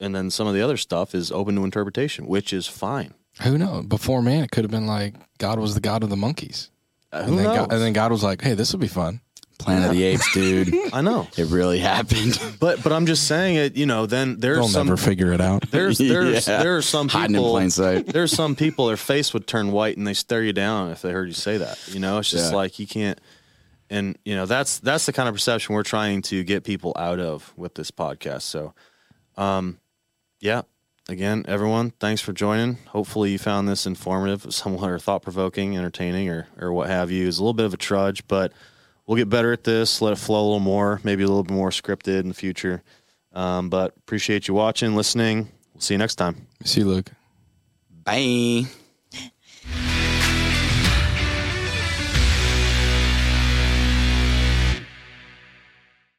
and 0.00 0.14
then 0.14 0.30
some 0.30 0.46
of 0.46 0.54
the 0.54 0.62
other 0.62 0.76
stuff 0.76 1.14
is 1.14 1.30
open 1.32 1.54
to 1.56 1.64
interpretation 1.64 2.26
which 2.26 2.52
is 2.52 2.66
fine 2.66 3.14
Who 3.42 3.58
knows? 3.58 3.86
Before 3.86 4.22
man, 4.22 4.44
it 4.44 4.50
could 4.50 4.64
have 4.64 4.70
been 4.70 4.86
like 4.86 5.14
God 5.38 5.58
was 5.58 5.74
the 5.74 5.80
God 5.80 6.02
of 6.02 6.10
the 6.10 6.16
monkeys, 6.16 6.70
Uh, 7.12 7.18
and 7.18 7.30
who 7.30 7.36
then 7.36 7.44
knows? 7.44 7.56
God, 7.56 7.72
and 7.72 7.80
then 7.82 7.92
God 7.92 8.10
was 8.10 8.22
like, 8.22 8.40
"Hey, 8.42 8.54
this 8.54 8.72
will 8.72 8.80
be 8.80 8.88
fun." 8.88 9.20
planet 9.58 9.86
of 9.88 9.92
the 9.96 10.02
apes 10.02 10.30
dude 10.34 10.68
i 10.92 11.00
know 11.00 11.26
it 11.38 11.46
really 11.46 11.78
happened 11.78 12.38
But 12.60 12.82
but 12.82 12.92
I'm 12.92 13.06
just 13.06 13.26
saying 13.26 13.56
it. 13.56 13.74
You 13.74 13.86
know, 13.86 14.04
then 14.04 14.38
there's 14.38 14.58
They'll 14.58 14.68
some 14.68 14.86
never 14.88 14.98
figure 14.98 15.32
it 15.32 15.40
out. 15.40 15.70
there's 15.70 15.96
there's 16.14 16.46
Yeah. 16.46 16.62
there 16.62 16.76
are 16.76 16.82
some 16.82 17.06
people 17.08 17.20
Hiding 17.20 17.36
in 17.36 17.42
plain 17.42 17.70
sight. 17.70 18.06
There's 18.06 18.32
some 18.32 18.54
people 18.54 18.86
their 18.88 18.98
face 18.98 19.32
would 19.32 19.46
turn 19.46 19.72
white 19.72 19.96
and 19.96 20.06
they 20.06 20.12
stare 20.12 20.42
you 20.42 20.52
down 20.52 20.90
if 20.90 21.00
they 21.00 21.10
heard 21.10 21.28
you 21.28 21.32
say 21.34 21.56
that. 21.56 21.78
You 21.88 22.00
know, 22.00 22.18
it's 22.18 22.30
just 22.30 22.50
Yeah. 22.50 22.56
like 22.56 22.78
you 22.78 22.86
can't. 22.86 23.18
And 23.88 24.18
you 24.26 24.34
know 24.36 24.44
that's 24.44 24.78
that's 24.80 25.06
the 25.06 25.14
kind 25.14 25.26
of 25.26 25.34
perception 25.34 25.74
we're 25.74 25.84
trying 25.84 26.20
to 26.22 26.44
get 26.44 26.62
people 26.62 26.92
out 26.94 27.18
of 27.18 27.54
with 27.56 27.74
this 27.76 27.90
podcast. 27.90 28.42
So, 28.42 28.74
um, 29.38 29.78
yeah. 30.40 30.62
Again, 31.08 31.44
everyone, 31.46 31.92
thanks 32.00 32.20
for 32.20 32.32
joining. 32.32 32.78
Hopefully, 32.88 33.30
you 33.30 33.38
found 33.38 33.68
this 33.68 33.86
informative, 33.86 34.46
somewhat 34.52 34.90
or 34.90 34.98
thought 34.98 35.22
provoking, 35.22 35.76
entertaining, 35.76 36.28
or 36.28 36.48
or 36.58 36.72
what 36.72 36.88
have 36.88 37.10
you. 37.10 37.28
It's 37.28 37.38
a 37.38 37.42
little 37.42 37.54
bit 37.54 37.66
of 37.66 37.74
a 37.74 37.76
trudge, 37.76 38.26
but 38.26 38.52
we'll 39.06 39.16
get 39.16 39.28
better 39.28 39.52
at 39.52 39.64
this. 39.64 40.02
Let 40.02 40.12
it 40.12 40.16
flow 40.18 40.40
a 40.40 40.46
little 40.46 40.58
more, 40.58 41.00
maybe 41.04 41.22
a 41.22 41.28
little 41.28 41.44
bit 41.44 41.52
more 41.52 41.70
scripted 41.70 42.20
in 42.20 42.28
the 42.28 42.34
future. 42.34 42.82
Um, 43.32 43.68
but 43.68 43.94
appreciate 43.98 44.48
you 44.48 44.54
watching, 44.54 44.96
listening. 44.96 45.48
We'll 45.74 45.80
see 45.82 45.94
you 45.94 45.98
next 45.98 46.16
time. 46.16 46.48
See 46.64 46.80
you, 46.80 46.86
Luke. 46.86 47.10
bye 48.04 48.66